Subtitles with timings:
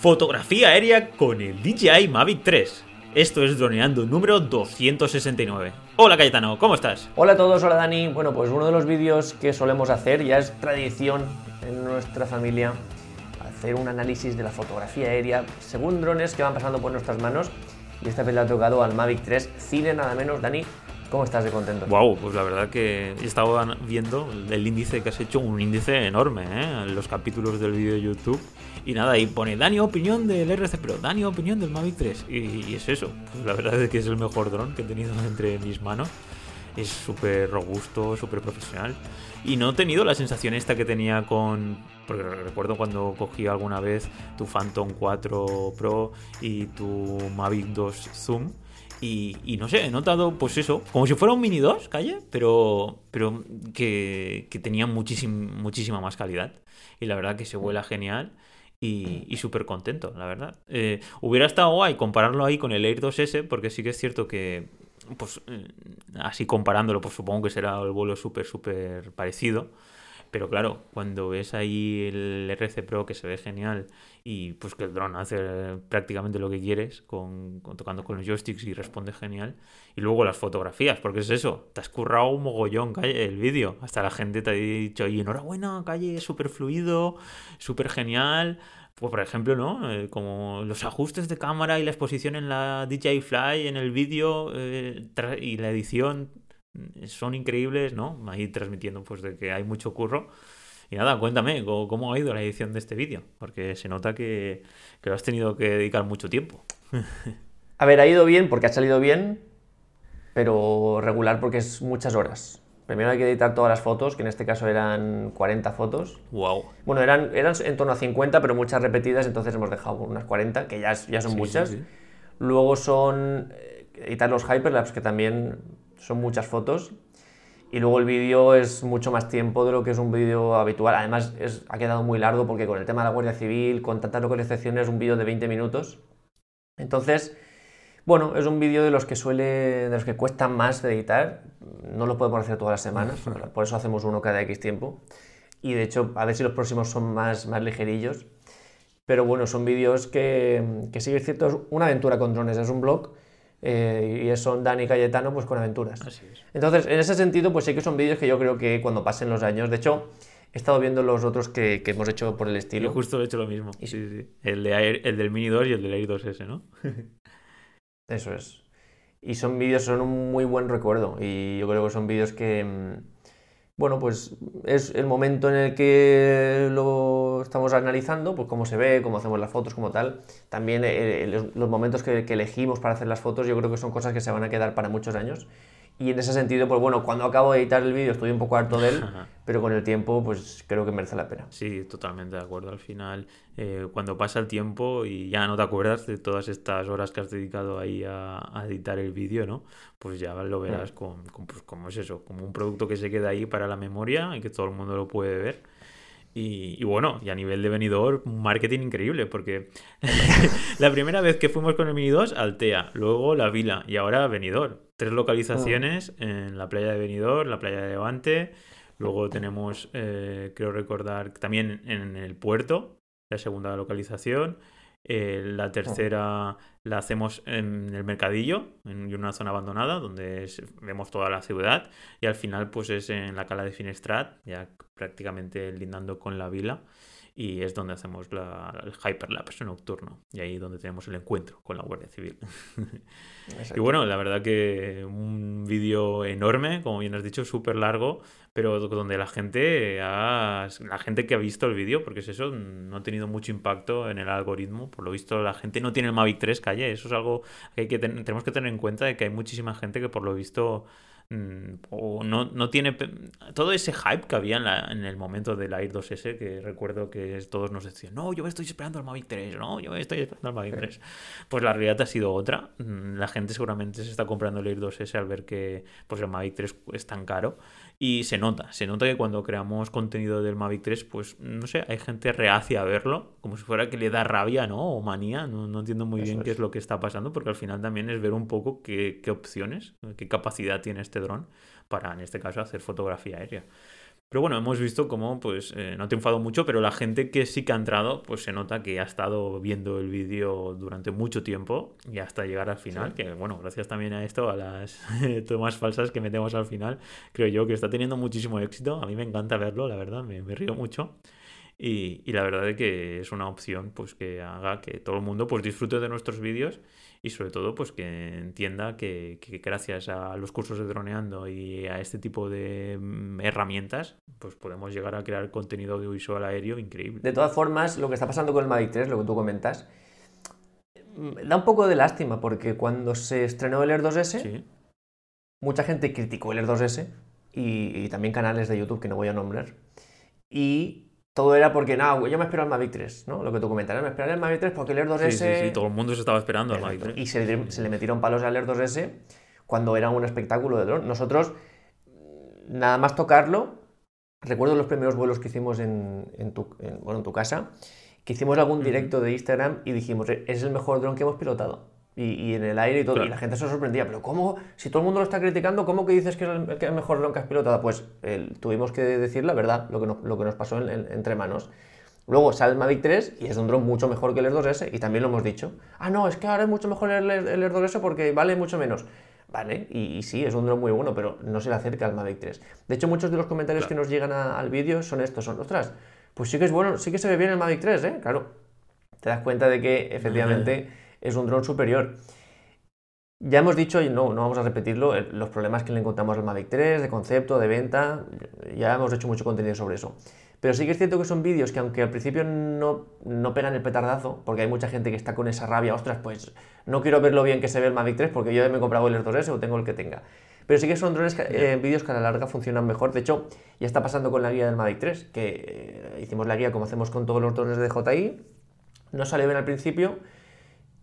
[0.00, 2.84] Fotografía aérea con el DJI Mavic 3.
[3.14, 5.72] Esto es Droneando número 269.
[5.96, 7.10] Hola Cayetano, ¿cómo estás?
[7.16, 8.08] Hola a todos, hola Dani.
[8.08, 11.26] Bueno, pues uno de los vídeos que solemos hacer, ya es tradición
[11.68, 12.72] en nuestra familia,
[13.46, 17.50] hacer un análisis de la fotografía aérea según drones que van pasando por nuestras manos.
[18.02, 20.40] Y esta vez le ha tocado al Mavic 3 Cine, nada menos.
[20.40, 20.62] Dani,
[21.10, 21.86] ¿cómo estás de contento?
[21.86, 26.06] Wow, pues la verdad que he estado viendo el índice que has hecho, un índice
[26.06, 26.86] enorme, ¿eh?
[26.86, 28.40] Los capítulos del vídeo de YouTube.
[28.86, 32.26] Y nada, ahí pone Dani opinión del RC Pro, Dani opinión del Mavic 3.
[32.28, 35.12] Y, es eso, pues la verdad es que es el mejor dron que he tenido
[35.26, 36.08] entre mis manos.
[36.76, 38.94] Es súper robusto, súper profesional.
[39.44, 41.78] Y no he tenido la sensación esta que tenía con...
[42.06, 48.52] Porque recuerdo cuando cogí alguna vez tu Phantom 4 Pro y tu Mavic 2 Zoom.
[49.00, 52.98] Y, no sé, he notado, pues eso, como si fuera un Mini 2, calle, pero,
[53.10, 53.42] pero
[53.72, 56.52] que, que tenía muchísima más calidad.
[57.00, 58.32] Y la verdad que se vuela genial
[58.80, 60.58] y, súper contento, la verdad.
[60.68, 64.26] Eh, hubiera estado guay compararlo ahí con el Air 2S, porque sí que es cierto
[64.26, 64.68] que,
[65.18, 65.68] pues, eh,
[66.14, 69.70] así comparándolo, pues supongo que será el vuelo súper, súper parecido.
[70.30, 73.86] Pero claro, cuando ves ahí el RC Pro que se ve genial
[74.22, 75.36] y pues que el dron hace
[75.88, 79.56] prácticamente lo que quieres con, tocando con los joysticks y responde genial.
[79.96, 83.76] Y luego las fotografías, porque es eso, te has currado un mogollón calle, el vídeo.
[83.80, 87.16] Hasta la gente te ha dicho, y enhorabuena, calle, súper fluido,
[87.58, 88.60] súper genial.
[88.94, 89.90] Pues por ejemplo, ¿no?
[89.90, 93.90] Eh, como los ajustes de cámara y la exposición en la DJI Fly, en el
[93.90, 95.08] vídeo eh,
[95.40, 96.30] y la edición
[97.06, 98.20] son increíbles, ¿no?
[98.28, 100.28] Ahí transmitiendo pues de que hay mucho curro.
[100.90, 103.22] Y nada, cuéntame, ¿cómo, ha ido la edición de este vídeo?
[103.38, 104.64] Porque se nota que,
[105.00, 106.64] que lo has tenido que dedicar mucho tiempo.
[107.78, 109.40] A ver, ha ido bien porque ha salido bien,
[110.34, 112.60] pero regular porque es muchas horas.
[112.86, 116.18] Primero hay que editar todas las fotos, que en este caso eran 40 fotos.
[116.32, 116.64] Wow.
[116.84, 120.66] Bueno, eran, eran en torno a 50, pero muchas repetidas, entonces hemos dejado unas 40,
[120.66, 121.76] que ya, ya son muchas.
[122.40, 125.58] Luego son eh, editar los hyperlapse, que también
[126.00, 126.92] son muchas fotos.
[127.72, 130.96] Y luego el vídeo es mucho más tiempo de lo que es un vídeo habitual.
[130.96, 134.00] Además, es, ha quedado muy largo porque con el tema de la Guardia Civil, con
[134.00, 136.00] tantas localizaciones, es un vídeo de 20 minutos.
[136.76, 137.36] Entonces,
[138.06, 141.44] bueno, es un vídeo de los que suele, de los que cuestan más de editar.
[141.94, 143.20] No lo podemos hacer todas las semanas,
[143.54, 145.02] por eso hacemos uno cada X tiempo.
[145.62, 148.26] Y de hecho, a ver si los próximos son más, más ligerillos.
[149.06, 152.70] Pero bueno, son vídeos que, que sí es cierto, es una aventura con drones, es
[152.70, 153.12] un blog
[153.62, 156.00] eh, y son Dani Cayetano pues con aventuras.
[156.54, 159.28] Entonces, en ese sentido, pues sí que son vídeos que yo creo que cuando pasen
[159.28, 160.08] los años, de hecho,
[160.52, 162.86] he estado viendo los otros que, que hemos hecho por el estilo.
[162.86, 163.72] Yo justo he hecho lo mismo.
[163.80, 164.30] Sí, sí.
[164.42, 166.62] El, de el del Mini 2 y el del Air 2S, ¿no?
[168.08, 168.62] Eso es.
[169.22, 171.18] Y son vídeos, son un muy buen recuerdo.
[171.20, 173.19] Y yo creo que son vídeos que, mm,
[173.80, 174.36] bueno, pues
[174.66, 179.40] es el momento en el que lo estamos analizando, pues cómo se ve, cómo hacemos
[179.40, 180.20] las fotos, como tal.
[180.50, 184.12] También eh, los momentos que, elegimos para hacer las fotos, yo creo que son cosas
[184.12, 185.46] que se van a quedar para muchos años.
[186.00, 188.56] Y en ese sentido, pues bueno, cuando acabo de editar el vídeo estoy un poco
[188.56, 189.04] harto de él,
[189.44, 191.46] pero con el tiempo, pues creo que merece la pena.
[191.50, 192.70] Sí, totalmente de acuerdo.
[192.70, 193.26] Al final,
[193.58, 197.20] eh, cuando pasa el tiempo y ya no te acuerdas de todas estas horas que
[197.20, 199.62] has dedicado ahí a, editar el vídeo, ¿no?
[199.98, 200.94] Pues ya lo verás mm.
[200.94, 204.34] con, pues, como es eso, como un producto que se queda ahí para la memoria
[204.34, 205.62] y que todo el mundo lo puede ver.
[206.32, 209.68] Y, bueno, y a nivel de venidor, un marketing increíble, porque
[210.78, 214.26] la primera vez que fuimos con el Mini 2, Altea, luego La Vila y ahora
[214.28, 214.89] Venidor.
[215.00, 216.24] Tres localizaciones ah.
[216.24, 218.52] en la playa de Venidor, la playa de Levante,
[218.98, 223.00] luego tenemos, eh, creo recordar, también en el puerto,
[223.30, 224.58] la segunda localización,
[225.04, 225.72] eh, la oh.
[225.72, 230.44] tercera la hacemos en el mercadillo, en una zona abandonada, donde
[230.82, 231.88] vemos toda la ciudad.
[232.20, 236.50] Y al final, pues es en la cala de Finestrat, ya prácticamente lindando con la
[236.50, 236.82] vila.
[237.40, 240.18] Y es donde hacemos la, el hyperlapse nocturno.
[240.30, 242.36] Y ahí donde tenemos el encuentro con la Guardia Civil.
[243.74, 248.20] y bueno, la verdad que un vídeo enorme, como bien has dicho, súper largo
[248.52, 252.50] pero donde la gente ha, la gente que ha visto el vídeo, porque es eso,
[252.50, 256.08] no ha tenido mucho impacto en el algoritmo, por lo visto la gente no tiene
[256.08, 257.42] el Mavic 3 calle, eso es algo
[257.74, 260.24] que, hay que tenemos que tener en cuenta de que hay muchísima gente que por
[260.24, 260.84] lo visto
[261.90, 262.96] o no, no, tiene
[263.54, 267.08] todo ese hype que había en, la, en, el momento del Air 2S que recuerdo
[267.08, 270.48] que todos nos decían no, yo estoy esperando el Mavic 3 no, yo estoy esperando
[270.48, 271.00] el Mavic 3
[271.48, 272.70] pues la realidad ha sido otra.
[272.78, 276.26] Mm, la gente seguramente se está comprando el Air 2S al ver que pues el
[276.26, 277.58] Mavic 3 es tan caro
[278.02, 281.84] y se nota, se nota que cuando creamos contenido del Mavic 3, pues no sé,
[281.86, 284.78] hay gente reacia a verlo, como si fuera que le da rabia, ¿no?
[284.78, 287.56] O manía, no, no entiendo muy bien qué es lo que está pasando, porque al
[287.56, 291.46] final también es ver un poco qué, qué opciones, qué capacidad tiene este dron
[291.88, 293.66] para, en este caso, hacer fotografía aérea.
[294.30, 297.46] Pero bueno, hemos visto cómo pues eh, no ha triunfado mucho, pero la gente que
[297.46, 301.42] sí que ha entrado, pues se nota que ha estado viendo el vídeo durante mucho
[301.42, 305.04] tiempo y hasta llegar al final, que bueno, gracias también a esto, a las
[305.48, 307.00] tomas falsas que metemos al final,
[307.32, 309.02] creo yo que está teniendo muchísimo éxito.
[309.02, 311.16] A mí me encanta verlo, la verdad, me, me río mucho.
[311.76, 315.22] Y, y, la verdad es que es una opción pues que haga que todo el
[315.22, 316.78] mundo pues disfrute de nuestros vídeos
[317.22, 322.00] y sobre todo pues que entienda que, gracias a los cursos de droneando y a
[322.00, 327.20] este tipo de mm, herramientas pues podemos llegar a crear contenido audiovisual aéreo increíble.
[327.22, 329.86] De todas formas, lo que está pasando con el Mavic 3, lo que tú comentas,
[331.16, 334.64] mm, da un poco de lástima porque cuando se estrenó el Air 2S,
[335.62, 337.06] mucha gente criticó el Air 2S
[337.52, 339.74] y, y también canales de YouTube que no voy a nombrar.
[340.48, 341.09] Y
[341.40, 343.42] todo era porque, no, yo me espero al Mavic 3, ¿no?
[343.42, 345.30] Lo que tú comentas, me esperaré al Mavic 3 porque el Air 2S...
[345.30, 347.16] Sí, sí, sí, todo el mundo se estaba esperando al Mavic 3.
[347.16, 349.10] Y se, le metieron palos al Air 2S
[349.64, 351.08] cuando era un espectáculo de dron.
[351.08, 351.54] Nosotros,
[352.68, 353.76] nada más tocarlo,
[354.42, 357.70] recuerdo los primeros vuelos que hicimos en, tu, bueno, en tu casa,
[358.24, 361.99] que hicimos algún directo de Instagram y dijimos, es el mejor dron que hemos pilotado
[362.22, 363.24] y, en el aire y todo.
[363.24, 364.56] Y la gente se sorprendía, pero ¿cómo?
[364.76, 367.18] Si todo el mundo lo está criticando, ¿cómo que dices que es el, que mejor
[367.18, 367.80] dron que has pilotado?
[367.80, 368.04] Pues
[368.60, 371.70] tuvimos que decir la verdad, lo que, lo que nos pasó entre manos.
[372.26, 374.90] Luego sale el Mavic 3 y es un dron mucho mejor que el Air 2S
[374.92, 375.72] y también lo hemos dicho.
[375.98, 379.04] Ah, no, es que ahora es mucho mejor el, Air 2S porque vale mucho menos.
[379.48, 382.38] Vale, y, sí, es un dron muy bueno, pero no se le acerca al Mavic
[382.38, 382.62] 3.
[382.86, 385.92] De hecho, muchos de los comentarios que nos llegan al vídeo son estos, son, ostras,
[386.34, 388.18] pues sí que es bueno, sí que se ve bien el Mavic 3, ¿eh?
[388.22, 388.52] Claro,
[389.18, 390.88] te das cuenta de que efectivamente
[391.20, 392.16] es un dron superior.
[393.42, 396.44] Ya hemos dicho, y no, no vamos a repetirlo, los problemas que le encontramos al
[396.44, 398.26] Mavic 3, de concepto, de venta,
[398.76, 400.14] ya hemos hecho mucho contenido sobre eso.
[400.60, 403.74] Pero sí que es cierto que son vídeos que aunque al principio no, no, pegan
[403.74, 406.52] el petardazo, porque hay mucha gente que está con esa rabia, ostras, pues
[406.84, 408.80] no quiero ver lo bien que se ve el Mavic 3 porque yo me he
[408.80, 410.22] comprado el Air 2S o tengo el que tenga.
[410.66, 413.12] Pero sí que son drones, eh, vídeos que a la larga funcionan mejor.
[413.12, 413.48] De hecho,
[413.80, 416.84] ya está pasando con la guía del Mavic 3, que eh, hicimos la guía como
[416.84, 418.40] hacemos con todos los drones de DJI,
[419.12, 420.18] no salió bien al principio,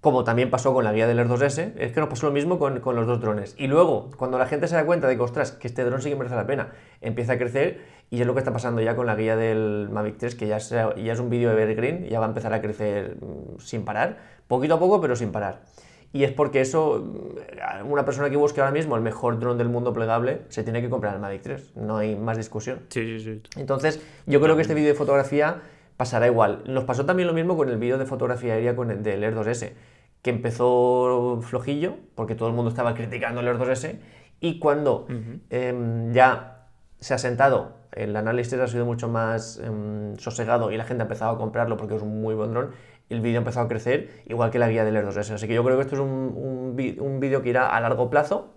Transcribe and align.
como 0.01 0.23
también 0.23 0.49
pasó 0.49 0.73
con 0.73 0.83
la 0.83 0.93
guía 0.93 1.07
del 1.07 1.19
Air 1.19 1.27
2S, 1.27 1.73
es 1.77 1.91
que 1.91 1.99
nos 1.99 2.09
pasó 2.09 2.27
lo 2.27 2.31
mismo 2.31 2.59
con, 2.59 2.81
los 2.83 3.07
dos 3.07 3.19
drones. 3.19 3.55
Y 3.57 3.67
luego, 3.67 4.09
cuando 4.17 4.37
la 4.37 4.45
gente 4.45 4.67
se 4.67 4.75
da 4.75 4.85
cuenta 4.85 5.07
de 5.07 5.15
que, 5.15 5.23
ostras, 5.23 5.51
que 5.51 5.67
este 5.67 5.83
dron 5.83 6.01
sí 6.01 6.09
que 6.09 6.15
merece 6.15 6.35
la 6.35 6.45
pena, 6.45 6.69
empieza 7.01 7.33
a 7.33 7.37
crecer 7.37 7.81
y 8.09 8.21
es 8.21 8.27
lo 8.27 8.33
que 8.33 8.39
está 8.39 8.53
pasando 8.53 8.81
ya 8.81 8.95
con 8.95 9.07
la 9.07 9.15
guía 9.15 9.35
del 9.35 9.89
Mavic 9.91 10.17
3, 10.17 10.35
que 10.35 10.47
ya, 10.47 10.59
ya 10.59 11.13
es 11.13 11.19
un 11.19 11.29
vídeo 11.29 11.51
evergreen, 11.51 12.05
ya 12.05 12.19
va 12.19 12.27
a 12.27 12.29
empezar 12.29 12.53
a 12.53 12.61
crecer 12.61 13.17
mm, 13.19 13.59
sin 13.59 13.83
parar, 13.83 14.17
poquito 14.47 14.75
a 14.75 14.79
poco, 14.79 15.01
pero 15.01 15.15
sin 15.15 15.31
parar. 15.31 15.61
Y 16.13 16.23
es 16.23 16.31
porque 16.31 16.61
eso, 16.61 17.03
mm, 17.03 17.91
una 17.91 18.05
persona 18.05 18.29
que 18.29 18.37
busque 18.37 18.61
ahora 18.61 18.71
mismo 18.71 18.95
el 18.95 19.01
mejor 19.01 19.39
dron 19.39 19.57
del 19.57 19.67
mundo 19.67 19.93
plegable, 19.93 20.41
se 20.49 20.63
tiene 20.63 20.81
que 20.81 20.89
comprar 20.89 21.15
el 21.15 21.19
Mavic 21.19 21.41
3, 21.41 21.75
no 21.75 21.97
hay 21.97 22.15
más 22.15 22.37
discusión. 22.37 22.81
Sí, 22.89 23.19
sí, 23.19 23.19
sí. 23.19 23.41
Entonces, 23.59 23.99
yo 24.25 24.39
creo 24.39 24.55
que 24.55 24.61
este 24.61 24.73
vídeo 24.73 24.89
de 24.89 24.95
fotografía 24.95 25.61
pasará 25.97 26.27
igual. 26.27 26.63
Nos 26.67 26.85
pasó 26.85 27.05
también 27.05 27.27
lo 27.27 27.33
mismo 27.33 27.57
con 27.57 27.69
el 27.69 27.77
vídeo 27.77 27.97
de 27.97 28.05
fotografía 28.05 28.53
aérea 28.53 28.75
con 28.75 28.91
el 28.91 29.03
del 29.03 29.23
Air 29.23 29.35
2S, 29.35 29.73
que 30.21 30.29
empezó 30.29 31.39
flojillo, 31.41 31.95
porque 32.15 32.35
todo 32.35 32.47
el 32.47 32.55
mundo 32.55 32.69
estaba 32.69 32.93
criticando 32.93 33.41
el 33.41 33.47
Air 33.47 33.57
2S, 33.57 33.99
y 34.39 34.59
cuando 34.59 35.07
em, 35.49 36.13
ya 36.13 36.67
se 36.99 37.13
ha 37.15 37.17
sentado, 37.17 37.75
el 37.91 38.15
análisis 38.15 38.53
ha 38.59 38.67
sido 38.67 38.85
mucho 38.85 39.07
más 39.09 39.59
em, 39.59 40.15
sosegado 40.17 40.71
y 40.71 40.77
la 40.77 40.83
gente 40.83 41.01
ha 41.01 41.05
empezado 41.05 41.35
a 41.35 41.37
comprarlo 41.37 41.77
porque 41.77 41.95
es 41.95 42.01
un 42.03 42.21
muy 42.21 42.35
buen 42.35 42.51
dron, 42.51 42.71
el 43.09 43.21
vídeo 43.21 43.37
ha 43.37 43.41
empezado 43.41 43.65
a 43.65 43.69
crecer, 43.69 44.21
igual 44.27 44.51
que 44.51 44.59
la 44.59 44.69
guía 44.69 44.85
del 44.85 44.95
Air 44.95 45.07
2S. 45.07 45.33
Así 45.33 45.47
que 45.47 45.55
yo 45.55 45.63
creo 45.63 45.77
que 45.77 45.83
esto 45.83 45.95
es 45.95 46.01
un, 46.01 46.33
un 46.99 47.19
vídeo 47.19 47.41
que 47.41 47.49
irá 47.49 47.75
a 47.75 47.81
largo 47.81 48.09
plazo, 48.09 48.53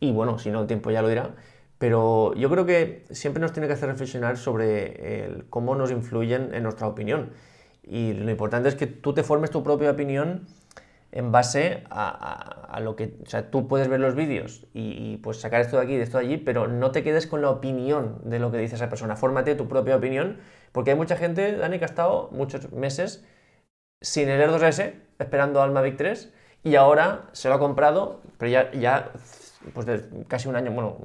y 0.00 0.12
bueno, 0.12 0.38
si 0.38 0.50
no, 0.50 0.60
el 0.60 0.66
tiempo 0.66 0.90
ya 0.90 1.00
lo 1.00 1.08
dirá 1.08 1.30
pero 1.78 2.34
yo 2.34 2.48
creo 2.50 2.66
que 2.66 3.04
siempre 3.10 3.40
nos 3.40 3.52
tiene 3.52 3.66
que 3.66 3.74
hacer 3.74 3.88
reflexionar 3.88 4.36
sobre 4.36 5.44
cómo 5.50 5.74
nos 5.74 5.90
influyen 5.90 6.54
en 6.54 6.62
nuestra 6.62 6.86
opinión. 6.86 7.32
Y 7.82 8.14
lo 8.14 8.30
importante 8.30 8.68
es 8.68 8.74
que 8.74 8.86
tú 8.86 9.12
te 9.12 9.22
formes 9.22 9.50
tu 9.50 9.62
propia 9.62 9.90
opinión 9.90 10.46
en 11.12 11.30
base 11.30 11.84
a, 11.90 12.80
lo 12.82 12.96
que... 12.96 13.16
O 13.24 13.26
sea, 13.26 13.50
tú 13.50 13.68
puedes 13.68 13.88
ver 13.88 14.00
los 14.00 14.16
vídeos 14.16 14.66
y, 14.74 15.18
pues 15.18 15.40
sacar 15.40 15.60
esto 15.60 15.76
de 15.76 15.84
aquí, 15.84 15.96
de 15.96 16.02
esto 16.02 16.18
de 16.18 16.24
allí, 16.24 16.36
pero 16.38 16.66
no 16.66 16.90
te 16.90 17.04
quedes 17.04 17.26
con 17.26 17.40
la 17.40 17.50
opinión 17.50 18.20
de 18.24 18.40
lo 18.40 18.50
que 18.50 18.58
dice 18.58 18.74
esa 18.74 18.88
persona. 18.88 19.14
Fórmate 19.14 19.54
tu 19.54 19.68
propia 19.68 19.96
opinión, 19.96 20.38
porque 20.72 20.90
hay 20.90 20.96
mucha 20.96 21.16
gente, 21.16 21.56
Dani, 21.56 21.78
que 21.78 21.84
ha 21.84 21.86
estado 21.86 22.30
muchos 22.32 22.72
meses 22.72 23.24
sin 24.00 24.28
el 24.28 24.40
Air 24.40 24.50
2S, 24.50 24.94
esperando 25.20 25.62
al 25.62 25.70
Mavic 25.70 25.96
3, 25.96 26.32
y 26.64 26.74
ahora 26.74 27.28
se 27.32 27.48
lo 27.48 27.54
ha 27.54 27.58
comprado, 27.60 28.20
pero 28.38 28.50
ya 28.72 29.12
pues 29.72 29.86
de 29.86 30.02
casi 30.28 30.48
un 30.48 30.56
año, 30.56 30.72
bueno, 30.72 30.98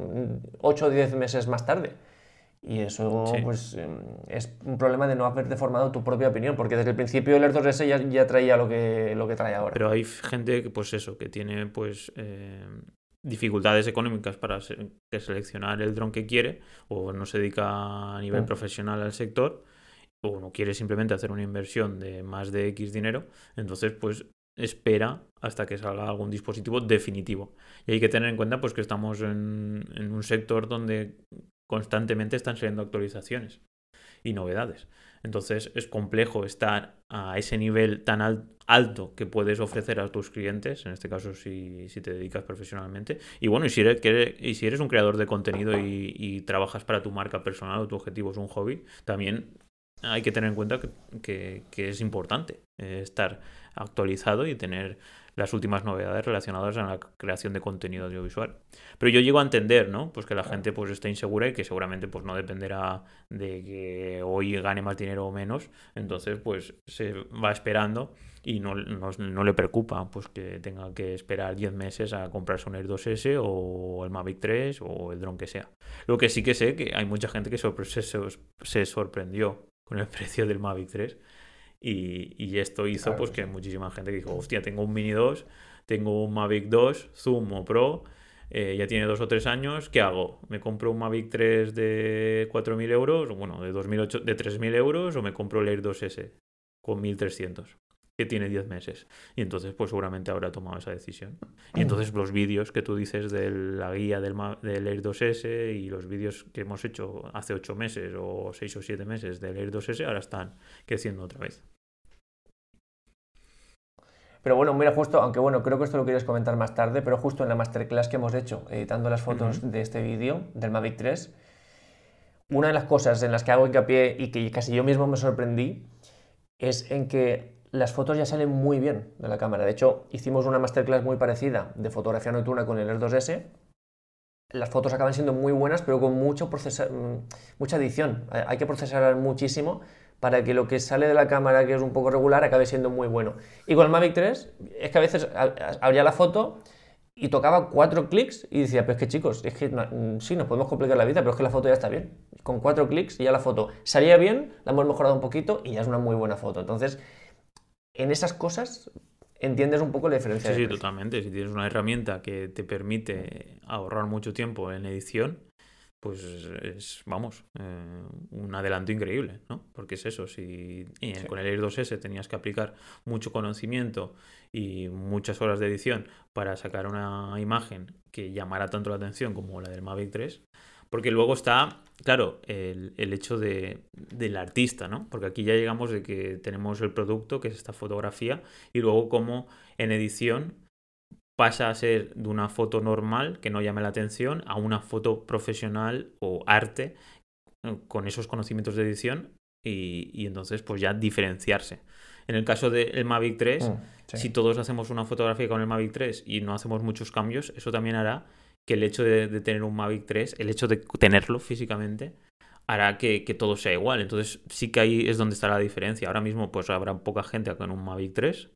8 0.59 0.85
o 0.85 0.89
10 0.89 1.15
meses 1.15 1.47
más 1.47 1.65
tarde. 1.65 1.91
Y 2.61 2.79
eso 2.79 3.23
pues 3.41 3.73
em, 3.75 3.99
es 4.27 4.53
un 4.65 4.77
problema 4.77 5.07
de 5.07 5.15
no 5.15 5.25
haberte 5.25 5.55
formado 5.55 5.91
tu 5.91 6.03
propia 6.03 6.27
opinión, 6.27 6.55
porque 6.57 6.75
desde 6.75 6.89
el 6.89 6.95
principio 6.95 7.37
el 7.37 7.43
Air 7.43 7.53
2S 7.53 7.87
ya, 7.87 7.97
ya 7.97 8.27
traía 8.27 8.57
lo 8.57 8.67
que, 8.67 9.13
lo 9.15 9.27
que 9.27 9.35
trae 9.35 9.55
ahora. 9.55 9.73
Pero 9.73 9.89
hay 9.89 10.03
gente 10.03 10.61
que, 10.61 10.69
pues 10.69 10.93
eso, 10.93 11.17
que 11.17 11.29
tiene 11.29 11.67
pues 11.67 12.11
eh, 12.17 12.65
dificultades 13.23 13.87
económicas 13.87 14.35
para 14.35 14.59
seleccionar 14.61 15.81
el 15.81 15.95
dron 15.95 16.11
que 16.11 16.25
quiere, 16.25 16.59
o 16.89 17.13
no 17.13 17.25
se 17.25 17.39
dedica 17.39 18.17
a 18.17 18.19
nivel 18.19 18.41
mm. 18.41 18.45
profesional 18.45 19.01
al 19.01 19.13
sector, 19.13 19.63
o 20.21 20.41
no 20.41 20.51
quiere 20.51 20.73
simplemente 20.73 21.13
hacer 21.13 21.31
una 21.31 21.43
inversión 21.43 21.97
de 21.97 22.23
más 22.23 22.51
de 22.51 22.67
X 22.69 22.91
dinero, 22.91 23.27
entonces 23.55 23.93
pues 23.93 24.25
espera 24.59 25.23
hasta 25.41 25.65
que 25.65 25.77
salga 25.77 26.07
algún 26.07 26.29
dispositivo 26.29 26.81
definitivo. 26.81 27.53
Y 27.87 27.93
hay 27.93 27.99
que 27.99 28.09
tener 28.09 28.29
en 28.29 28.37
cuenta 28.37 28.61
pues, 28.61 28.73
que 28.73 28.81
estamos 28.81 29.21
en, 29.21 29.85
un 29.97 30.23
sector 30.23 30.67
donde 30.67 31.15
constantemente 31.67 32.35
están 32.35 32.57
saliendo 32.57 32.81
actualizaciones 32.81 33.61
y 34.23 34.33
novedades. 34.33 34.87
Entonces 35.23 35.71
es 35.75 35.87
complejo 35.87 36.45
estar 36.45 36.95
a 37.09 37.37
ese 37.37 37.57
nivel 37.57 38.03
tan 38.03 38.21
alto 38.67 39.13
que 39.15 39.25
puedes 39.25 39.59
ofrecer 39.59 39.99
a 39.99 40.07
tus 40.09 40.29
clientes, 40.29 40.85
en 40.85 40.93
este 40.93 41.09
caso 41.09 41.33
si, 41.33 41.87
te 41.87 42.13
dedicas 42.13 42.43
profesionalmente. 42.43 43.19
Y 43.39 43.47
bueno, 43.47 43.65
y 43.65 43.69
si 43.69 43.81
eres, 43.81 43.99
y 44.39 44.55
si 44.55 44.67
eres 44.67 44.79
un 44.79 44.87
creador 44.87 45.17
de 45.17 45.25
contenido 45.25 45.77
y, 45.77 46.41
trabajas 46.41 46.85
para 46.85 47.01
tu 47.01 47.11
marca 47.11 47.43
personal 47.43 47.79
o 47.79 47.87
tu 47.87 47.95
objetivo 47.95 48.31
es 48.31 48.37
un 48.37 48.47
hobby, 48.47 48.83
también 49.03 49.57
hay 50.01 50.21
que 50.21 50.31
tener 50.31 50.49
en 50.49 50.55
cuenta 50.55 50.79
que, 51.21 51.63
es 51.75 52.01
importante 52.01 52.61
eh, 52.79 53.01
estar 53.03 53.41
actualizado 53.79 54.45
y 54.45 54.55
tener 54.55 54.97
las 55.35 55.53
últimas 55.53 55.85
novedades 55.85 56.25
relacionadas 56.25 56.77
a 56.77 56.83
la 56.83 56.99
creación 56.99 57.53
de 57.53 57.61
contenido 57.61 58.05
audiovisual. 58.05 58.57
Pero 58.97 59.09
yo 59.09 59.21
llego 59.21 59.39
a 59.39 59.43
entender, 59.43 59.89
¿no? 59.89 60.11
Pues 60.11 60.25
que 60.25 60.35
la 60.35 60.43
gente 60.43 60.73
pues 60.73 60.91
está 60.91 61.07
insegura 61.07 61.47
y 61.47 61.53
que 61.53 61.63
seguramente 61.63 62.07
pues 62.07 62.25
no 62.25 62.35
dependerá 62.35 63.03
de 63.29 63.63
que 63.63 64.21
hoy 64.23 64.59
gane 64.61 64.81
más 64.81 64.97
dinero 64.97 65.25
o 65.25 65.31
menos, 65.31 65.69
entonces 65.95 66.39
pues 66.39 66.75
se 66.87 67.13
va 67.13 67.51
esperando 67.51 68.13
y 68.43 68.59
no, 68.59 68.75
no, 68.75 69.43
le 69.43 69.53
preocupa 69.53 70.09
pues 70.11 70.27
que 70.27 70.59
tenga 70.59 70.93
que 70.93 71.13
esperar 71.13 71.55
10 71.55 71.73
meses 71.73 72.13
a 72.13 72.29
comprarse 72.29 72.69
un 72.69 72.75
Air 72.75 72.87
2S 72.87 73.39
o 73.41 74.03
el 74.03 74.11
Mavic 74.11 74.39
3 74.39 74.79
o 74.81 75.13
el 75.13 75.19
dron 75.19 75.37
que 75.37 75.47
sea. 75.47 75.69
Lo 76.07 76.17
que 76.17 76.29
sí 76.29 76.43
que 76.43 76.53
sé 76.53 76.75
que 76.75 76.93
hay 76.95 77.05
mucha 77.05 77.29
gente 77.29 77.49
que 77.49 77.57
se 77.57 78.85
sorprendió 78.85 79.65
con 79.85 79.99
el 79.99 80.07
precio 80.09 80.45
del 80.45 80.59
Mavic 80.59 80.89
3 80.89 81.17
y, 81.81 82.57
esto 82.57 82.87
hizo 82.87 83.15
pues 83.15 83.31
que 83.31 83.45
muchísima 83.45 83.89
gente 83.91 84.11
dijo, 84.11 84.35
hostia, 84.35 84.61
tengo 84.61 84.83
un 84.83 84.93
Mini 84.93 85.11
2, 85.11 85.45
tengo 85.85 86.23
un 86.23 86.33
Mavic 86.33 86.65
2, 86.65 87.11
Zoom 87.15 87.53
o 87.53 87.63
Pro, 87.63 88.03
eh, 88.49 88.75
ya 88.77 88.87
tiene 88.87 89.05
dos 89.05 89.21
o 89.21 89.27
tres 89.27 89.45
años, 89.45 89.89
¿qué 89.89 90.01
hago? 90.01 90.41
¿Me 90.49 90.59
compro 90.59 90.91
un 90.91 90.97
Mavic 90.99 91.29
3 91.29 91.75
de 91.75 92.49
4.000 92.51 92.91
euros, 92.91 93.29
bueno, 93.29 93.61
de, 93.61 93.71
2008, 93.71 94.19
de 94.19 94.35
3.000 94.35 94.75
euros 94.75 95.15
o 95.15 95.21
me 95.21 95.33
compro 95.33 95.61
el 95.61 95.67
Air 95.67 95.81
2S 95.81 96.31
con 96.81 97.01
1.300? 97.01 97.77
que 98.17 98.25
tiene 98.25 98.49
10 98.49 98.67
meses. 98.67 99.07
Y 99.37 99.41
entonces, 99.41 99.73
pues 99.73 99.91
seguramente 99.91 100.29
habrá 100.29 100.51
tomado 100.51 100.77
esa 100.77 100.91
decisión. 100.91 101.39
Y 101.73 101.79
entonces 101.79 102.13
los 102.13 102.33
vídeos 102.33 102.73
que 102.73 102.81
tú 102.81 102.97
dices 102.97 103.31
de 103.31 103.49
la 103.49 103.93
guía 103.93 104.19
del, 104.19 104.35
del 104.61 104.87
Air 104.87 105.01
2S 105.01 105.73
y 105.73 105.89
los 105.89 106.05
vídeos 106.05 106.43
que 106.51 106.59
hemos 106.59 106.83
hecho 106.83 107.31
hace 107.33 107.53
8 107.53 107.75
meses 107.75 108.13
o 108.19 108.51
6 108.51 108.75
o 108.75 108.81
7 108.81 109.05
meses 109.05 109.39
del 109.39 109.55
Air 109.55 109.71
2S 109.71 110.05
ahora 110.05 110.19
están 110.19 110.57
creciendo 110.85 111.23
otra 111.23 111.39
vez. 111.39 111.63
Pero 114.41 114.55
bueno, 114.55 114.73
mira, 114.73 114.93
justo, 114.93 115.21
aunque 115.21 115.39
bueno, 115.39 115.63
creo 115.63 115.77
que 115.77 115.83
esto 115.83 115.97
lo 115.97 116.05
quieres 116.05 116.23
comentar 116.23 116.55
más 116.55 116.73
tarde, 116.73 117.01
pero 117.01 117.17
justo 117.17 117.43
en 117.43 117.49
la 117.49 117.55
masterclass 117.55 118.07
que 118.07 118.15
hemos 118.15 118.33
hecho 118.33 118.63
editando 118.69 119.09
las 119.09 119.21
fotos 119.21 119.71
de 119.71 119.81
este 119.81 120.01
vídeo 120.01 120.43
del 120.53 120.71
Mavic 120.71 120.95
3, 120.97 121.35
una 122.49 122.67
de 122.67 122.73
las 122.73 122.85
cosas 122.85 123.21
en 123.21 123.31
las 123.31 123.43
que 123.43 123.51
hago 123.51 123.67
hincapié 123.67 124.15
y 124.17 124.31
que 124.31 124.49
casi 124.51 124.73
yo 124.73 124.83
mismo 124.83 125.07
me 125.07 125.17
sorprendí 125.17 125.85
es 126.57 126.89
en 126.89 127.07
que 127.07 127.59
las 127.71 127.93
fotos 127.93 128.17
ya 128.17 128.25
salen 128.25 128.49
muy 128.49 128.79
bien 128.79 129.13
de 129.19 129.27
la 129.27 129.37
cámara. 129.37 129.65
De 129.65 129.71
hecho, 129.71 130.07
hicimos 130.09 130.45
una 130.45 130.57
masterclass 130.57 131.03
muy 131.03 131.17
parecida 131.17 131.73
de 131.75 131.89
fotografía 131.89 132.31
nocturna 132.31 132.65
con 132.65 132.79
el 132.79 132.89
Air 132.89 132.99
2S. 132.99 133.45
Las 134.51 134.69
fotos 134.69 134.93
acaban 134.93 135.13
siendo 135.13 135.33
muy 135.33 135.51
buenas, 135.51 135.83
pero 135.83 135.99
con 135.99 136.13
mucho 136.13 136.49
mm, 136.49 137.15
mucha 137.59 137.77
edición. 137.77 138.25
Hay 138.31 138.57
que 138.57 138.65
procesar 138.65 139.15
muchísimo 139.15 139.81
para 140.19 140.43
que 140.43 140.53
lo 140.53 140.67
que 140.67 140.79
sale 140.79 141.07
de 141.07 141.13
la 141.13 141.27
cámara, 141.27 141.65
que 141.65 141.73
es 141.73 141.81
un 141.81 141.93
poco 141.93 142.11
regular, 142.11 142.43
acabe 142.43 142.65
siendo 142.65 142.89
muy 142.89 143.07
bueno. 143.07 143.35
Y 143.67 143.75
con 143.75 143.85
el 143.85 143.91
Mavic 143.91 144.13
3, 144.13 144.53
es 144.79 144.91
que 144.91 144.97
a 144.97 145.01
veces 145.01 145.27
abría 145.81 146.03
la 146.03 146.11
foto 146.11 146.59
y 147.15 147.29
tocaba 147.29 147.69
cuatro 147.69 148.09
clics 148.09 148.47
y 148.49 148.61
decía, 148.61 148.85
pues 148.85 148.97
que 148.97 149.07
chicos, 149.07 149.43
es 149.43 149.53
que 149.53 149.69
mm, 149.69 150.19
sí, 150.19 150.35
nos 150.35 150.47
podemos 150.47 150.67
complicar 150.67 150.97
la 150.97 151.05
vida, 151.05 151.21
pero 151.21 151.31
es 151.31 151.37
que 151.37 151.43
la 151.43 151.49
foto 151.49 151.67
ya 151.67 151.73
está 151.73 151.89
bien. 151.89 152.17
Con 152.43 152.59
cuatro 152.59 152.87
clics 152.87 153.17
ya 153.17 153.31
la 153.31 153.39
foto 153.39 153.69
salía 153.83 154.17
bien, 154.17 154.53
la 154.63 154.71
hemos 154.71 154.85
mejorado 154.87 155.15
un 155.15 155.21
poquito 155.21 155.61
y 155.63 155.73
ya 155.73 155.81
es 155.81 155.87
una 155.87 155.97
muy 155.97 156.15
buena 156.15 156.37
foto. 156.37 156.61
Entonces, 156.61 156.99
en 157.93 158.11
esas 158.11 158.33
cosas 158.33 158.91
entiendes 159.39 159.81
un 159.81 159.91
poco 159.91 160.09
la 160.09 160.15
diferencia. 160.15 160.53
Sí, 160.53 160.61
sí, 160.61 160.67
totalmente. 160.67 161.21
Si 161.23 161.31
tienes 161.31 161.51
una 161.51 161.65
herramienta 161.65 162.21
que 162.21 162.47
te 162.47 162.63
permite 162.63 163.59
ahorrar 163.65 164.05
mucho 164.05 164.33
tiempo 164.33 164.71
en 164.71 164.85
edición, 164.85 165.39
pues 165.99 166.23
es, 166.23 167.01
vamos, 167.05 167.43
eh, 167.59 168.03
un 168.31 168.55
adelanto 168.55 168.91
increíble, 168.91 169.41
¿no? 169.49 169.63
Porque 169.73 169.95
es 169.95 170.05
eso, 170.05 170.27
si 170.27 170.85
con 171.27 171.39
el 171.39 171.45
Air 171.45 171.61
2S 171.61 171.99
tenías 171.99 172.27
que 172.27 172.35
aplicar 172.35 172.73
mucho 173.05 173.31
conocimiento 173.31 174.15
y 174.51 174.87
muchas 174.87 175.41
horas 175.41 175.59
de 175.59 175.67
edición 175.67 176.07
para 176.33 176.55
sacar 176.55 176.87
una 176.87 177.33
imagen 177.39 177.93
que 178.11 178.31
llamara 178.31 178.67
tanto 178.67 178.89
la 178.89 178.95
atención 178.95 179.33
como 179.33 179.59
la 179.61 179.69
del 179.69 179.81
Mavic 179.81 180.11
3, 180.11 180.41
porque 180.89 181.11
luego 181.11 181.33
está, 181.33 181.83
claro, 182.03 182.39
el, 182.47 182.93
hecho 182.97 183.37
de, 183.37 183.83
del 183.93 184.37
artista, 184.37 184.87
¿no? 184.87 185.07
Porque 185.09 185.27
aquí 185.27 185.43
ya 185.43 185.53
llegamos 185.53 185.91
de 185.91 186.01
que 186.01 186.37
tenemos 186.37 186.81
el 186.81 186.91
producto, 186.91 187.39
que 187.39 187.49
es 187.49 187.55
esta 187.55 187.73
fotografía, 187.73 188.41
y 188.73 188.79
luego 188.79 189.09
como 189.09 189.47
en 189.77 189.91
edición 189.91 190.55
pasa 191.39 191.69
a 191.69 191.73
ser 191.73 192.13
de 192.15 192.27
una 192.27 192.49
foto 192.49 192.81
normal 192.81 193.39
que 193.39 193.49
no 193.49 193.61
llame 193.61 193.79
la 193.79 193.87
atención 193.87 194.43
a 194.45 194.57
una 194.57 194.81
foto 194.81 195.25
profesional 195.25 196.11
o 196.19 196.43
arte 196.45 196.97
eh, 197.65 197.77
con 197.87 198.09
esos 198.09 198.27
conocimientos 198.27 198.75
de 198.75 198.83
edición 198.83 199.29
y, 199.65 200.27
entonces 200.27 200.63
pues 200.63 200.81
ya 200.81 200.93
diferenciarse. 200.93 201.79
En 202.27 202.35
el 202.35 202.43
caso 202.43 202.69
del 202.69 203.05
Mavic 203.05 203.37
3, 203.37 203.69
mm, 203.69 203.73
si 204.17 204.31
todos 204.31 204.57
hacemos 204.57 204.89
una 204.89 205.05
fotografía 205.05 205.47
con 205.47 205.61
el 205.61 205.67
Mavic 205.67 205.93
3 205.93 206.23
y 206.25 206.41
no 206.41 206.53
hacemos 206.53 206.83
muchos 206.83 207.09
cambios, 207.09 207.53
eso 207.55 207.71
también 207.71 207.95
hará 207.95 208.25
que 208.67 208.73
el 208.73 208.83
hecho 208.83 209.05
de, 209.05 209.39
tener 209.39 209.63
un 209.63 209.77
Mavic 209.77 210.07
3, 210.07 210.35
el 210.39 210.49
hecho 210.49 210.67
de 210.67 210.75
tenerlo 210.99 211.39
físicamente, 211.39 212.15
hará 212.67 212.97
que, 212.97 213.23
que, 213.23 213.33
todo 213.33 213.55
sea 213.55 213.71
igual. 213.71 214.01
Entonces 214.01 214.41
sí 214.49 214.73
que 214.73 214.81
ahí 214.81 215.07
es 215.07 215.17
donde 215.17 215.35
está 215.35 215.47
la 215.47 215.59
diferencia. 215.59 216.09
Ahora 216.09 216.19
mismo 216.19 216.51
pues 216.51 216.69
habrá 216.69 216.97
poca 216.97 217.23
gente 217.23 217.55
con 217.55 217.71
un 217.71 217.81
Mavic 217.81 218.13
3 218.13 218.49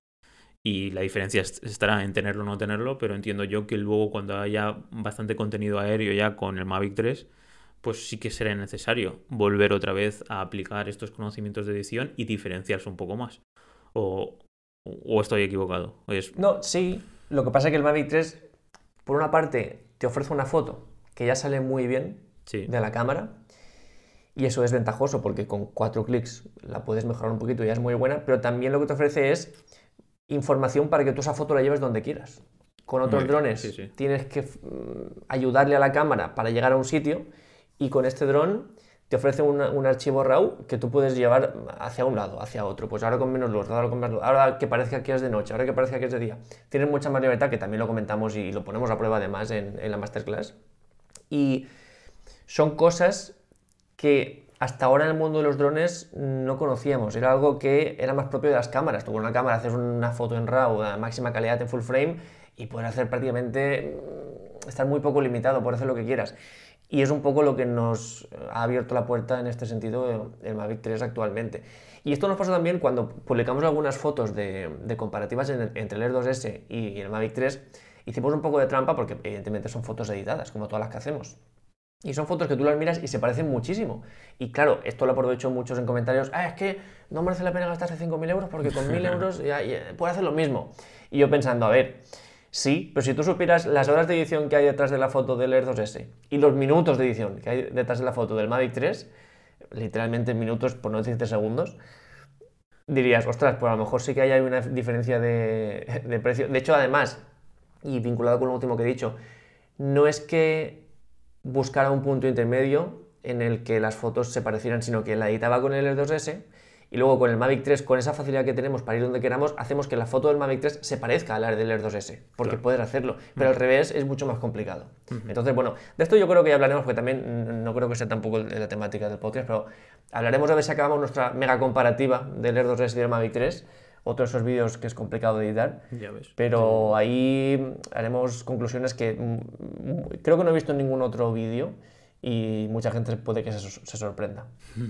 y 0.65 0.91
la 0.91 1.01
diferencia 1.01 1.41
estará 1.41 2.03
en 2.03 2.13
tenerlo 2.13 2.43
o 2.43 2.45
no 2.45 2.57
tenerlo, 2.57 2.97
pero 2.97 3.15
entiendo 3.15 3.43
yo 3.43 3.67
que 3.67 3.77
luego 3.77 4.11
cuando 4.11 4.37
haya 4.37 4.77
bastante 4.91 5.35
contenido 5.35 5.79
aéreo 5.79 6.13
ya 6.13 6.37
con 6.37 6.57
el 6.57 6.65
Mavic 6.65 6.95
3, 6.95 7.27
pues 7.81 8.07
sí 8.07 8.17
que 8.17 8.31
será 8.31 8.55
necesario 8.55 9.19
volver 9.27 9.73
otra 9.73 9.91
vez 9.91 10.23
a 10.29 10.39
aplicar 10.39 10.87
estos 10.87 11.11
conocimientos 11.11 11.67
de 11.67 11.73
edición 11.73 12.13
y 12.15 12.23
diferenciarse 12.23 12.87
un 12.87 12.95
poco 12.95 13.17
más. 13.17 13.41
O, 13.91 14.39
o 14.85 15.21
estoy 15.21 15.43
equivocado. 15.43 15.95
Es... 16.07 16.37
No, 16.37 16.63
sí. 16.63 17.03
Lo 17.29 17.43
que 17.43 17.51
pasa 17.51 17.67
es 17.67 17.71
que 17.73 17.77
el 17.77 17.83
Mavic 17.83 18.07
3, 18.07 18.41
por 19.03 19.17
una 19.17 19.31
parte, 19.31 19.83
te 19.97 20.07
ofrece 20.07 20.31
una 20.31 20.45
foto 20.45 20.87
que 21.13 21.25
ya 21.25 21.35
sale 21.35 21.59
muy 21.59 21.87
bien 21.87 22.21
de 22.51 22.79
la 22.79 22.91
cámara. 22.91 23.33
Y 24.35 24.45
eso 24.45 24.63
es 24.63 24.71
ventajoso 24.71 25.21
porque 25.21 25.45
con 25.45 25.65
cuatro 25.65 26.05
clics 26.05 26.49
la 26.61 26.85
puedes 26.85 27.05
mejorar 27.05 27.31
un 27.31 27.39
poquito 27.39 27.63
y 27.63 27.67
ya 27.67 27.73
es 27.73 27.79
muy 27.79 27.93
buena, 27.93 28.25
pero 28.25 28.41
también 28.41 28.71
lo 28.71 28.79
que 28.79 28.87
te 28.87 28.93
ofrece 28.93 29.31
es 29.31 29.53
información 30.33 30.89
para 30.89 31.03
que 31.03 31.13
tú 31.13 31.21
esa 31.21 31.33
foto 31.33 31.53
la 31.53 31.61
lleves 31.61 31.79
donde 31.79 32.01
quieras. 32.01 32.41
Con 32.85 33.01
otros 33.01 33.27
drones 33.27 33.79
tienes 33.95 34.25
que 34.25 34.41
mm, 34.41 35.23
ayudarle 35.29 35.75
a 35.75 35.79
la 35.79 35.91
cámara 35.91 36.35
para 36.35 36.49
llegar 36.49 36.73
a 36.73 36.75
un 36.75 36.83
sitio 36.83 37.25
y 37.77 37.89
con 37.89 38.05
este 38.05 38.25
dron 38.25 38.73
te 39.07 39.17
ofrece 39.17 39.43
un 39.43 39.85
archivo 39.85 40.23
RAW 40.23 40.65
que 40.65 40.79
tú 40.79 40.89
puedes 40.89 41.15
llevar 41.15 41.53
hacia 41.77 42.03
un 42.03 42.15
lado, 42.15 42.41
hacia 42.41 42.65
otro. 42.65 42.89
Pues 42.89 43.03
ahora 43.03 43.19
con 43.19 43.31
menos 43.31 43.51
luz, 43.51 43.69
ahora 43.69 43.87
con 43.87 43.99
más 43.99 44.09
luz, 44.09 44.21
ahora 44.23 44.57
que 44.57 44.65
parezca 44.65 45.03
que 45.03 45.13
es 45.13 45.21
de 45.21 45.29
noche, 45.29 45.53
ahora 45.53 45.65
que 45.65 45.73
parezca 45.73 45.99
que 45.99 46.05
es 46.05 46.11
de 46.11 46.17
día. 46.17 46.39
Tienes 46.69 46.89
mucha 46.89 47.11
más 47.11 47.21
libertad, 47.21 47.51
que 47.51 47.59
también 47.59 47.79
lo 47.79 47.85
comentamos 47.85 48.35
y 48.35 48.51
lo 48.51 48.63
ponemos 48.63 48.89
a 48.89 48.97
prueba 48.97 49.17
además 49.17 49.51
en, 49.51 49.77
en 49.79 49.91
la 49.91 49.97
masterclass. 49.97 50.55
Y 51.29 51.67
son 52.47 52.75
cosas 52.75 53.35
que 53.97 54.42
hasta 54.59 54.85
ahora 54.85 55.05
en 55.05 55.11
el 55.11 55.17
mundo 55.17 55.39
de 55.39 55.43
los 55.43 55.57
drones 55.57 56.11
no 56.15 56.57
conocíamos. 56.57 57.15
Era 57.15 57.31
algo 57.31 57.59
que 57.59 57.97
era 57.99 58.13
más 58.13 58.27
propio 58.27 58.49
de 58.49 58.55
las 58.55 58.69
cámaras. 58.69 59.03
Tú 59.03 59.11
con 59.11 59.21
una 59.21 59.33
cámara 59.33 59.57
haces 59.57 59.73
una 59.73 60.11
foto 60.11 60.37
en 60.37 60.47
RAW 60.47 60.81
a 60.83 60.97
máxima 60.97 61.33
calidad 61.33 61.61
en 61.61 61.67
full 61.67 61.81
frame 61.81 62.17
y 62.55 62.67
puedes 62.67 62.89
hacer 62.89 63.09
prácticamente 63.09 63.99
mm, 64.63 64.69
estar 64.69 64.85
muy 64.85 64.99
poco 64.99 65.21
limitado, 65.21 65.63
por 65.63 65.73
hacer 65.73 65.87
lo 65.87 65.95
que 65.95 66.05
quieras. 66.05 66.35
Y 66.89 67.01
es 67.01 67.09
un 67.09 67.21
poco 67.21 67.41
lo 67.41 67.55
que 67.55 67.65
nos 67.65 68.27
ha 68.51 68.63
abierto 68.63 68.93
la 68.93 69.05
puerta 69.05 69.39
en 69.39 69.47
este 69.47 69.65
sentido 69.65 70.31
el 70.43 70.55
Mavic 70.55 70.81
3 70.81 71.01
actualmente. 71.01 71.63
Y 72.03 72.13
esto 72.13 72.27
nos 72.27 72.37
pasa 72.37 72.51
también 72.51 72.79
cuando 72.79 73.09
publicamos 73.09 73.63
algunas 73.63 73.97
fotos 73.97 74.35
de, 74.35 74.69
comparativas 74.97 75.49
entre 75.49 75.95
el 75.97 76.03
Air 76.03 76.11
2S 76.11 76.61
y 76.69 76.99
el 76.99 77.09
Mavic 77.09 77.33
3. 77.33 77.61
Hicimos 78.05 78.33
un 78.33 78.41
poco 78.41 78.59
de 78.59 78.67
trampa 78.67 78.95
porque 78.95 79.17
evidentemente 79.23 79.69
son 79.69 79.83
fotos 79.83 80.09
editadas, 80.09 80.51
como 80.51 80.67
todas 80.67 80.81
las 80.81 80.89
que 80.89 80.97
hacemos. 80.97 81.37
Y 82.03 82.13
son 82.13 82.27
fotos 82.27 82.47
que 82.47 82.57
tú 82.57 82.65
las 82.65 82.77
miras 82.77 83.01
y 83.01 83.07
se 83.07 83.17
parecen 83.17 83.49
muchísimo. 83.49 84.03
Y 84.37 84.51
claro, 84.51 84.81
esto 84.83 85.05
lo 85.05 85.13
aprovecho 85.13 85.49
muchos 85.49 85.79
en 85.79 85.85
comentarios. 85.85 86.29
Ah, 86.33 86.47
es 86.47 86.53
que 86.53 86.81
no 87.09 87.23
merece 87.23 87.43
la 87.43 87.53
pena 87.53 87.67
gastarse 87.67 87.97
5.000 87.97 88.29
euros 88.29 88.49
porque 88.49 88.71
con 88.71 88.85
1.000 88.89 89.05
euros 89.13 89.41
ya, 89.41 89.59
puede 89.97 90.11
hacer 90.11 90.23
lo 90.23 90.33
mismo. 90.33 90.71
Y 91.11 91.19
yo 91.19 91.29
pensando, 91.29 91.65
a 91.65 91.69
ver, 91.69 92.01
sí, 92.51 92.91
pero 92.93 93.05
si 93.05 93.13
tú 93.13 93.23
supieras 93.23 93.65
las 93.65 93.87
horas 93.87 94.07
de 94.07 94.17
edición 94.17 94.49
que 94.49 94.57
hay 94.57 94.65
detrás 94.65 94.91
de 94.91 94.97
la 94.97 95.07
foto 95.07 95.37
del 95.37 95.53
Air 95.53 95.65
2S 95.65 96.07
y 96.29 96.37
los 96.39 96.53
minutos 96.53 96.97
de 96.97 97.05
edición 97.05 97.39
que 97.39 97.49
hay 97.49 97.61
detrás 97.63 97.99
de 97.99 98.05
la 98.05 98.11
foto 98.11 98.35
del 98.35 98.49
Mavic 98.49 98.73
3, 98.73 99.09
literalmente 99.71 100.33
minutos, 100.33 100.75
por 100.75 100.91
no 100.91 100.97
decirte 100.97 101.25
segundos, 101.25 101.77
dirías, 102.85 103.25
ostras, 103.25 103.55
pues 103.59 103.71
a 103.71 103.75
lo 103.75 103.83
mejor 103.83 104.01
sí 104.01 104.13
que 104.13 104.23
hay 104.23 104.41
una 104.41 104.59
diferencia 104.59 105.19
de, 105.19 106.01
de 106.05 106.19
precio. 106.19 106.49
De 106.49 106.59
hecho, 106.59 106.75
además, 106.75 107.23
y 107.81 107.99
vinculado 107.99 108.39
con 108.39 108.49
lo 108.49 108.55
último 108.55 108.75
que 108.75 108.83
he 108.83 108.87
dicho, 108.87 109.15
no 109.77 110.07
es 110.07 110.19
que 110.19 110.82
buscar 111.43 111.91
un 111.91 112.01
punto 112.01 112.27
intermedio 112.27 113.01
en 113.21 113.41
el 113.41 113.63
que 113.63 113.79
las 113.79 113.95
fotos 113.95 114.29
se 114.29 114.41
parecieran, 114.41 114.81
sino 114.81 115.03
que 115.03 115.15
la 115.15 115.29
editaba 115.29 115.61
con 115.61 115.73
el 115.73 115.85
R2S 115.97 116.43
y 116.89 116.97
luego 116.97 117.17
con 117.17 117.31
el 117.31 117.37
Mavic 117.37 117.63
3, 117.63 117.81
con 117.81 117.97
esa 117.97 118.13
facilidad 118.13 118.45
que 118.45 118.53
tenemos 118.53 118.83
para 118.83 118.97
ir 118.97 119.03
donde 119.03 119.19
queramos, 119.19 119.55
hacemos 119.57 119.87
que 119.87 119.95
la 119.95 120.05
foto 120.05 120.27
del 120.27 120.37
Mavic 120.37 120.61
3 120.61 120.79
se 120.83 120.97
parezca 120.97 121.35
a 121.35 121.39
la 121.39 121.55
del 121.55 121.71
R2S, 121.71 122.19
porque 122.35 122.57
puedes 122.57 122.79
hacerlo, 122.79 123.17
pero 123.33 123.49
al 123.49 123.55
revés 123.55 123.91
es 123.91 124.05
mucho 124.05 124.27
más 124.27 124.37
complicado. 124.37 124.85
Entonces, 125.27 125.55
bueno, 125.55 125.73
de 125.97 126.03
esto 126.03 126.15
yo 126.17 126.27
creo 126.27 126.43
que 126.43 126.49
ya 126.49 126.55
hablaremos, 126.55 126.83
porque 126.83 126.95
también 126.95 127.63
no 127.63 127.73
creo 127.73 127.89
que 127.89 127.95
sea 127.95 128.07
tampoco 128.07 128.39
la 128.39 128.67
temática 128.67 129.09
del 129.09 129.17
podcast, 129.17 129.47
pero 129.47 129.65
hablaremos 130.11 130.51
a 130.51 130.55
ver 130.55 130.63
si 130.63 130.71
acabamos 130.71 130.99
nuestra 130.99 131.31
mega 131.31 131.57
comparativa 131.57 132.29
del 132.37 132.57
R2S 132.57 132.93
y 132.93 132.99
del 132.99 133.09
Mavic 133.09 133.31
3 133.31 133.65
otro 134.03 134.25
de 134.25 134.29
esos 134.29 134.43
vídeos 134.43 134.77
que 134.77 134.87
es 134.87 134.93
complicado 134.93 135.37
de 135.37 135.47
editar. 135.47 135.83
Ya 135.99 136.11
ves. 136.11 136.29
Pero 136.35 136.95
ahí 136.95 137.75
haremos 137.91 138.43
conclusiones 138.43 138.93
que 138.93 139.15
creo 140.21 140.37
que 140.37 140.43
no 140.43 140.49
he 140.49 140.53
visto 140.53 140.71
en 140.71 140.79
ningún 140.79 141.01
otro 141.01 141.31
vídeo 141.33 141.73
y 142.21 142.67
mucha 142.69 142.89
gente 142.89 143.17
puede 143.17 143.43
que 143.43 143.51
se, 143.51 143.97
sorprenda. 143.97 144.47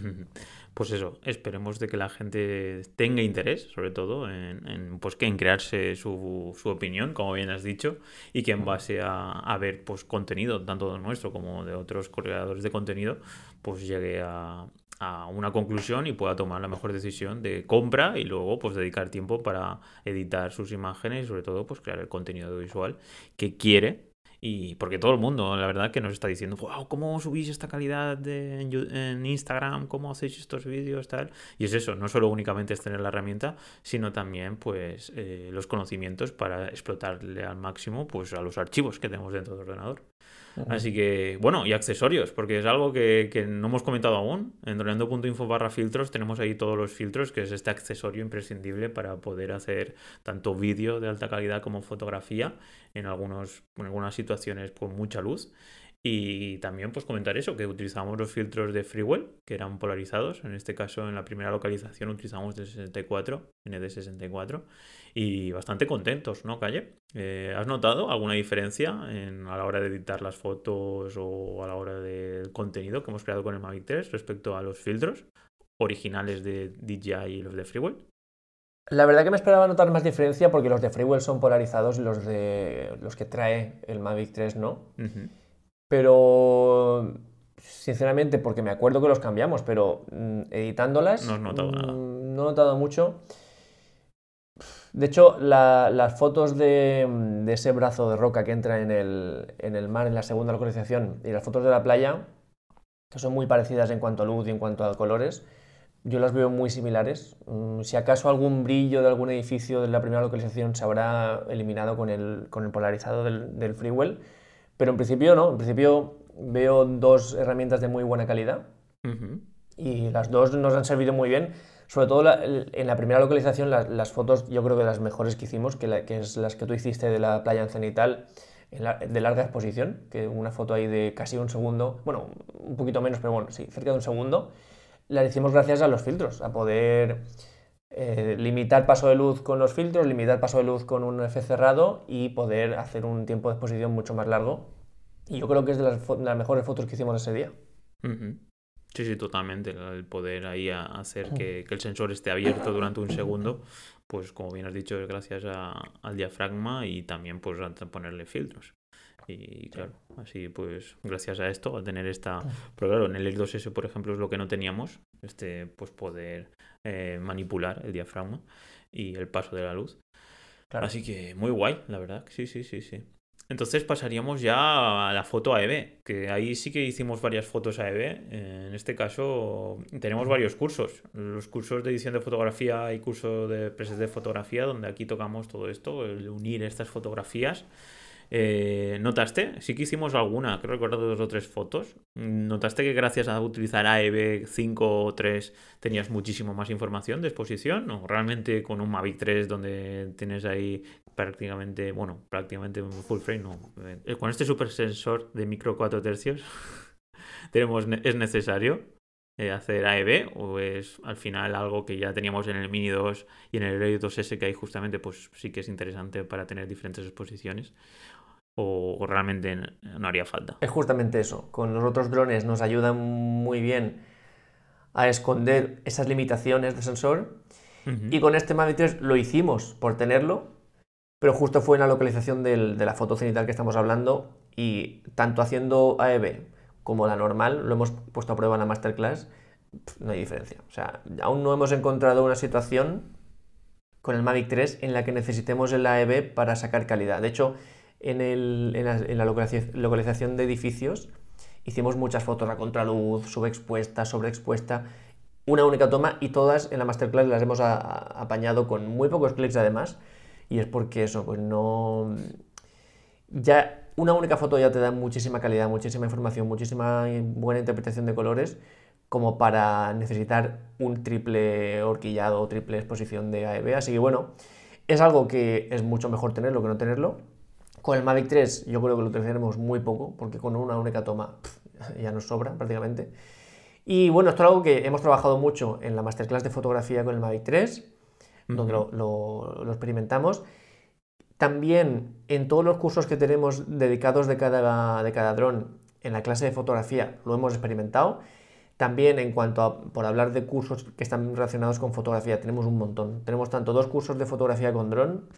Pues 0.73 0.89
eso, 0.89 1.19
esperemos 1.23 1.77
de 1.77 1.87
que 1.87 1.97
la 1.97 2.09
gente 2.09 2.81
tenga 2.95 3.21
interés, 3.21 3.69
sobre 3.75 3.91
todo, 3.91 4.27
en, 4.27 4.97
pues 4.99 5.15
que 5.15 5.27
en 5.27 5.37
crearse 5.37 5.95
su, 5.95 6.57
su, 6.59 6.69
opinión, 6.69 7.13
como 7.13 7.33
bien 7.33 7.51
has 7.51 7.61
dicho, 7.61 7.99
y 8.33 8.41
que 8.41 8.53
en 8.53 8.65
base 8.65 8.99
a, 8.99 9.33
a 9.33 9.57
ver 9.59 9.83
pues 9.83 10.03
contenido, 10.03 10.65
tanto 10.65 10.97
nuestro 10.97 11.31
como 11.31 11.63
de 11.63 11.75
otros 11.75 12.09
creadores 12.09 12.63
de 12.63 12.71
contenido, 12.71 13.19
pues 13.61 13.87
llegue 13.87 14.21
a, 14.23 14.65
a 15.03 15.27
una 15.27 15.51
conclusión 15.51 16.07
y 16.07 16.13
pueda 16.13 16.35
tomar 16.35 16.61
la 16.61 16.67
mejor 16.67 16.93
decisión 16.93 17.41
de 17.41 17.65
compra 17.65 18.17
y 18.17 18.23
luego 18.23 18.59
pues 18.59 18.75
dedicar 18.75 19.09
tiempo 19.09 19.43
para 19.43 19.79
editar 20.05 20.51
sus 20.51 20.71
imágenes 20.71 21.25
y 21.25 21.27
sobre 21.27 21.43
todo 21.43 21.65
pues 21.65 21.81
crear 21.81 21.99
el 21.99 22.07
contenido 22.07 22.47
audiovisual 22.49 22.97
que 23.37 23.57
quiere 23.57 24.13
Y 24.45 24.75
porque 24.75 24.99
todo 24.99 25.13
el 25.13 25.19
mundo, 25.19 25.55
la 25.55 25.65
verdad, 25.67 25.89
que 25.91 26.01
nos 26.01 26.11
está 26.11 26.27
diciendo, 26.27 26.57
wow, 26.57 26.87
¿cómo 26.89 27.17
subís 27.21 27.47
esta 27.47 27.69
calidad 27.69 28.17
de, 28.17 28.59
en, 28.61 29.25
Instagram? 29.25 29.87
¿Cómo 29.87 30.11
hacéis 30.11 30.37
estos 30.37 30.65
vídeos? 30.65 31.07
Tal? 31.07 31.31
Y 31.57 31.63
es 31.65 31.73
eso, 31.73 31.95
no 31.95 32.09
solo 32.09 32.27
únicamente 32.27 32.73
es 32.73 32.81
tener 32.81 32.99
la 32.99 33.07
herramienta, 33.07 33.55
sino 33.83 34.11
también 34.11 34.57
pues 34.57 35.13
eh, 35.15 35.49
los 35.53 35.65
conocimientos 35.67 36.33
para 36.33 36.67
explotarle 36.67 37.43
al 37.45 37.55
máximo 37.55 38.05
pues 38.05 38.33
a 38.33 38.41
los 38.41 38.57
archivos 38.57 38.99
que 38.99 39.07
tenemos 39.07 39.31
dentro 39.31 39.55
del 39.55 39.69
ordenador. 39.69 40.12
Así 40.67 40.93
que, 40.93 41.37
bueno, 41.41 41.65
y 41.65 41.73
accesorios, 41.73 42.31
porque 42.31 42.59
es 42.59 42.65
algo 42.65 42.93
que, 42.93 43.45
no 43.47 43.67
hemos 43.67 43.83
comentado 43.83 44.15
aún. 44.15 44.53
En 44.65 44.77
droneando.info 44.77 45.47
barra 45.47 45.69
filtros 45.69 46.11
tenemos 46.11 46.39
ahí 46.39 46.55
todos 46.55 46.77
los 46.77 46.91
filtros, 46.91 47.31
que 47.31 47.41
es 47.41 47.51
este 47.51 47.71
accesorio 47.71 48.21
imprescindible 48.21 48.89
para 48.89 49.17
poder 49.17 49.51
hacer 49.51 49.95
tanto 50.21 50.55
vídeo 50.55 50.99
de 50.99 51.07
alta 51.07 51.29
calidad 51.29 51.61
como 51.61 51.81
fotografía 51.81 52.55
en, 52.93 53.05
algunos, 53.07 53.63
en 53.77 53.85
algunas 53.85 54.13
situaciones 54.13 54.71
con 54.71 54.95
mucha 54.95 55.21
luz. 55.21 55.51
Y 56.05 56.57
también 56.57 56.91
pues 56.91 57.05
comentar 57.05 57.37
eso, 57.37 57.55
que 57.55 57.65
utilizamos 57.65 58.19
los 58.19 58.29
filtros 58.29 58.73
de 58.73 58.83
Freewell, 58.83 59.29
que 59.45 59.53
eran 59.53 59.79
polarizados. 59.79 60.43
En 60.43 60.53
este 60.53 60.75
caso, 60.75 61.07
en 61.07 61.15
la 61.15 61.23
primera 61.23 61.49
localización 61.49 62.09
utilizamos 62.09 62.55
de 62.55 62.65
64, 62.65 63.49
ND64, 63.65 64.63
y 65.13 65.51
bastante 65.51 65.85
contentos, 65.85 66.43
¿no, 66.43 66.59
Calle? 66.59 66.95
Eh, 67.13 67.53
¿Has 67.55 67.67
notado 67.67 68.09
alguna 68.09 68.33
diferencia 68.33 68.99
en, 69.09 69.47
a 69.47 69.57
la 69.57 69.65
hora 69.65 69.79
de 69.79 69.87
editar 69.87 70.21
las 70.21 70.35
fotos 70.35 71.15
o 71.17 71.63
a 71.63 71.67
la 71.67 71.75
hora 71.75 71.99
del 71.99 72.51
contenido 72.51 73.03
que 73.03 73.11
hemos 73.11 73.23
creado 73.23 73.43
con 73.43 73.53
el 73.53 73.59
Mavic 73.59 73.85
3 73.85 74.11
respecto 74.11 74.57
a 74.57 74.63
los 74.63 74.79
filtros 74.79 75.25
originales 75.79 76.43
de 76.43 76.69
DJI 76.69 77.25
y 77.31 77.41
los 77.43 77.55
de 77.55 77.65
Freewell? 77.65 77.95
La 78.89 79.05
verdad 79.05 79.23
que 79.23 79.31
me 79.31 79.37
esperaba 79.37 79.67
notar 79.67 79.91
más 79.91 80.03
diferencia 80.03 80.51
porque 80.51 80.69
los 80.69 80.81
de 80.81 80.89
Freewell 80.89 81.21
son 81.21 81.39
polarizados 81.39 81.99
y 81.99 82.01
los 82.01 82.25
de 82.25 82.97
los 83.01 83.15
que 83.15 83.25
trae 83.25 83.79
el 83.87 83.99
Mavic 83.99 84.33
3 84.33 84.57
no. 84.57 84.79
Pero, 85.87 87.13
sinceramente, 87.57 88.39
porque 88.39 88.61
me 88.61 88.71
acuerdo 88.71 89.01
que 89.01 89.07
los 89.07 89.19
cambiamos, 89.19 89.61
pero 89.61 90.05
mm, 90.11 90.41
editándolas... 90.51 91.25
No 91.25 91.35
he 91.35 91.39
notado 91.39 91.71
nada. 91.71 91.93
Mm, 91.93 92.35
no 92.35 92.41
he 92.41 92.45
notado 92.45 92.77
mucho. 92.77 93.21
De 94.93 95.07
hecho, 95.07 95.37
las 95.39 96.19
fotos 96.19 96.57
de, 96.57 97.07
ese 97.47 97.71
brazo 97.71 98.09
de 98.09 98.15
roca 98.15 98.43
que 98.43 98.51
entra 98.51 98.79
en 98.79 98.91
el, 98.91 99.53
en 99.57 99.75
el, 99.75 99.89
mar 99.89 100.07
en 100.07 100.15
la 100.15 100.23
segunda 100.23 100.53
localización 100.53 101.19
y 101.23 101.31
las 101.31 101.43
fotos 101.43 101.63
de 101.63 101.71
la 101.71 101.83
playa, 101.83 102.27
que 103.09 103.19
son 103.19 103.33
muy 103.33 103.47
parecidas 103.47 103.89
en 103.89 103.99
cuanto 103.99 104.23
a 104.23 104.25
luz 104.25 104.47
y 104.47 104.51
en 104.51 104.59
cuanto 104.59 104.83
a 104.85 104.93
colores, 104.93 105.45
yo 106.03 106.19
las 106.19 106.33
veo 106.33 106.49
muy 106.49 106.69
similares. 106.69 107.37
Mm, 107.47 107.81
si 107.81 107.95
acaso 107.95 108.29
algún 108.29 108.63
brillo 108.63 109.01
de 109.01 109.07
algún 109.07 109.31
edificio 109.31 109.81
de 109.81 109.87
la 109.87 110.01
primera 110.01 110.21
localización 110.21 110.75
se 110.75 110.83
habrá 110.83 111.43
eliminado 111.49 111.97
con 111.97 112.09
el, 112.09 112.47
con 112.49 112.63
el 112.63 112.71
polarizado 112.71 113.23
del, 113.23 113.57
del 113.59 113.73
Freewell, 113.73 114.19
pero 114.77 114.91
en 114.91 114.97
principio 114.97 115.35
no, 115.35 115.51
en 115.51 115.57
principio 115.57 116.17
veo 116.37 116.85
dos 116.85 117.33
herramientas 117.35 117.81
de 117.81 117.87
muy 117.87 118.03
buena 118.03 118.25
calidad 118.25 118.67
y 119.77 120.09
las 120.09 120.31
dos 120.31 120.53
nos 120.53 120.73
han 120.73 120.85
servido 120.85 121.13
muy 121.13 121.29
bien. 121.29 121.53
Sobre 121.87 122.07
todo 122.07 122.23
en 122.43 122.87
la 122.87 122.95
primera 122.95 123.19
localización, 123.19 123.69
las 123.69 124.11
fotos 124.11 124.49
yo 124.49 124.63
creo 124.63 124.77
que 124.77 124.83
las 124.83 124.99
mejores 124.99 125.35
que 125.35 125.45
hicimos, 125.45 125.75
que, 125.75 126.05
es 126.07 126.37
las 126.37 126.55
que 126.55 126.65
tú 126.65 126.73
hiciste 126.73 127.09
de 127.09 127.19
la 127.19 127.43
playa 127.43 127.61
en 127.61 127.69
cenital, 127.69 128.25
de 128.71 129.21
larga 129.21 129.43
exposición, 129.43 130.07
que 130.09 130.27
una 130.27 130.51
foto 130.51 130.73
ahí 130.73 130.87
de 130.87 131.13
casi 131.15 131.37
un 131.37 131.49
segundo, 131.49 131.99
bueno, 132.05 132.29
un 132.53 132.75
poquito 132.75 133.01
menos, 133.01 133.19
pero 133.19 133.31
bueno, 133.31 133.51
sí, 133.51 133.67
cerca 133.69 133.91
de 133.91 133.97
un 133.97 134.01
segundo, 134.01 134.51
la 135.07 135.23
hicimos 135.23 135.51
gracias 135.51 135.81
a 135.81 135.87
los 135.87 136.01
filtros, 136.01 136.41
a 136.41 136.51
poder 136.51 137.21
eh, 137.95 138.35
limitar 138.39 138.87
paso 138.87 139.07
de 139.07 139.15
luz 139.15 139.41
con 139.41 139.59
los 139.59 139.73
filtros, 139.73 140.07
limitar 140.07 140.39
paso 140.39 140.57
de 140.57 140.63
luz 140.63 140.83
con 140.83 141.03
un 141.03 141.21
F 141.21 141.39
cerrado 141.41 142.03
y 142.07 142.29
poder 142.29 142.73
hacer 142.79 143.05
un 143.05 143.27
tiempo 143.27 143.49
de 143.49 143.55
exposición 143.55 143.91
mucho 143.91 144.15
más 144.15 144.27
largo. 144.27 144.65
Y 145.29 145.39
yo 145.39 145.47
creo 145.47 145.63
que 145.63 145.73
es 145.73 145.77
de 145.77 145.83
las, 145.83 146.37
mejores 146.37 146.65
fotos 146.65 146.87
que 146.87 146.95
hicimos 146.95 147.21
ese 147.21 147.33
día. 147.33 147.51
Sí, 148.95 149.05
sí, 149.05 149.15
totalmente. 149.15 149.71
El 149.71 150.05
poder 150.05 150.45
ahí 150.45 150.69
hacer 150.69 151.33
que, 151.33 151.65
el 151.67 151.79
sensor 151.79 152.11
esté 152.11 152.29
abierto 152.29 152.71
durante 152.71 152.99
un 152.99 153.09
segundo, 153.09 153.63
pues 154.07 154.31
como 154.31 154.51
bien 154.51 154.67
has 154.67 154.73
dicho, 154.73 154.99
es 154.99 155.07
gracias 155.07 155.43
al 155.45 156.15
diafragma 156.15 156.85
y 156.85 157.01
también 157.03 157.39
pues 157.39 157.59
a 157.59 157.73
ponerle 157.87 158.25
filtros. 158.25 158.73
Y 159.27 159.69
claro, 159.69 159.93
así 160.17 160.49
pues 160.49 160.97
gracias 161.01 161.39
a 161.39 161.47
esto, 161.47 161.77
al 161.77 161.83
tener 161.83 162.05
esta... 162.05 162.41
Pero 162.75 162.91
claro, 162.91 163.05
en 163.05 163.15
el 163.15 163.25
X2S, 163.33 163.71
por 163.71 163.85
ejemplo, 163.85 164.13
es 164.13 164.19
lo 164.19 164.29
que 164.29 164.37
no 164.37 164.47
teníamos, 164.47 164.99
este 165.21 165.65
pues 165.65 165.91
poder 165.91 166.51
eh, 166.83 167.19
manipular 167.21 167.81
el 167.85 167.93
diafragma 167.93 168.41
y 168.91 169.15
el 169.15 169.27
paso 169.27 169.55
de 169.55 169.63
la 169.63 169.73
luz. 169.73 169.97
Así 170.71 171.03
que 171.03 171.35
muy 171.35 171.51
guay, 171.51 171.83
la 171.87 171.99
verdad. 171.99 172.25
Sí, 172.29 172.47
sí, 172.47 172.63
sí, 172.63 172.81
sí. 172.81 173.03
Entonces 173.53 173.83
pasaríamos 173.83 174.41
ya 174.41 175.09
a 175.09 175.13
la 175.13 175.23
foto 175.23 175.53
AEB, 175.53 176.01
que 176.03 176.27
ahí 176.29 176.55
sí 176.55 176.71
que 176.71 176.83
hicimos 176.83 177.21
varias 177.21 177.45
fotos 177.45 177.77
AEB. 177.77 178.01
Eh, 178.01 178.65
en 178.69 178.73
este 178.73 178.95
caso 178.95 179.77
tenemos 180.01 180.27
varios 180.27 180.55
cursos. 180.55 181.03
Los 181.13 181.47
cursos 181.47 181.83
de 181.83 181.91
edición 181.91 182.15
de 182.15 182.19
fotografía 182.19 182.91
y 182.95 182.99
curso 182.99 183.47
de 183.47 183.69
presets 183.69 183.99
de 183.99 184.07
fotografía, 184.07 184.65
donde 184.65 184.87
aquí 184.87 185.05
tocamos 185.05 185.47
todo 185.47 185.69
esto, 185.69 186.03
el 186.03 186.27
unir 186.29 186.63
estas 186.63 186.89
fotografías 186.89 187.65
eh, 188.35 188.97
¿Notaste? 188.99 189.61
Sí 189.61 189.75
que 189.75 189.83
hicimos 189.83 190.15
alguna, 190.15 190.59
creo 190.59 190.73
recordar 190.73 190.99
dos 190.99 191.19
o 191.19 191.27
tres 191.27 191.47
fotos. 191.47 191.95
¿Notaste 192.15 192.83
que 192.83 192.93
gracias 192.93 193.27
a 193.27 193.39
utilizar 193.39 193.85
AEB 193.85 194.47
5 194.47 195.03
o 195.05 195.13
3 195.13 195.53
tenías 195.79 196.09
muchísimo 196.09 196.55
más 196.55 196.71
información 196.71 197.21
de 197.21 197.27
exposición? 197.27 197.91
¿O 197.91 198.07
realmente 198.07 198.63
con 198.63 198.81
un 198.81 198.89
Mavic 198.89 199.17
3 199.17 199.47
donde 199.47 200.13
tienes 200.17 200.45
ahí 200.45 200.83
prácticamente, 201.15 201.91
bueno, 201.91 202.21
prácticamente 202.29 202.81
un 202.81 202.91
full 202.91 203.19
frame? 203.19 203.43
No. 203.43 203.59
Eh, 204.05 204.15
con 204.15 204.29
este 204.29 204.45
super 204.45 204.69
sensor 204.69 205.31
de 205.33 205.45
micro 205.45 205.77
4 205.77 206.01
tercios, 206.01 206.43
tenemos, 207.51 207.87
¿es 208.03 208.15
necesario 208.15 208.81
eh, 209.37 209.51
hacer 209.51 209.85
AEB 209.85 210.31
o 210.35 210.59
es 210.59 211.01
al 211.03 211.17
final 211.17 211.55
algo 211.55 211.85
que 211.85 211.97
ya 211.97 212.13
teníamos 212.13 212.47
en 212.47 212.57
el 212.57 212.69
Mini 212.69 212.89
2 212.89 213.25
y 213.51 213.57
en 213.57 213.63
el 213.63 213.79
Rey 213.79 213.97
2S 213.97 214.37
que 214.37 214.45
hay 214.45 214.53
justamente 214.53 214.99
pues 214.99 215.31
sí 215.33 215.51
que 215.51 215.61
es 215.61 215.69
interesante 215.69 216.23
para 216.23 216.45
tener 216.45 216.67
diferentes 216.67 217.03
exposiciones 217.03 217.73
o, 218.55 219.05
realmente 219.07 219.55
no 219.55 220.07
haría 220.07 220.25
falta. 220.25 220.57
Es 220.61 220.69
justamente 220.69 221.19
eso. 221.19 221.49
Con 221.51 221.73
los 221.73 221.83
otros 221.83 222.11
drones 222.11 222.45
nos 222.45 222.61
ayudan 222.61 222.97
muy 222.97 223.61
bien 223.61 224.05
a 224.93 225.07
esconder 225.07 225.81
esas 225.85 226.07
limitaciones 226.07 226.75
de 226.75 226.81
sensor. 226.81 227.41
Y 228.11 228.21
con 228.21 228.33
este 228.35 228.53
Mavic 228.53 228.77
3 228.77 229.01
lo 229.01 229.17
hicimos 229.17 229.75
por 229.77 229.97
tenerlo, 229.97 230.52
pero 231.23 231.31
justo 231.31 231.61
fue 231.61 231.77
en 231.77 231.79
la 231.79 231.87
localización 231.87 232.43
de 232.43 232.75
la 232.75 232.95
foto 232.95 233.15
cenital 233.15 233.45
que 233.45 233.51
estamos 233.51 233.77
hablando 233.77 234.35
y 234.57 235.03
tanto 235.15 235.41
haciendo 235.41 235.95
AEB 235.97 236.49
como 236.83 237.07
la 237.07 237.15
normal, 237.15 237.65
lo 237.65 237.75
hemos 237.75 237.91
puesto 237.91 238.33
a 238.33 238.35
prueba 238.35 238.55
en 238.55 238.59
la 238.59 238.65
masterclass, 238.65 239.29
no 240.01 240.11
hay 240.11 240.19
diferencia. 240.19 240.57
O 240.67 240.71
sea, 240.73 241.01
aún 241.21 241.41
no 241.41 241.53
hemos 241.53 241.71
encontrado 241.71 242.25
una 242.25 242.35
situación 242.35 243.03
con 244.01 244.17
el 244.17 244.21
Mavic 244.21 244.49
3 244.49 244.79
en 244.81 244.91
la 244.91 245.05
que 245.05 245.13
necesitemos 245.13 245.71
el 245.71 245.85
AEB 245.85 246.33
para 246.33 246.57
sacar 246.57 246.87
calidad. 246.87 247.21
De 247.21 247.29
hecho, 247.29 247.55
en, 248.01 248.73
la, 248.83 249.23
localización 249.23 250.35
de 250.35 250.43
edificios 250.43 251.07
hicimos 251.63 251.95
muchas 251.95 252.25
fotos 252.25 252.49
a 252.49 252.57
contraluz, 252.57 253.27
subexpuesta, 253.27 254.03
sobreexpuesta, 254.03 254.87
una 255.45 255.63
única 255.63 255.89
toma 255.89 256.17
y 256.19 256.29
todas 256.33 256.69
en 256.73 256.79
la 256.79 256.85
masterclass 256.85 257.27
las 257.27 257.41
hemos 257.41 257.61
apañado 257.61 258.67
con 258.67 258.89
muy 258.89 259.07
pocos 259.07 259.31
clics 259.31 259.55
además. 259.55 259.97
Y 260.49 260.59
es 260.59 260.67
porque 260.67 261.03
eso, 261.03 261.25
pues 261.25 261.39
no... 261.39 262.15
Ya 263.29 263.89
una 263.95 264.13
única 264.13 264.37
foto 264.37 264.57
ya 264.57 264.71
te 264.71 264.79
da 264.79 264.91
muchísima 264.91 265.39
calidad, 265.39 265.69
muchísima 265.69 266.05
información, 266.05 266.47
muchísima 266.47 267.07
buena 267.21 267.59
interpretación 267.59 268.05
de 268.05 268.15
colores 268.15 268.57
como 269.09 269.37
para 269.37 269.93
necesitar 269.93 270.61
un 270.79 271.03
triple 271.03 271.83
horquillado 271.83 272.41
o 272.41 272.47
triple 272.47 272.77
exposición 272.79 273.29
de 273.29 273.45
AEB. 273.45 273.75
Así 273.75 273.91
que 273.91 273.99
bueno, 273.99 274.31
es 274.87 275.01
algo 275.01 275.27
que 275.27 275.67
es 275.71 275.83
mucho 275.83 276.09
mejor 276.09 276.33
tenerlo 276.33 276.63
que 276.63 276.67
no 276.67 276.77
tenerlo. 276.77 277.17
Con 277.83 277.97
el 277.97 278.03
Mavic 278.03 278.27
3 278.27 278.65
yo 278.65 278.81
creo 278.81 278.95
que 278.95 279.03
lo 279.03 279.09
utilizaremos 279.09 279.57
muy 279.57 279.81
poco, 279.81 280.15
porque 280.17 280.39
con 280.39 280.55
una 280.55 280.79
única 280.79 281.03
toma 281.03 281.35
ya 282.01 282.11
nos 282.11 282.27
sobra 282.27 282.53
prácticamente. 282.53 283.11
Y 283.85 284.09
bueno, 284.09 284.31
esto 284.31 284.43
es 284.43 284.49
algo 284.49 284.63
que 284.63 284.87
hemos 284.87 285.01
trabajado 285.01 285.37
mucho 285.37 285.77
en 285.83 285.95
la 285.95 286.01
masterclass 286.01 286.43
de 286.43 286.49
fotografía 286.49 287.03
con 287.03 287.13
el 287.13 287.19
Mavic 287.19 287.43
3, 287.43 287.92
donde 288.47 288.73
lo, 288.73 289.63
experimentamos. 289.67 290.43
También 291.37 292.15
en 292.27 292.47
todos 292.47 292.63
los 292.63 292.77
cursos 292.77 293.05
que 293.05 293.17
tenemos 293.17 293.77
dedicados 293.79 294.27
de 294.27 294.37
cada, 294.37 295.03
de 295.03 295.11
cada 295.11 295.33
dron 295.33 295.77
en 296.01 296.13
la 296.13 296.21
clase 296.21 296.45
de 296.45 296.51
fotografía 296.51 297.19
lo 297.25 297.33
hemos 297.33 297.53
experimentado. 297.53 298.19
También 298.77 299.19
en 299.19 299.33
cuanto 299.33 299.61
a, 299.61 299.81
por 299.81 300.05
hablar 300.05 300.31
de 300.31 300.45
cursos 300.45 300.83
que 300.83 301.03
están 301.03 301.35
relacionados 301.35 301.79
con 301.79 301.93
fotografía, 301.93 302.41
tenemos 302.41 302.65
un 302.65 302.77
montón. 302.77 303.23
Tenemos 303.23 303.49
tanto 303.49 303.71
dos 303.73 303.87
cursos 303.87 304.17
de 304.17 304.25
fotografía 304.25 304.73
con 304.73 304.89
dron 304.89 305.29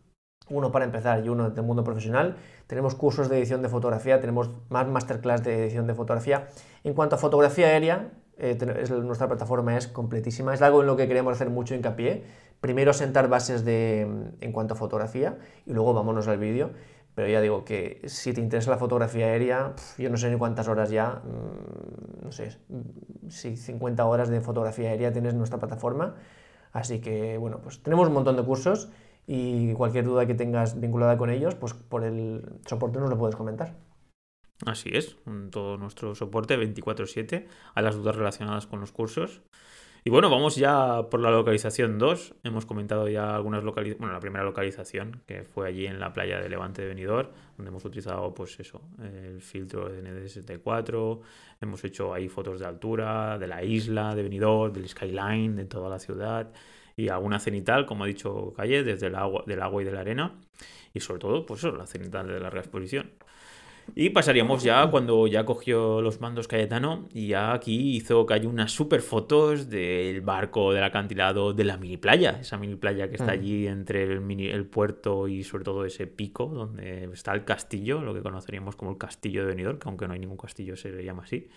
uno 0.50 0.72
para 0.72 0.86
empezar 0.86 1.26
y 1.26 1.30
uno 1.30 1.50
del 1.50 1.66
mundo 1.66 1.84
profesional. 1.84 2.38
Tenemos 2.68 2.96
cursos 2.96 3.30
de 3.30 3.38
edición 3.38 3.62
de 3.62 3.70
fotografía, 3.70 4.22
tenemos 4.22 4.50
más 4.70 4.88
masterclass 4.88 5.44
de 5.44 5.64
edición 5.64 5.88
de 5.88 5.96
fotografía. 5.96 6.48
En 6.84 6.94
cuanto 6.94 7.16
a 7.16 7.18
fotografía 7.18 7.68
aérea, 7.68 8.12
eh, 8.38 8.58
nuestra 9.04 9.28
plataforma 9.28 9.78
es 9.78 9.88
completísima, 9.88 10.54
es 10.54 10.62
algo 10.62 10.82
en 10.82 10.88
lo 10.88 10.98
que 10.98 11.08
queremos 11.08 11.34
hacer 11.34 11.50
mucho 11.50 11.76
hincapié. 11.76 12.24
Primero 12.60 12.94
sentar 12.94 13.30
bases 13.30 13.64
de, 13.64 14.02
en 14.42 14.52
cuanto 14.52 14.74
a 14.74 14.78
fotografía 14.78 15.38
y 15.66 15.74
luego 15.74 15.94
vámonos 15.94 16.28
al 16.28 16.38
vídeo. 16.38 16.72
pero 17.16 17.30
ya 17.30 17.40
digo 17.40 17.64
que 17.64 18.02
si 18.08 18.34
te 18.34 18.42
interesa 18.42 18.72
la 18.72 18.78
fotografía 18.78 19.28
aérea, 19.28 19.74
yo 19.98 20.10
no 20.10 20.18
sé 20.18 20.30
ni 20.30 20.38
cuántas 20.38 20.68
horas 20.68 20.90
ya, 20.90 21.22
mm, 21.24 22.26
no 22.26 22.32
sé, 22.34 22.58
si 23.30 23.56
50 23.56 24.06
horas 24.06 24.28
de 24.30 24.42
fotografía 24.42 24.90
aérea 24.90 25.14
tienes 25.14 25.32
en 25.32 25.38
nuestra 25.38 25.60
plataforma. 25.60 26.16
Así 26.74 27.00
que, 27.00 27.38
bueno, 27.38 27.60
pues 27.62 27.82
tenemos 27.84 28.08
un 28.10 28.14
montón 28.16 28.36
de 28.36 28.44
cursos 28.44 28.90
y 29.28 29.74
cualquier 29.74 30.06
duda 30.06 30.26
que 30.26 30.36
tengas 30.36 30.80
vinculada 30.80 31.18
con 31.18 31.30
ellos, 31.30 31.56
pues 31.56 31.74
por 31.74 32.04
el 32.04 32.44
soporte 32.66 33.00
nos 33.00 33.10
lo 33.10 33.18
puedes 33.18 33.36
comentar. 33.38 33.76
Así 34.66 34.90
es, 34.94 35.18
todo 35.52 35.78
nuestro 35.78 36.16
soporte 36.16 36.58
24/7 36.58 37.48
a 37.74 37.82
las 37.82 37.96
dudas 37.96 38.16
relacionadas 38.16 38.68
con 38.68 38.80
los 38.80 38.92
cursos. 38.92 39.42
Y 40.08 40.12
bueno, 40.12 40.30
vamos 40.30 40.56
ya 40.56 41.10
por 41.10 41.20
la 41.20 41.32
localización 41.32 41.98
2. 41.98 42.36
Hemos 42.44 42.68
comentado 42.68 43.10
ya 43.10 43.36
algunas 43.36 43.64
localizaciones. 43.64 44.00
Bueno, 44.00 44.14
la 44.14 44.20
primera 44.20 44.44
localización, 44.44 45.24
que 45.26 45.44
fue 45.44 45.68
allí 45.68 45.88
en 45.88 46.00
la 46.00 46.14
playa 46.14 46.40
de 46.40 46.48
Levante 46.48 46.84
de 46.84 46.90
Benidorm, 46.90 47.30
donde 47.58 47.70
hemos 47.70 47.84
utilizado, 47.86 48.32
pues 48.36 48.60
eso, 48.60 48.84
el 49.02 49.42
filtro 49.42 49.90
de 49.90 50.04
ND64. 50.04 51.22
Hemos 51.60 51.84
hecho 51.84 52.14
ahí 52.14 52.30
fotos 52.30 52.60
de 52.60 52.68
altura, 52.68 53.40
de 53.40 53.48
la 53.48 53.64
isla 53.64 54.14
de 54.14 54.22
Benidorm, 54.22 54.74
del 54.74 54.88
skyline, 54.88 55.56
de 55.56 55.66
toda 55.66 55.90
la 55.90 55.98
ciudad. 55.98 56.54
Y 56.96 57.10
alguna 57.10 57.40
cenital, 57.40 57.88
como 57.88 58.04
ha 58.04 58.08
dicho 58.08 58.54
Calle, 58.56 58.84
desde 58.84 59.08
el 59.08 59.16
agua, 59.16 59.44
del 59.48 59.62
agua 59.64 59.82
y 59.82 59.86
de 59.86 59.92
la 59.92 60.02
arena. 60.02 60.36
Y 60.94 61.00
sobre 61.00 61.20
todo, 61.20 61.48
pues 61.48 61.62
eso, 61.62 61.76
la 61.76 61.88
cenital 61.88 62.28
de 62.28 62.40
larga 62.40 62.60
exposición. 62.60 63.10
Y 63.94 64.10
pasaríamos 64.10 64.64
ya 64.64 64.88
cuando 64.88 65.28
ya 65.28 65.46
cogió 65.46 66.02
los 66.02 66.20
mandos 66.20 66.48
Cayetano 66.48 67.08
y 67.14 67.28
ya 67.28 67.54
aquí 67.54 67.96
hizo 67.96 68.26
que 68.26 68.34
hay 68.34 68.46
unas 68.46 68.72
super 68.72 69.02
fotos 69.02 69.70
del 69.70 70.22
barco, 70.22 70.74
del 70.74 70.84
acantilado, 70.84 71.54
de 71.54 71.64
la 71.64 71.78
mini 71.78 71.98
playa, 71.98 72.40
esa 72.42 72.58
mini 72.58 72.76
playa 72.76 73.10
que 73.10 73.16
está 73.16 73.28
mm. 73.28 73.40
allí 73.40 73.68
entre 73.68 74.04
el, 74.04 74.22
mini, 74.22 74.48
el 74.48 74.66
puerto 74.66 75.28
y 75.28 75.44
sobre 75.44 75.64
todo 75.64 75.86
ese 75.86 76.08
pico 76.08 76.48
donde 76.48 77.06
está 77.14 77.34
el 77.34 77.46
castillo, 77.46 78.02
lo 78.02 78.14
que 78.14 78.22
conoceríamos 78.22 78.76
como 78.76 78.92
el 78.92 78.98
castillo 78.98 79.42
de 79.42 79.48
Benidorm, 79.50 79.78
que 79.78 79.88
aunque 79.88 80.08
no 80.08 80.14
hay 80.14 80.20
ningún 80.20 80.38
castillo 80.38 80.76
se 80.76 80.90
le 80.90 81.04
llama 81.04 81.24
así. 81.24 81.48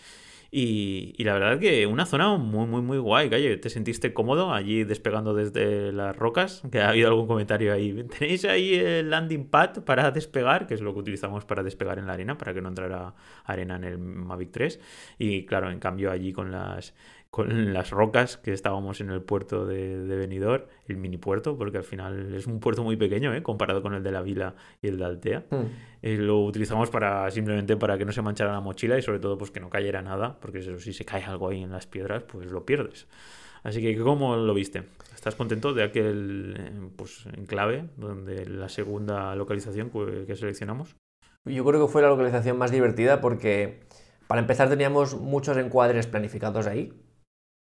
Y, 0.50 1.14
y, 1.18 1.24
la 1.24 1.34
verdad 1.34 1.58
que 1.58 1.86
una 1.86 2.06
zona 2.06 2.34
muy, 2.38 2.66
muy, 2.66 2.80
muy 2.80 2.96
guay, 2.96 3.28
Calle. 3.28 3.58
¿Te 3.58 3.68
sentiste 3.68 4.14
cómodo 4.14 4.54
allí 4.54 4.82
despegando 4.82 5.34
desde 5.34 5.92
las 5.92 6.16
rocas? 6.16 6.62
Que 6.72 6.80
ha 6.80 6.88
habido 6.88 7.08
algún 7.08 7.26
comentario 7.26 7.70
ahí. 7.70 8.04
¿Tenéis 8.18 8.46
ahí 8.46 8.74
el 8.74 9.10
landing 9.10 9.50
pad 9.50 9.84
para 9.84 10.10
despegar? 10.10 10.66
Que 10.66 10.72
es 10.72 10.80
lo 10.80 10.94
que 10.94 11.00
utilizamos 11.00 11.44
para 11.44 11.62
despegar 11.62 11.98
en 11.98 12.06
la 12.06 12.14
arena, 12.14 12.38
para 12.38 12.54
que 12.54 12.62
no 12.62 12.70
entrara 12.70 13.14
arena 13.44 13.76
en 13.76 13.84
el 13.84 13.98
Mavic 13.98 14.50
3. 14.52 14.80
Y 15.18 15.44
claro, 15.44 15.70
en 15.70 15.80
cambio 15.80 16.10
allí 16.10 16.32
con 16.32 16.50
las 16.50 16.94
con 17.30 17.74
las 17.74 17.90
rocas 17.90 18.38
que 18.38 18.52
estábamos 18.52 19.00
en 19.00 19.10
el 19.10 19.20
puerto 19.20 19.66
de, 19.66 19.98
de 19.98 20.16
Benidorm, 20.16 20.64
el 20.86 20.96
mini 20.96 21.18
puerto, 21.18 21.58
porque 21.58 21.78
al 21.78 21.84
final 21.84 22.34
es 22.34 22.46
un 22.46 22.58
puerto 22.58 22.82
muy 22.82 22.96
pequeño, 22.96 23.34
¿eh? 23.34 23.42
comparado 23.42 23.82
con 23.82 23.94
el 23.94 24.02
de 24.02 24.12
la 24.12 24.22
Vila 24.22 24.54
y 24.80 24.88
el 24.88 24.98
de 24.98 25.04
Altea. 25.04 25.44
Mm. 25.50 25.56
Eh, 26.02 26.16
lo 26.16 26.40
utilizamos 26.40 26.88
para 26.90 27.30
simplemente 27.30 27.76
para 27.76 27.98
que 27.98 28.06
no 28.06 28.12
se 28.12 28.22
manchara 28.22 28.52
la 28.52 28.60
mochila 28.60 28.96
y 28.96 29.02
sobre 29.02 29.18
todo 29.18 29.36
pues 29.36 29.50
que 29.50 29.60
no 29.60 29.68
cayera 29.68 30.00
nada, 30.00 30.38
porque 30.40 30.60
eso, 30.60 30.78
si 30.78 30.92
se 30.92 31.04
cae 31.04 31.22
algo 31.24 31.48
ahí 31.50 31.62
en 31.62 31.70
las 31.70 31.86
piedras, 31.86 32.22
pues 32.22 32.50
lo 32.50 32.64
pierdes. 32.64 33.06
Así 33.62 33.82
que, 33.82 33.98
¿cómo 33.98 34.36
lo 34.36 34.54
viste? 34.54 34.84
¿Estás 35.14 35.34
contento 35.34 35.74
de 35.74 35.82
aquel 35.82 36.54
eh, 36.58 36.90
pues, 36.96 37.26
enclave, 37.36 37.84
donde 37.96 38.46
la 38.46 38.68
segunda 38.70 39.34
localización 39.34 39.90
que 39.90 40.34
seleccionamos? 40.34 40.96
Yo 41.44 41.64
creo 41.64 41.86
que 41.86 41.92
fue 41.92 42.00
la 42.00 42.08
localización 42.08 42.56
más 42.56 42.70
divertida 42.70 43.20
porque, 43.20 43.80
para 44.28 44.40
empezar, 44.40 44.68
teníamos 44.68 45.18
muchos 45.18 45.56
encuadres 45.56 46.06
planificados 46.06 46.66
ahí 46.66 46.92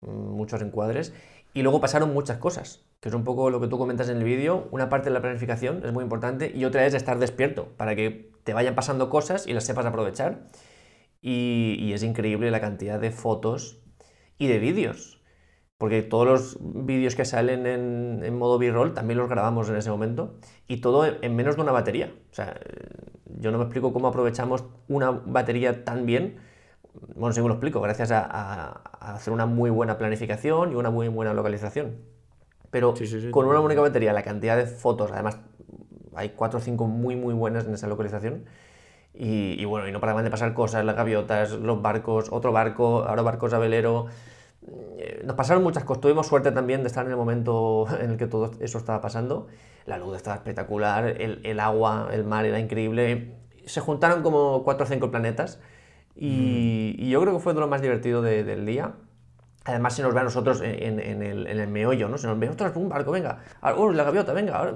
muchos 0.01 0.61
encuadres, 0.61 1.13
y 1.53 1.63
luego 1.63 1.81
pasaron 1.81 2.13
muchas 2.13 2.37
cosas, 2.37 2.85
que 2.99 3.09
es 3.09 3.15
un 3.15 3.23
poco 3.23 3.49
lo 3.49 3.59
que 3.59 3.67
tú 3.67 3.77
comentas 3.77 4.09
en 4.09 4.17
el 4.17 4.23
vídeo. 4.23 4.67
Una 4.71 4.89
parte 4.89 5.09
de 5.09 5.13
la 5.13 5.21
planificación 5.21 5.83
es 5.85 5.91
muy 5.91 6.03
importante 6.03 6.51
y 6.55 6.65
otra 6.65 6.85
es 6.85 6.93
estar 6.93 7.19
despierto 7.19 7.67
para 7.77 7.95
que 7.95 8.31
te 8.43 8.53
vayan 8.53 8.75
pasando 8.75 9.09
cosas 9.09 9.47
y 9.47 9.53
las 9.53 9.65
sepas 9.65 9.85
aprovechar. 9.85 10.47
Y, 11.21 11.91
es 11.93 12.03
increíble 12.03 12.49
la 12.51 12.61
cantidad 12.61 12.99
de 12.99 13.11
fotos 13.11 13.79
y 14.37 14.47
de 14.47 14.59
vídeos, 14.59 15.21
porque 15.77 16.01
todos 16.01 16.25
los 16.25 16.57
vídeos 16.61 17.15
que 17.15 17.25
salen 17.25 17.67
en, 17.67 18.21
en 18.23 18.37
modo 18.37 18.57
B-roll 18.57 18.93
también 18.93 19.19
los 19.19 19.29
grabamos 19.29 19.69
en 19.69 19.75
ese 19.75 19.91
momento 19.91 20.39
y 20.67 20.77
todo 20.77 21.05
en 21.05 21.35
menos 21.35 21.57
de 21.57 21.61
una 21.61 21.71
batería. 21.73 22.13
O 22.31 22.33
sea, 22.33 22.59
yo 23.25 23.51
no 23.51 23.57
me 23.57 23.65
explico 23.65 23.93
cómo 23.93 24.07
aprovechamos 24.07 24.63
una 24.87 25.11
batería 25.11 25.83
tan 25.83 26.05
bien 26.05 26.39
bueno, 26.93 27.36
me 27.36 27.47
lo 27.47 27.54
explico, 27.54 27.82
gracias 27.82 28.12
a, 28.12 28.82
hacer 28.99 29.34
una 29.34 29.45
muy 29.45 29.69
buena 29.69 29.97
planificación 29.97 30.71
y 30.71 30.75
una 30.75 30.89
muy 30.89 31.08
buena 31.08 31.34
localización. 31.34 31.97
Pero 32.69 32.93
con 33.32 33.47
una 33.47 33.60
única 33.60 33.82
batería, 33.82 34.13
la 34.13 34.23
cantidad 34.23 34.58
de 34.58 34.65
fotos, 34.65 35.12
además 35.12 35.39
hay 36.15 36.30
cuatro 36.30 36.60
o 36.60 36.62
cinco 36.62 36.88
muy 36.88 37.15
muy 37.15 37.34
buenas 37.34 37.65
en 37.65 37.73
esa 37.73 37.88
localización. 37.88 38.45
Y, 39.13 39.65
bueno, 39.65 39.88
y 39.89 39.91
no 39.91 39.99
paraban 39.99 40.23
de 40.23 40.32
pasar 40.32 40.54
cosas, 40.54 40.86
las 40.86 40.95
gaviotas, 40.95 41.51
los 41.51 41.82
barcos, 41.82 42.30
otro 42.32 42.54
barco, 42.54 43.04
ahora 43.04 43.21
barcos 43.21 43.54
a 43.54 43.60
velero. 43.60 44.06
Eh, 44.65 45.21
nos 45.25 45.36
pasaron 45.36 45.63
muchas 45.63 45.84
cosas. 45.84 46.01
Tuvimos 46.01 46.27
suerte 46.27 46.51
también 46.51 46.82
de 46.82 46.88
estar 46.88 47.06
en 47.06 47.12
el 47.12 47.17
momento 47.17 47.88
en 47.99 48.12
el 48.12 48.17
que 48.17 48.27
todo 48.27 48.51
eso 48.62 48.77
estaba 48.77 49.01
pasando. 49.01 49.47
La 49.86 49.97
luz 49.97 50.15
estaba 50.15 50.38
espectacular, 50.38 51.06
el, 51.06 51.41
el 51.43 51.60
agua, 51.60 52.10
el 52.13 52.23
mar 52.23 52.45
era 52.45 52.60
increíble. 52.60 53.36
Se 53.65 53.82
juntaron 53.82 54.23
como 54.23 54.63
cuatro 54.63 54.86
o 54.86 54.88
cinco 54.88 55.12
planetas 55.12 55.60
y, 56.15 57.10
yo 57.10 57.21
creo 57.21 57.34
que 57.34 57.39
fue 57.39 57.54
de 57.54 57.60
lo 57.60 57.67
más 57.67 57.82
divertido 57.82 58.21
del 58.21 58.65
día. 58.65 58.93
Además, 59.63 59.95
se 59.95 60.02
nos 60.02 60.13
ve 60.13 60.21
a 60.21 60.24
nosotros 60.24 60.62
en, 60.63 61.00
el, 61.00 61.67
meollo, 61.67 62.10
¿no? 62.10 62.17
Se 62.17 62.28
nos 62.28 62.39
ve, 62.39 62.50
otro 62.50 62.71
un 62.76 62.89
barco, 62.89 63.12
venga! 63.12 63.43
¡Uh, 63.78 63.91
la 63.91 64.04
gaviota, 64.04 64.34
venga! 64.34 64.74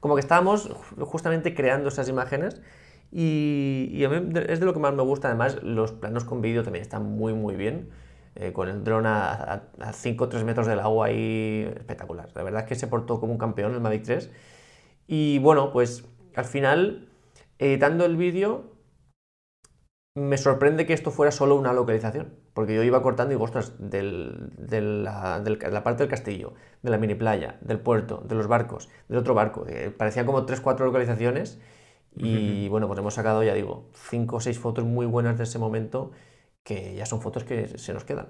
Como 0.00 0.14
que 0.14 0.20
estábamos 0.20 0.70
justamente 1.00 1.54
creando 1.54 1.88
esas 1.88 2.08
imágenes 2.08 2.60
y, 3.10 4.04
a 4.04 4.08
mí 4.08 4.32
es 4.48 4.60
de 4.60 4.66
lo 4.66 4.74
que 4.74 4.80
más 4.80 4.94
me 4.94 5.02
gusta. 5.02 5.28
Además, 5.28 5.62
los 5.62 5.92
planos 5.92 6.24
con 6.24 6.42
vídeo 6.42 6.62
también 6.62 6.82
están 6.82 7.04
muy, 7.04 7.32
muy 7.32 7.56
bien. 7.56 7.88
Eh, 8.34 8.52
con 8.52 8.68
el 8.68 8.84
dron 8.84 9.04
a, 9.06 9.62
5 9.92 10.24
o 10.24 10.28
3 10.28 10.44
metros 10.44 10.66
del 10.66 10.78
agua 10.80 11.06
ahí, 11.06 11.68
espectacular. 11.76 12.28
La 12.34 12.42
verdad 12.42 12.62
es 12.62 12.68
que 12.68 12.74
se 12.76 12.86
portó 12.86 13.18
como 13.18 13.32
un 13.32 13.38
campeón 13.38 13.74
el 13.74 13.80
Mavic 13.80 14.04
3. 14.04 14.30
Y 15.06 15.38
bueno, 15.38 15.72
pues 15.72 16.04
al 16.36 16.44
final, 16.44 17.08
editando 17.58 18.04
el 18.04 18.16
vídeo, 18.16 18.77
me 20.14 20.36
sorprende 20.36 20.86
que 20.86 20.92
esto 20.92 21.10
fuera 21.10 21.30
solo 21.30 21.54
una 21.56 21.72
localización, 21.72 22.34
porque 22.54 22.74
yo 22.74 22.82
iba 22.82 23.02
cortando 23.02 23.32
y 23.32 23.34
digo, 23.36 23.44
ostras, 23.44 23.74
de 23.78 24.02
la, 24.02 25.42
parte 25.84 26.02
del 26.02 26.10
castillo, 26.10 26.54
de 26.82 26.90
la 26.90 26.98
mini 26.98 27.14
playa, 27.14 27.58
del 27.60 27.80
puerto, 27.80 28.22
de 28.26 28.34
los 28.34 28.48
barcos, 28.48 28.88
del 29.08 29.18
otro 29.18 29.34
barco, 29.34 29.66
eh, 29.68 29.90
parecían 29.96 30.26
como 30.26 30.44
3-4 30.44 30.84
localizaciones 30.84 31.60
y 32.16 32.68
bueno, 32.68 32.88
pues 32.88 32.98
hemos 32.98 33.14
sacado, 33.14 33.44
ya 33.44 33.54
digo, 33.54 33.90
5 33.94 34.36
o 34.36 34.40
6 34.40 34.58
fotos 34.58 34.84
muy 34.84 35.06
buenas 35.06 35.38
de 35.38 35.44
ese 35.44 35.58
momento 35.58 36.10
que 36.64 36.94
ya 36.96 37.06
son 37.06 37.20
fotos 37.20 37.44
que 37.44 37.78
se 37.78 37.92
nos 37.92 38.04
quedan. 38.04 38.28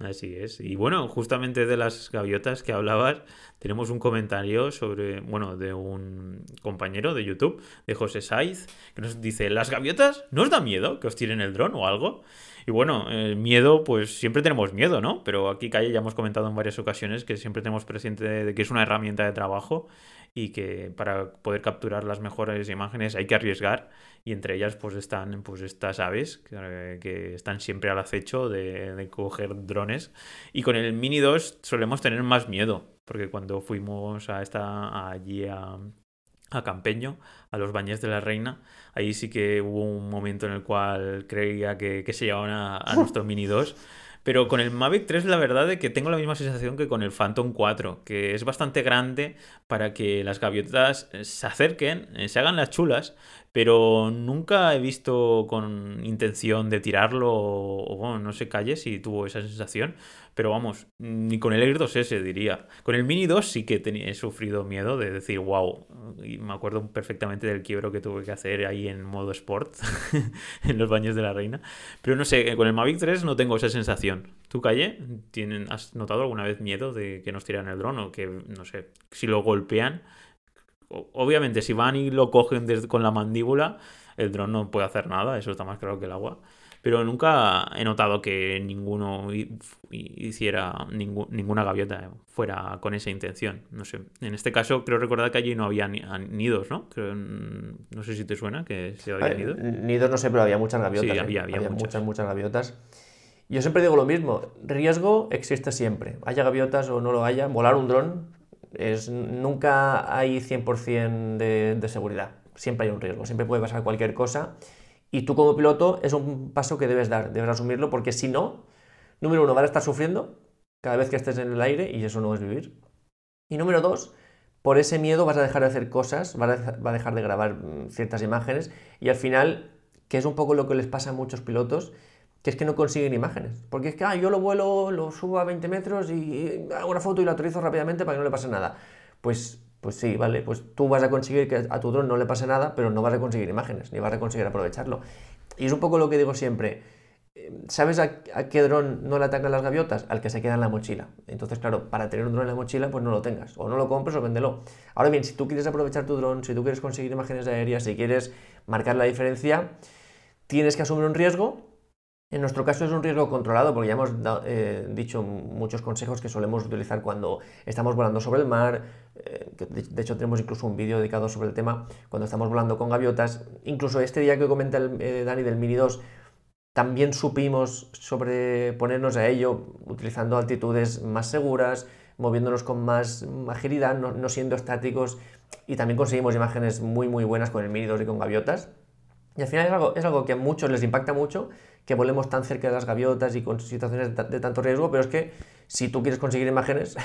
Así 0.00 0.34
es. 0.34 0.60
Y 0.60 0.76
bueno, 0.76 1.06
justamente 1.08 1.66
de 1.66 1.76
las 1.76 2.10
gaviotas 2.10 2.62
que 2.62 2.72
hablabas, 2.72 3.18
tenemos 3.58 3.90
un 3.90 3.98
comentario 3.98 4.70
sobre, 4.70 5.20
bueno, 5.20 5.58
de 5.58 5.74
un 5.74 6.46
compañero 6.62 7.12
de 7.12 7.22
YouTube, 7.22 7.62
de 7.86 7.94
José 7.94 8.22
Saiz, 8.22 8.66
que 8.94 9.02
nos 9.02 9.20
dice, 9.20 9.50
¿las 9.50 9.68
gaviotas 9.68 10.24
no 10.30 10.42
os 10.42 10.50
da 10.50 10.60
miedo 10.60 11.00
que 11.00 11.06
os 11.06 11.16
tiren 11.16 11.42
el 11.42 11.52
dron 11.52 11.74
o 11.74 11.86
algo? 11.86 12.22
Y 12.70 12.72
bueno, 12.72 13.10
el 13.10 13.34
miedo, 13.34 13.82
pues 13.82 14.16
siempre 14.16 14.42
tenemos 14.42 14.72
miedo, 14.72 15.00
¿no? 15.00 15.24
Pero 15.24 15.48
aquí, 15.48 15.70
Calle, 15.70 15.90
ya 15.90 15.98
hemos 15.98 16.14
comentado 16.14 16.46
en 16.46 16.54
varias 16.54 16.78
ocasiones 16.78 17.24
que 17.24 17.36
siempre 17.36 17.62
tenemos 17.62 17.84
presente 17.84 18.22
de 18.28 18.54
que 18.54 18.62
es 18.62 18.70
una 18.70 18.82
herramienta 18.82 19.24
de 19.24 19.32
trabajo 19.32 19.88
y 20.34 20.50
que 20.50 20.92
para 20.96 21.32
poder 21.32 21.62
capturar 21.62 22.04
las 22.04 22.20
mejores 22.20 22.68
imágenes 22.68 23.16
hay 23.16 23.26
que 23.26 23.34
arriesgar 23.34 23.90
y 24.22 24.30
entre 24.30 24.54
ellas 24.54 24.76
pues 24.76 24.94
están 24.94 25.42
pues 25.42 25.62
estas 25.62 25.98
aves 25.98 26.38
que, 26.38 27.34
están 27.34 27.58
siempre 27.58 27.90
al 27.90 27.98
acecho 27.98 28.48
de, 28.48 29.08
coger 29.10 29.66
drones 29.66 30.12
y 30.52 30.62
con 30.62 30.76
el 30.76 30.92
Mini 30.92 31.18
2 31.18 31.58
solemos 31.62 32.00
tener 32.00 32.22
más 32.22 32.48
miedo 32.48 32.84
porque 33.04 33.30
cuando 33.30 33.60
fuimos 33.60 34.30
a 34.30 34.42
esta 34.42 35.10
allí 35.10 35.44
a, 35.46 35.76
a 36.50 36.64
Campeño, 36.64 37.18
a 37.50 37.58
los 37.58 37.72
bañes 37.72 38.00
de 38.00 38.08
la 38.08 38.20
reina. 38.20 38.60
Ahí 38.94 39.14
sí 39.14 39.30
que 39.30 39.60
hubo 39.60 39.84
un 39.84 40.10
momento 40.10 40.46
en 40.46 40.52
el 40.52 40.62
cual 40.62 41.26
creía 41.28 41.78
que, 41.78 42.04
se 42.12 42.26
llevaban 42.26 42.50
a, 42.50 42.78
a 42.78 42.94
nuestro 42.96 43.24
Mini 43.24 43.46
2 43.46 43.76
pero 44.22 44.48
con 44.48 44.60
el 44.60 44.70
Mavic 44.70 45.06
3 45.06 45.24
la 45.24 45.36
verdad 45.38 45.70
es 45.70 45.78
que 45.78 45.88
tengo 45.88 46.10
la 46.10 46.18
misma 46.18 46.34
sensación 46.34 46.76
que 46.76 46.88
con 46.88 47.02
el 47.02 47.10
Phantom 47.10 47.52
4, 47.52 48.02
que 48.04 48.34
es 48.34 48.44
bastante 48.44 48.82
grande 48.82 49.36
para 49.66 49.94
que 49.94 50.22
las 50.24 50.40
gaviotas 50.40 51.08
se 51.22 51.46
acerquen, 51.46 52.08
eh, 52.16 52.28
se 52.28 52.38
hagan 52.38 52.56
las 52.56 52.70
chulas, 52.70 53.16
pero 53.52 54.10
nunca 54.12 54.74
he 54.74 54.78
visto 54.78 55.46
con 55.48 56.04
intención 56.04 56.70
de 56.70 56.80
tirarlo 56.80 57.32
o, 57.32 58.18
no 58.18 58.32
sé, 58.32 58.48
calle 58.48 58.76
si 58.76 59.00
tuvo 59.00 59.26
esa 59.26 59.42
sensación, 59.42 59.96
pero 60.34 60.50
vamos, 60.50 60.86
ni 60.98 61.38
con 61.40 61.52
el 61.52 61.62
Air 61.62 61.78
2S 61.78 62.22
diría. 62.22 62.68
Con 62.84 62.94
el 62.94 63.04
Mini 63.04 63.26
2 63.26 63.44
sí 63.44 63.64
que 63.64 63.82
he 63.84 64.14
sufrido 64.14 64.62
miedo 64.64 64.96
de 64.96 65.10
decir, 65.10 65.40
wow, 65.40 65.86
y 66.22 66.38
me 66.38 66.52
acuerdo 66.52 66.92
perfectamente 66.92 67.48
del 67.48 67.62
quiebro 67.62 67.90
que 67.90 68.00
tuve 68.00 68.22
que 68.22 68.30
hacer 68.30 68.64
ahí 68.66 68.86
en 68.86 69.02
modo 69.02 69.32
sport, 69.32 69.74
en 70.64 70.78
los 70.78 70.88
baños 70.88 71.16
de 71.16 71.22
la 71.22 71.32
reina. 71.32 71.60
Pero 72.02 72.16
no 72.16 72.24
sé, 72.24 72.54
con 72.56 72.68
el 72.68 72.72
Mavic 72.72 72.98
3 72.98 73.24
no 73.24 73.34
tengo 73.34 73.56
esa 73.56 73.68
sensación. 73.68 74.28
¿Tú, 74.48 74.60
Calle, 74.60 74.98
¿tienen, 75.32 75.66
has 75.70 75.94
notado 75.96 76.22
alguna 76.22 76.44
vez 76.44 76.60
miedo 76.60 76.92
de 76.92 77.20
que 77.22 77.32
nos 77.32 77.44
tiran 77.44 77.68
el 77.68 77.78
dron 77.78 77.98
o 77.98 78.12
que, 78.12 78.26
no 78.26 78.64
sé, 78.64 78.88
si 79.10 79.26
lo 79.26 79.42
golpean, 79.42 80.02
obviamente 80.90 81.62
si 81.62 81.72
van 81.72 81.96
y 81.96 82.10
lo 82.10 82.30
cogen 82.30 82.66
con 82.88 83.02
la 83.02 83.10
mandíbula, 83.10 83.78
el 84.16 84.32
dron 84.32 84.52
no 84.52 84.70
puede 84.70 84.86
hacer 84.86 85.06
nada, 85.06 85.38
eso 85.38 85.50
está 85.50 85.64
más 85.64 85.78
claro 85.78 85.98
que 85.98 86.06
el 86.06 86.12
agua. 86.12 86.38
Pero 86.82 87.04
nunca 87.04 87.70
he 87.76 87.84
notado 87.84 88.22
que 88.22 88.58
ninguno 88.64 89.28
hiciera 89.90 90.86
ninguna 90.90 91.62
gaviota 91.62 92.10
fuera 92.26 92.78
con 92.80 92.94
esa 92.94 93.10
intención. 93.10 93.64
No 93.70 93.84
sé. 93.84 94.00
En 94.22 94.32
este 94.32 94.50
caso, 94.50 94.82
creo 94.82 94.98
recordar 94.98 95.30
que 95.30 95.36
allí 95.36 95.54
no 95.54 95.66
había 95.66 95.88
nidos, 95.88 96.70
¿no? 96.70 96.88
no 96.96 98.02
sé 98.02 98.16
si 98.16 98.24
te 98.24 98.34
suena 98.34 98.64
que 98.64 98.94
se 98.96 99.12
había 99.12 99.34
nidos. 99.34 99.58
Nidos 99.58 100.10
no 100.10 100.16
sé, 100.16 100.30
pero 100.30 100.42
había 100.42 100.56
muchas 100.56 100.80
gaviotas. 100.80 101.10
Sí, 101.10 101.16
¿eh? 101.16 101.20
había, 101.20 101.42
había, 101.42 101.68
muchas. 101.68 102.02
muchas, 102.02 102.26
gaviotas. 102.26 102.78
Yo 103.50 103.60
siempre 103.60 103.82
digo 103.82 103.96
lo 103.96 104.06
mismo, 104.06 104.46
riesgo 104.64 105.28
existe 105.32 105.72
siempre. 105.72 106.16
Haya 106.24 106.44
gaviotas 106.44 106.88
o 106.88 107.02
no 107.02 107.12
lo 107.12 107.26
haya, 107.26 107.46
volar 107.46 107.74
un 107.74 107.88
dron 107.88 108.39
nunca 109.10 110.16
hay 110.16 110.40
100% 110.40 111.38
de, 111.38 111.76
de 111.76 111.88
seguridad. 111.88 112.32
Siempre 112.54 112.86
hay 112.86 112.92
un 112.92 113.00
riesgo, 113.00 113.26
siempre 113.26 113.46
puede 113.46 113.62
pasar 113.62 113.82
cualquier 113.82 114.14
cosa. 114.14 114.56
Y 115.10 115.22
tú 115.22 115.34
como 115.34 115.56
piloto 115.56 116.00
es 116.02 116.12
un 116.12 116.52
paso 116.52 116.78
que 116.78 116.86
debes 116.88 117.08
dar, 117.08 117.32
debes 117.32 117.50
asumirlo, 117.50 117.90
porque 117.90 118.12
si 118.12 118.28
no, 118.28 118.66
número 119.20 119.44
uno, 119.44 119.54
vas 119.54 119.62
a 119.62 119.66
estar 119.66 119.82
sufriendo 119.82 120.38
cada 120.80 120.96
vez 120.96 121.10
que 121.10 121.16
estés 121.16 121.38
en 121.38 121.52
el 121.52 121.60
aire 121.60 121.90
y 121.92 122.04
eso 122.04 122.20
no 122.20 122.34
es 122.34 122.40
vivir. 122.40 122.80
Y 123.48 123.58
número 123.58 123.80
dos, 123.80 124.14
por 124.62 124.78
ese 124.78 124.98
miedo 124.98 125.26
vas 125.26 125.36
a 125.36 125.42
dejar 125.42 125.62
de 125.62 125.68
hacer 125.68 125.90
cosas, 125.90 126.36
vas 126.36 126.60
a 126.60 126.92
dejar 126.92 127.14
de 127.14 127.22
grabar 127.22 127.54
mm, 127.54 127.90
ciertas 127.90 128.22
imágenes 128.22 128.70
y 129.00 129.08
al 129.08 129.16
final, 129.16 129.72
que 130.08 130.18
es 130.18 130.24
un 130.24 130.34
poco 130.34 130.54
lo 130.54 130.68
que 130.68 130.74
les 130.74 130.86
pasa 130.86 131.10
a 131.10 131.12
muchos 131.12 131.40
pilotos, 131.40 131.92
que 132.42 132.50
es 132.50 132.56
que 132.56 132.64
no 132.64 132.74
consiguen 132.74 133.12
imágenes. 133.12 133.62
Porque 133.68 133.88
es 133.88 133.94
que 133.96 134.04
ah, 134.04 134.14
yo 134.14 134.30
lo 134.30 134.40
vuelo, 134.40 134.90
lo 134.90 135.10
subo 135.10 135.38
a 135.38 135.44
20 135.44 135.68
metros 135.68 136.10
y, 136.10 136.68
hago 136.74 136.90
una 136.90 137.00
foto 137.00 137.20
y 137.20 137.24
la 137.24 137.32
autorizo 137.32 137.60
rápidamente 137.60 138.04
para 138.04 138.16
que 138.16 138.18
no 138.18 138.24
le 138.24 138.30
pase 138.30 138.48
nada. 138.48 138.76
Pues, 139.20 139.60
pues 139.80 139.96
sí, 139.96 140.16
vale, 140.16 140.42
pues 140.42 140.62
tú 140.74 140.88
vas 140.88 141.02
a 141.02 141.10
conseguir 141.10 141.48
que 141.48 141.66
a 141.68 141.80
tu 141.80 141.90
dron 141.90 142.08
no 142.08 142.16
le 142.16 142.26
pase 142.26 142.46
nada, 142.46 142.74
pero 142.74 142.90
no 142.90 143.02
vas 143.02 143.14
a 143.14 143.20
conseguir 143.20 143.48
imágenes, 143.48 143.92
ni 143.92 144.00
vas 144.00 144.12
a 144.12 144.20
conseguir 144.20 144.46
aprovecharlo. 144.46 145.00
Y 145.58 145.66
es 145.66 145.72
un 145.72 145.80
poco 145.80 145.98
lo 145.98 146.08
que 146.08 146.16
digo 146.16 146.34
siempre. 146.34 146.82
Eh, 147.34 147.52
¿Sabes 147.68 147.98
a, 147.98 148.22
qué 148.48 148.62
dron 148.62 149.08
no 149.08 149.18
le 149.18 149.26
atacan 149.26 149.52
las 149.52 149.62
gaviotas? 149.62 150.06
Al 150.08 150.22
que 150.22 150.30
se 150.30 150.40
queda 150.40 150.54
en 150.54 150.60
la 150.60 150.70
mochila. 150.70 151.08
Entonces, 151.26 151.58
claro, 151.58 151.90
para 151.90 152.08
tener 152.08 152.26
un 152.26 152.32
dron 152.32 152.42
en 152.42 152.48
la 152.48 152.54
mochila, 152.54 152.90
pues 152.90 153.04
no 153.04 153.10
lo 153.10 153.20
tengas. 153.20 153.56
O 153.58 153.68
no 153.68 153.76
lo 153.76 153.88
compres 153.88 154.16
o 154.16 154.22
véndelo. 154.22 154.62
Ahora 154.94 155.10
bien, 155.10 155.24
si 155.24 155.34
tú 155.34 155.46
quieres 155.46 155.66
aprovechar 155.66 156.06
tu 156.06 156.16
dron, 156.16 156.42
si 156.44 156.54
tú 156.54 156.62
quieres 156.62 156.80
conseguir 156.80 157.12
imágenes 157.12 157.46
aéreas, 157.46 157.84
si 157.84 157.96
quieres 157.96 158.32
marcar 158.66 158.96
la 158.96 159.04
diferencia, 159.04 159.72
tienes 160.46 160.76
que 160.76 160.82
asumir 160.82 161.04
un 161.04 161.14
riesgo 161.14 161.69
en 162.30 162.40
nuestro 162.40 162.64
caso 162.64 162.84
es 162.84 162.92
un 162.92 163.02
riesgo 163.02 163.28
controlado 163.28 163.74
porque 163.74 163.88
ya 163.88 163.94
hemos 163.94 164.12
eh, 164.44 164.86
dicho 164.90 165.22
muchos 165.22 165.82
consejos 165.82 166.20
que 166.20 166.28
solemos 166.28 166.64
utilizar 166.64 167.02
cuando 167.02 167.40
estamos 167.66 167.96
volando 167.96 168.20
sobre 168.20 168.40
el 168.40 168.46
mar. 168.46 168.82
Eh, 169.16 169.50
de, 169.68 170.02
hecho, 170.02 170.16
tenemos 170.16 170.40
incluso 170.40 170.68
un 170.68 170.76
vídeo 170.76 170.98
dedicado 170.98 171.28
sobre 171.28 171.48
el 171.48 171.54
tema 171.54 171.88
cuando 172.08 172.26
estamos 172.26 172.48
volando 172.48 172.78
con 172.78 172.88
gaviotas. 172.88 173.48
Incluso 173.64 174.00
este 174.00 174.20
día 174.20 174.38
que 174.38 174.46
comenta 174.46 174.78
el, 174.78 175.00
eh, 175.00 175.24
Dani 175.24 175.42
del 175.42 175.56
Mini 175.56 175.74
2, 175.74 176.00
también 176.72 177.12
supimos 177.12 177.90
sobreponernos 177.94 179.16
a 179.16 179.26
ello 179.26 179.74
utilizando 179.86 180.36
altitudes 180.36 181.02
más 181.02 181.26
seguras, 181.26 181.88
moviéndonos 182.16 182.62
con 182.62 182.84
más 182.84 183.26
agilidad, 183.48 183.98
no, 183.98 184.12
no 184.12 184.28
siendo 184.28 184.54
estáticos 184.54 185.18
y 185.66 185.74
también 185.74 185.96
conseguimos 185.96 186.36
imágenes 186.36 186.80
muy 186.80 187.08
muy 187.08 187.24
buenas 187.24 187.50
con 187.50 187.64
el 187.64 187.70
Mini 187.70 187.86
2 187.86 188.02
y 188.02 188.06
con 188.06 188.20
gaviotas. 188.20 188.68
Y 189.36 189.42
al 189.42 189.48
final 189.48 189.66
es 189.66 189.72
algo, 189.72 189.96
es 189.96 190.04
algo 190.04 190.24
que 190.24 190.32
a 190.32 190.36
muchos 190.36 190.70
les 190.70 190.82
impacta 190.82 191.12
mucho 191.12 191.50
que 191.90 191.96
volemos 191.96 192.28
tan 192.28 192.44
cerca 192.44 192.68
de 192.68 192.74
las 192.74 192.84
gaviotas 192.84 193.34
y 193.34 193.42
con 193.42 193.58
situaciones 193.58 194.14
de, 194.14 194.38
tanto 194.38 194.62
riesgo, 194.62 194.92
pero 194.92 195.00
es 195.00 195.08
que 195.08 195.32
si 195.66 195.88
tú 195.88 196.04
quieres 196.04 196.20
conseguir 196.20 196.46
imágenes, 196.46 196.96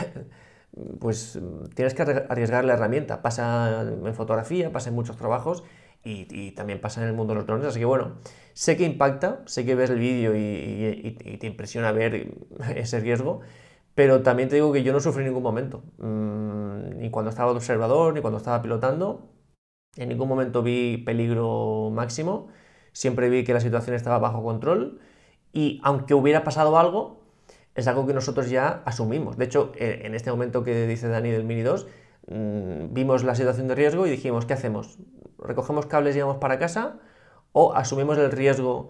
pues 0.99 1.39
tienes 1.73 1.95
que 1.95 2.03
arriesgar 2.03 2.65
la 2.65 2.73
herramienta. 2.73 3.23
Pasa 3.23 3.81
en 3.81 4.13
fotografía, 4.13 4.71
pasa 4.71 4.89
en 4.89 4.95
muchos 4.95 5.17
trabajos 5.17 5.63
y, 6.03 6.51
también 6.51 6.79
pasa 6.79 7.01
en 7.01 7.07
el 7.07 7.15
mundo 7.15 7.33
de 7.33 7.39
los 7.39 7.47
drones. 7.47 7.65
Así 7.65 7.79
que 7.79 7.85
bueno, 7.85 8.17
sé 8.53 8.77
que 8.77 8.83
impacta, 8.83 9.41
sé 9.47 9.65
que 9.65 9.73
ves 9.73 9.89
el 9.89 9.97
vídeo 9.97 10.35
y, 10.35 11.37
te 11.39 11.47
impresiona 11.47 11.91
ver 11.91 12.35
ese 12.75 12.99
riesgo, 12.99 13.39
pero 13.95 14.21
también 14.21 14.49
te 14.49 14.55
digo 14.57 14.71
que 14.71 14.83
yo 14.83 14.93
no 14.93 14.99
sufrí 14.99 15.21
en 15.21 15.29
ningún 15.29 15.41
momento. 15.41 15.81
Mm, 15.97 16.99
ni 16.99 17.09
cuando 17.09 17.31
estaba 17.31 17.51
observador, 17.51 18.13
ni 18.13 18.21
cuando 18.21 18.37
estaba 18.37 18.61
pilotando. 18.61 19.31
En 19.97 20.09
ningún 20.09 20.29
momento 20.29 20.61
vi 20.61 20.97
peligro 20.97 21.89
máximo 21.91 22.49
siempre 22.95 23.29
vi 23.29 23.43
que 23.43 23.53
la 23.53 23.59
situación 23.59 23.93
estaba 23.93 24.19
bajo 24.19 24.41
control 24.41 25.01
y 25.51 25.81
aunque 25.83 26.13
hubiera 26.13 26.45
pasado 26.45 26.79
algo, 26.79 27.19
es 27.75 27.87
algo 27.87 28.07
que 28.07 28.13
nosotros 28.13 28.49
ya 28.49 28.83
asumimos. 28.85 29.37
De 29.37 29.43
hecho, 29.43 29.73
eh, 29.75 30.03
en 30.05 30.15
este 30.15 30.31
momento 30.31 30.63
que 30.63 30.87
dice 30.87 31.09
Dani 31.09 31.29
del 31.29 31.43
Mini 31.43 31.61
2, 31.61 31.87
mm, 32.27 32.93
vimos 32.93 33.25
la 33.25 33.35
situación 33.35 33.67
de 33.67 33.75
riesgo 33.75 34.07
y 34.07 34.11
dijimos, 34.11 34.45
¿qué 34.45 34.53
hacemos? 34.53 34.97
¿Recogemos 35.37 35.87
cables 35.87 36.15
y 36.15 36.21
vamos 36.21 36.37
para 36.37 36.57
casa? 36.57 36.99
¿O 37.51 37.73
asumimos 37.73 38.17
el 38.17 38.31
riesgo 38.31 38.89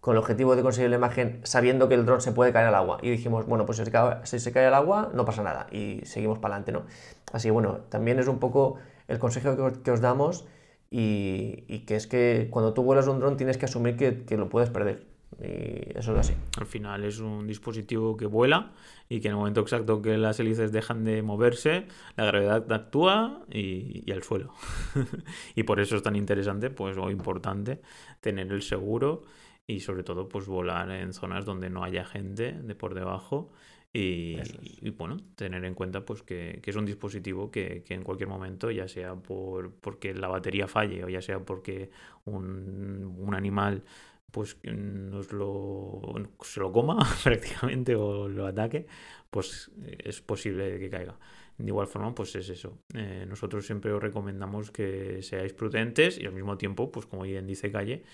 con 0.00 0.14
el 0.14 0.18
objetivo 0.18 0.54
de 0.54 0.62
conseguir 0.62 0.90
la 0.90 0.96
imagen 0.96 1.40
sabiendo 1.42 1.88
que 1.88 1.94
el 1.94 2.06
dron 2.06 2.20
se 2.20 2.30
puede 2.30 2.52
caer 2.52 2.68
al 2.68 2.76
agua? 2.76 2.98
Y 3.02 3.10
dijimos, 3.10 3.44
bueno, 3.44 3.66
pues 3.66 3.78
si 3.78 3.84
se 3.84 3.90
cae, 3.90 4.24
si 4.24 4.38
se 4.38 4.52
cae 4.52 4.66
al 4.66 4.74
agua 4.74 5.10
no 5.14 5.24
pasa 5.24 5.42
nada 5.42 5.66
y 5.72 6.02
seguimos 6.04 6.38
para 6.38 6.54
adelante, 6.54 6.70
¿no? 6.70 6.84
Así 7.32 7.50
bueno, 7.50 7.80
también 7.88 8.20
es 8.20 8.28
un 8.28 8.38
poco 8.38 8.76
el 9.08 9.18
consejo 9.18 9.56
que 9.82 9.90
os 9.90 10.00
damos 10.00 10.46
y, 10.90 11.78
que 11.86 11.94
es 11.94 12.06
que 12.06 12.48
cuando 12.50 12.74
tú 12.74 12.82
vuelas 12.82 13.06
un 13.06 13.20
dron 13.20 13.36
tienes 13.36 13.56
que 13.56 13.66
asumir 13.66 13.96
que, 13.96 14.36
lo 14.36 14.48
puedes 14.48 14.70
perder. 14.70 15.06
Y 15.38 15.96
eso 15.96 16.12
es 16.12 16.18
así. 16.18 16.34
Al 16.58 16.66
final 16.66 17.04
es 17.04 17.20
un 17.20 17.46
dispositivo 17.46 18.16
que 18.16 18.26
vuela 18.26 18.72
y 19.08 19.20
que 19.20 19.28
en 19.28 19.32
el 19.32 19.38
momento 19.38 19.60
exacto 19.60 20.02
que 20.02 20.18
las 20.18 20.40
hélices 20.40 20.72
dejan 20.72 21.04
de 21.04 21.22
moverse, 21.22 21.86
la 22.16 22.24
gravedad 22.24 22.70
actúa 22.72 23.44
y, 23.48 24.02
y 24.04 24.12
al 24.12 24.24
suelo. 24.24 24.52
y 25.54 25.62
por 25.62 25.78
eso 25.78 25.96
es 25.96 26.02
tan 26.02 26.16
interesante, 26.16 26.68
pues, 26.70 26.98
o 26.98 27.10
importante, 27.10 27.80
tener 28.20 28.52
el 28.52 28.62
seguro 28.62 29.22
y 29.68 29.80
sobre 29.80 30.02
todo, 30.02 30.28
pues, 30.28 30.46
volar 30.46 30.90
en 30.90 31.12
zonas 31.12 31.44
donde 31.44 31.70
no 31.70 31.84
haya 31.84 32.04
gente 32.04 32.52
de 32.52 32.74
por 32.74 32.94
debajo 32.94 33.52
y, 33.92 34.38
bueno, 34.90 35.16
tener 35.34 35.64
en 35.64 35.74
cuenta 35.74 36.04
pues 36.04 36.22
que, 36.22 36.60
es 36.64 36.76
un 36.76 36.86
dispositivo 36.86 37.50
que, 37.50 37.84
en 37.88 38.04
cualquier 38.04 38.28
momento, 38.28 38.70
ya 38.70 38.86
sea 38.86 39.16
por 39.16 39.72
porque 39.74 40.14
la 40.14 40.28
batería 40.28 40.68
falle 40.68 41.04
o 41.04 41.08
ya 41.08 41.20
sea 41.20 41.40
porque 41.40 41.90
un, 42.24 43.32
animal 43.34 43.82
pues 44.30 44.56
nos 44.64 45.32
lo, 45.32 46.00
se 46.42 46.60
lo 46.60 46.70
coma 46.70 46.98
prácticamente 47.24 47.96
o 47.96 48.28
lo 48.28 48.46
ataque, 48.46 48.86
pues 49.28 49.72
es 49.98 50.20
posible 50.20 50.78
que 50.78 50.88
caiga. 50.88 51.18
De 51.58 51.66
igual 51.66 51.88
forma, 51.88 52.14
pues 52.14 52.34
es 52.36 52.48
eso. 52.48 52.78
Eh, 52.94 53.26
nosotros 53.28 53.66
siempre 53.66 53.92
os 53.92 54.02
recomendamos 54.02 54.70
que 54.70 55.20
seáis 55.22 55.52
prudentes 55.52 56.18
y 56.18 56.24
al 56.24 56.32
mismo 56.32 56.56
tiempo, 56.56 56.90
pues 56.90 57.06
como 57.06 57.24
bien 57.24 57.46
dice 57.46 57.70
Calle, 57.70 58.04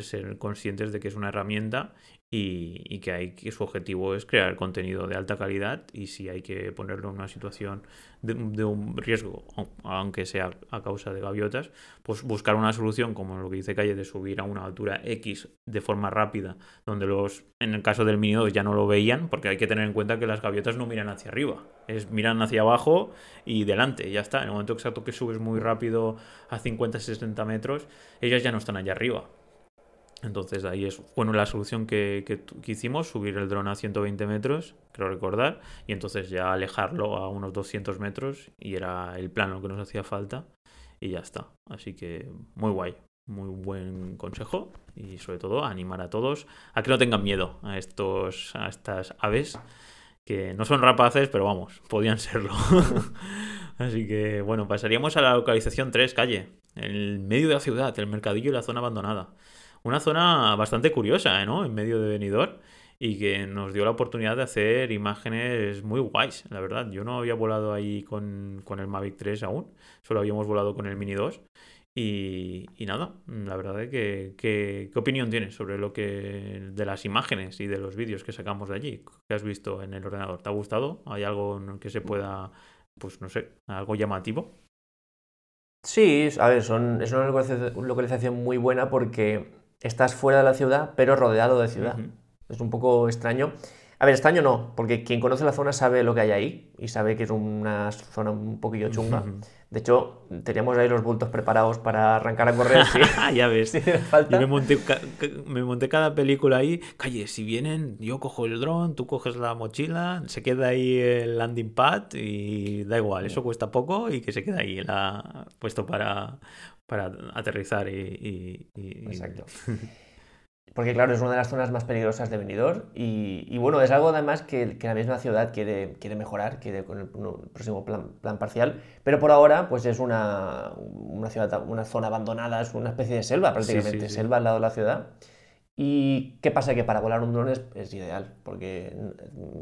ser 0.00 0.38
conscientes 0.38 0.90
de 0.90 1.00
que 1.00 1.08
es 1.08 1.14
una 1.14 1.28
herramienta 1.28 1.94
y, 2.36 2.98
que, 2.98 3.12
hay, 3.12 3.30
que 3.30 3.52
su 3.52 3.62
objetivo 3.62 4.16
es 4.16 4.26
crear 4.26 4.56
contenido 4.56 5.06
de 5.06 5.14
alta 5.14 5.38
calidad 5.38 5.84
y 5.92 6.08
si 6.08 6.28
hay 6.28 6.42
que 6.42 6.72
ponerlo 6.72 7.10
en 7.10 7.14
una 7.14 7.28
situación 7.28 7.82
de, 8.22 8.64
un 8.64 8.96
riesgo, 8.96 9.44
aunque 9.84 10.26
sea 10.26 10.50
a 10.70 10.82
causa 10.82 11.12
de 11.12 11.20
gaviotas, 11.20 11.70
pues 12.02 12.24
buscar 12.24 12.56
una 12.56 12.72
solución 12.72 13.14
como 13.14 13.38
lo 13.38 13.48
que 13.50 13.56
dice 13.56 13.76
Calle 13.76 13.94
de 13.94 14.04
subir 14.04 14.40
a 14.40 14.44
una 14.44 14.64
altura 14.64 15.00
X 15.04 15.48
de 15.64 15.80
forma 15.80 16.10
rápida, 16.10 16.56
donde 16.84 17.06
los, 17.06 17.44
en 17.60 17.72
el 17.72 17.82
caso 17.82 18.04
del 18.04 18.18
Mini 18.18 18.34
2 18.34 18.52
ya 18.52 18.64
no 18.64 18.74
lo 18.74 18.88
veían, 18.88 19.28
porque 19.28 19.50
hay 19.50 19.56
que 19.56 19.68
tener 19.68 19.86
en 19.86 19.92
cuenta 19.92 20.18
que 20.18 20.26
las 20.26 20.42
gaviotas 20.42 20.76
no 20.76 20.86
miran 20.86 21.10
hacia 21.10 21.30
arriba, 21.30 21.62
es 21.86 22.10
miran 22.10 22.42
hacia 22.42 22.62
abajo 22.62 23.12
y 23.44 23.62
delante, 23.62 24.10
ya 24.10 24.22
está. 24.22 24.38
En 24.38 24.46
el 24.46 24.50
momento 24.50 24.72
exacto 24.72 25.04
que 25.04 25.12
subes 25.12 25.38
muy 25.38 25.60
rápido 25.60 26.16
a 26.50 26.58
50-60 26.58 27.44
metros, 27.46 27.86
ellas 28.20 28.42
ya 28.42 28.50
no 28.50 28.58
están 28.58 28.76
allá 28.76 28.90
arriba 28.92 29.24
entonces 30.24 30.64
ahí 30.64 30.84
es 30.84 31.02
bueno 31.14 31.32
la 31.32 31.46
solución 31.46 31.86
que, 31.86 32.24
hicimos, 32.66 33.08
subir 33.08 33.36
el 33.36 33.48
dron 33.48 33.68
a 33.68 33.74
120 33.74 34.26
metros, 34.26 34.74
creo 34.92 35.08
recordar, 35.08 35.60
y 35.86 35.92
entonces 35.92 36.30
ya 36.30 36.52
alejarlo 36.52 37.16
a 37.16 37.28
unos 37.28 37.52
200 37.52 38.00
metros 38.00 38.50
y 38.58 38.74
era 38.74 39.18
el 39.18 39.30
plano 39.30 39.60
que 39.60 39.68
nos 39.68 39.80
hacía 39.80 40.02
falta 40.02 40.46
y 41.00 41.10
ya 41.10 41.20
está. 41.20 41.48
Así 41.68 41.94
que 41.94 42.30
muy 42.54 42.70
guay, 42.70 42.96
muy 43.26 43.48
buen 43.48 44.16
consejo 44.16 44.72
y 44.94 45.18
sobre 45.18 45.38
todo 45.38 45.64
animar 45.64 46.00
a 46.00 46.10
todos 46.10 46.46
a 46.72 46.82
que 46.82 46.90
no 46.90 46.98
tengan 46.98 47.22
miedo 47.22 47.58
a, 47.62 47.78
estos, 47.78 48.54
a 48.54 48.68
estas 48.68 49.14
aves 49.18 49.58
que 50.24 50.54
no 50.54 50.64
son 50.64 50.80
rapaces, 50.80 51.28
pero 51.28 51.44
vamos, 51.44 51.82
podían 51.88 52.18
serlo. 52.18 52.52
Así 53.78 54.06
que 54.06 54.40
bueno, 54.40 54.68
pasaríamos 54.68 55.16
a 55.16 55.20
la 55.20 55.34
localización 55.34 55.90
3, 55.90 56.14
calle, 56.14 56.48
en 56.76 56.84
el 56.84 57.18
medio 57.18 57.48
de 57.48 57.54
la 57.54 57.60
ciudad, 57.60 57.98
el 57.98 58.06
mercadillo 58.06 58.50
y 58.50 58.54
la 58.54 58.62
zona 58.62 58.80
abandonada 58.80 59.34
una 59.84 60.00
zona 60.00 60.56
bastante 60.56 60.90
curiosa, 60.90 61.44
¿no? 61.44 61.64
En 61.64 61.74
medio 61.74 62.00
de 62.00 62.08
Benidorm 62.08 62.58
y 62.98 63.18
que 63.18 63.46
nos 63.46 63.72
dio 63.72 63.84
la 63.84 63.90
oportunidad 63.90 64.36
de 64.36 64.42
hacer 64.44 64.92
imágenes 64.92 65.82
muy 65.82 66.00
guays, 66.00 66.44
la 66.50 66.60
verdad. 66.60 66.90
Yo 66.90 67.04
no 67.04 67.18
había 67.18 67.34
volado 67.34 67.72
ahí 67.72 68.02
con, 68.02 68.64
el 68.78 68.86
Mavic 68.86 69.16
3 69.16 69.42
aún, 69.42 69.72
solo 70.02 70.20
habíamos 70.20 70.46
volado 70.46 70.74
con 70.74 70.86
el 70.86 70.96
Mini 70.96 71.14
2. 71.14 71.40
Y, 71.96 72.66
nada, 72.80 73.14
la 73.28 73.56
verdad 73.56 73.80
es 73.82 73.90
que, 73.90 74.34
¿qué 74.36 74.98
opinión 74.98 75.30
tienes 75.30 75.54
sobre 75.54 75.78
lo 75.78 75.92
que 75.92 76.70
de 76.72 76.84
las 76.84 77.04
imágenes 77.04 77.60
y 77.60 77.68
de 77.68 77.78
los 77.78 77.94
vídeos 77.94 78.24
que 78.24 78.32
sacamos 78.32 78.68
de 78.68 78.74
allí? 78.74 79.04
¿Qué 79.28 79.34
has 79.34 79.44
visto 79.44 79.80
en 79.82 79.94
el 79.94 80.04
ordenador? 80.04 80.42
¿Te 80.42 80.48
ha 80.48 80.52
gustado? 80.52 81.02
¿Hay 81.06 81.22
algo 81.22 81.60
que 81.78 81.90
se 81.90 82.00
pueda, 82.00 82.50
pues 82.98 83.20
no 83.20 83.28
sé, 83.28 83.50
algo 83.68 83.94
llamativo? 83.94 84.58
Sí, 85.84 86.28
a 86.40 86.48
ver, 86.48 86.62
son, 86.62 87.00
es 87.00 87.12
una 87.12 87.28
localización 87.28 88.42
muy 88.42 88.56
buena 88.56 88.88
porque 88.90 89.63
estás 89.84 90.14
fuera 90.14 90.38
de 90.38 90.44
la 90.44 90.54
ciudad, 90.54 90.92
pero 90.96 91.14
rodeado 91.14 91.60
de 91.60 91.68
ciudad. 91.68 91.96
Es 92.48 92.60
un 92.60 92.70
poco 92.70 93.08
extraño. 93.08 93.52
A 94.00 94.06
ver, 94.06 94.14
extraño 94.14 94.42
no, 94.42 94.72
porque 94.74 95.04
quien 95.04 95.20
conoce 95.20 95.44
la 95.44 95.52
zona 95.52 95.72
sabe 95.72 96.02
lo 96.02 96.14
que 96.14 96.22
hay 96.22 96.30
ahí 96.32 96.72
y 96.78 96.88
sabe 96.88 97.16
que 97.16 97.22
es 97.22 97.30
una 97.30 97.92
zona 97.92 98.32
un 98.32 98.60
poquillo 98.60 98.90
chunga. 98.90 99.22
De 99.70 99.80
hecho, 99.80 100.26
teníamos 100.44 100.76
ahí 100.78 100.88
los 100.88 101.02
bultos 101.02 101.30
preparados 101.30 101.78
para 101.78 102.16
arrancar 102.16 102.48
a 102.48 102.54
correr. 102.54 102.84
ya 103.34 103.48
ves. 103.48 103.72
Yo 104.30 104.38
me 104.38 104.46
monté, 104.46 104.78
me 105.46 105.64
monté, 105.64 105.88
cada 105.88 106.14
película 106.14 106.58
ahí. 106.58 106.80
Calle, 106.96 107.26
si 107.26 107.44
vienen, 107.44 107.96
yo 107.98 108.20
cojo 108.20 108.46
el 108.46 108.60
dron, 108.60 108.94
tú 108.94 109.06
coges 109.06 109.36
la 109.36 109.54
mochila, 109.54 110.22
se 110.26 110.42
queda 110.42 110.68
ahí 110.68 110.98
el 110.98 111.38
landing 111.38 111.74
pad 111.74 112.04
y 112.12 112.84
da 112.84 112.98
igual, 112.98 113.26
eso 113.26 113.42
cuesta 113.42 113.70
poco 113.70 114.10
y 114.10 114.20
que 114.20 114.32
se 114.32 114.44
queda 114.44 114.58
ahí 114.58 114.82
la, 114.82 115.46
puesto 115.58 115.86
para, 115.86 116.38
para 116.86 117.12
aterrizar 117.34 117.88
y... 117.88 118.70
y 118.74 119.06
Exacto. 119.06 119.46
Porque 120.74 120.92
claro, 120.92 121.14
es 121.14 121.20
una 121.20 121.30
de 121.30 121.36
las 121.36 121.48
zonas 121.48 121.70
más 121.70 121.84
peligrosas 121.84 122.30
de 122.30 122.36
Benidorm 122.36 122.82
y, 122.94 123.56
bueno, 123.58 123.80
es 123.80 123.92
algo 123.92 124.08
además 124.08 124.42
que, 124.42 124.76
la 124.82 124.94
misma 124.94 125.18
ciudad 125.18 125.52
quiere, 125.52 125.92
quiere 126.00 126.16
mejorar, 126.16 126.58
quiere 126.58 126.84
con 126.84 126.98
el, 126.98 127.06
próximo 127.06 127.84
plan, 127.84 128.08
plan, 128.20 128.38
parcial, 128.38 128.82
pero 129.04 129.20
por 129.20 129.30
ahora 129.30 129.68
pues 129.68 129.86
es 129.86 130.00
una, 130.00 130.72
una, 130.76 131.30
ciudad, 131.30 131.64
una 131.68 131.84
zona 131.84 132.08
abandonada, 132.08 132.60
es 132.60 132.74
una 132.74 132.90
especie 132.90 133.14
de 133.14 133.22
selva 133.22 133.52
prácticamente, 133.52 134.08
selva 134.08 134.38
al 134.38 134.44
lado 134.44 134.56
de 134.56 134.62
la 134.62 134.70
ciudad. 134.70 135.06
¿Y 135.76 136.38
qué 136.40 136.50
pasa? 136.50 136.74
Que 136.74 136.82
para 136.82 137.00
volar 137.00 137.22
un 137.22 137.32
drone 137.32 137.52
es, 137.74 137.94
ideal, 137.94 138.34
porque 138.42 138.96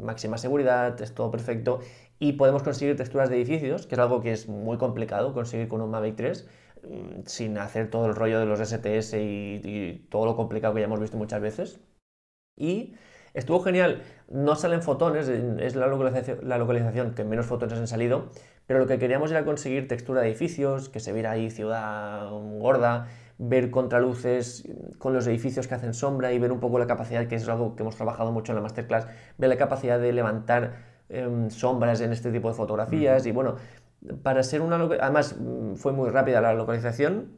máxima 0.01 0.37
seguridad, 0.39 0.99
es 0.99 1.13
todo 1.13 1.29
perfecto 1.29 1.79
y 2.17 2.33
podemos 2.33 2.63
conseguir 2.63 2.95
texturas 2.95 3.29
de 3.29 3.35
edificios, 3.35 3.85
que 3.85 3.95
es 3.95 3.99
algo 3.99 4.21
que 4.21 4.31
es 4.31 4.47
muy 4.47 4.77
complicado 4.77 5.33
conseguir 5.33 5.67
con 5.67 5.81
un 5.81 5.91
Mavic 5.91 6.15
3 6.15 6.47
Mm, 6.47 6.62
sin 7.25 7.57
hacer 7.57 7.89
todo 7.89 8.05
el 8.07 8.15
rollo 8.15 8.39
de 8.39 8.45
los 8.45 8.59
STS 8.59 9.13
y, 9.15 10.07
todo 10.09 10.25
lo 10.25 10.35
complicado 10.35 10.73
que 10.73 10.81
ya 10.81 10.85
hemos 10.85 10.99
visto 10.99 11.17
muchas 11.17 11.41
veces. 11.41 11.79
Y 12.57 12.95
estuvo 13.33 13.61
genial. 13.61 14.03
No 14.29 14.55
salen 14.55 14.81
fotones, 14.81 15.27
es 15.27 15.75
la 15.75 15.87
localización, 15.87 17.13
que 17.13 17.23
menos 17.23 17.45
fotones 17.45 17.77
han 17.77 17.87
salido, 17.87 18.29
pero 18.67 18.79
lo 18.79 18.87
que 18.87 18.99
queríamos 18.99 19.31
era 19.31 19.45
conseguir 19.45 19.87
textura 19.87 20.21
de 20.21 20.29
edificios, 20.29 20.89
que 20.89 20.99
se 20.99 21.13
viera 21.13 21.31
ahí 21.31 21.49
ciudad 21.49 22.29
gorda, 22.59 23.07
ver 23.37 23.71
contraluces 23.71 24.67
con 24.99 25.13
los 25.13 25.27
edificios 25.27 25.67
que 25.67 25.75
hacen 25.75 25.93
sombra 25.93 26.31
y 26.33 26.39
ver 26.39 26.51
un 26.51 26.59
poco 26.59 26.79
la 26.79 26.87
capacidad, 26.87 27.27
que 27.27 27.35
es 27.35 27.47
algo 27.47 27.75
que 27.75 27.83
hemos 27.83 27.95
trabajado 27.95 28.31
mucho 28.31 28.51
en 28.51 28.57
la 28.57 28.61
masterclass, 28.61 29.07
ver 29.37 29.49
la 29.49 29.57
capacidad 29.57 29.99
de 29.99 30.13
levantar 30.13 30.93
em, 31.09 31.49
sombras 31.49 32.01
en 32.01 32.11
este 32.13 32.31
tipo 32.31 32.47
de 32.47 32.53
fotografías 32.53 33.25
y 33.25 33.31
bueno, 33.31 33.55
para 34.21 34.43
ser 34.43 34.61
una... 34.61 34.75
Además, 34.75 35.35
mm, 35.39 35.75
fue 35.75 35.93
muy 35.93 36.09
rápida 36.09 36.41
la 36.41 36.53
localización 36.53 37.37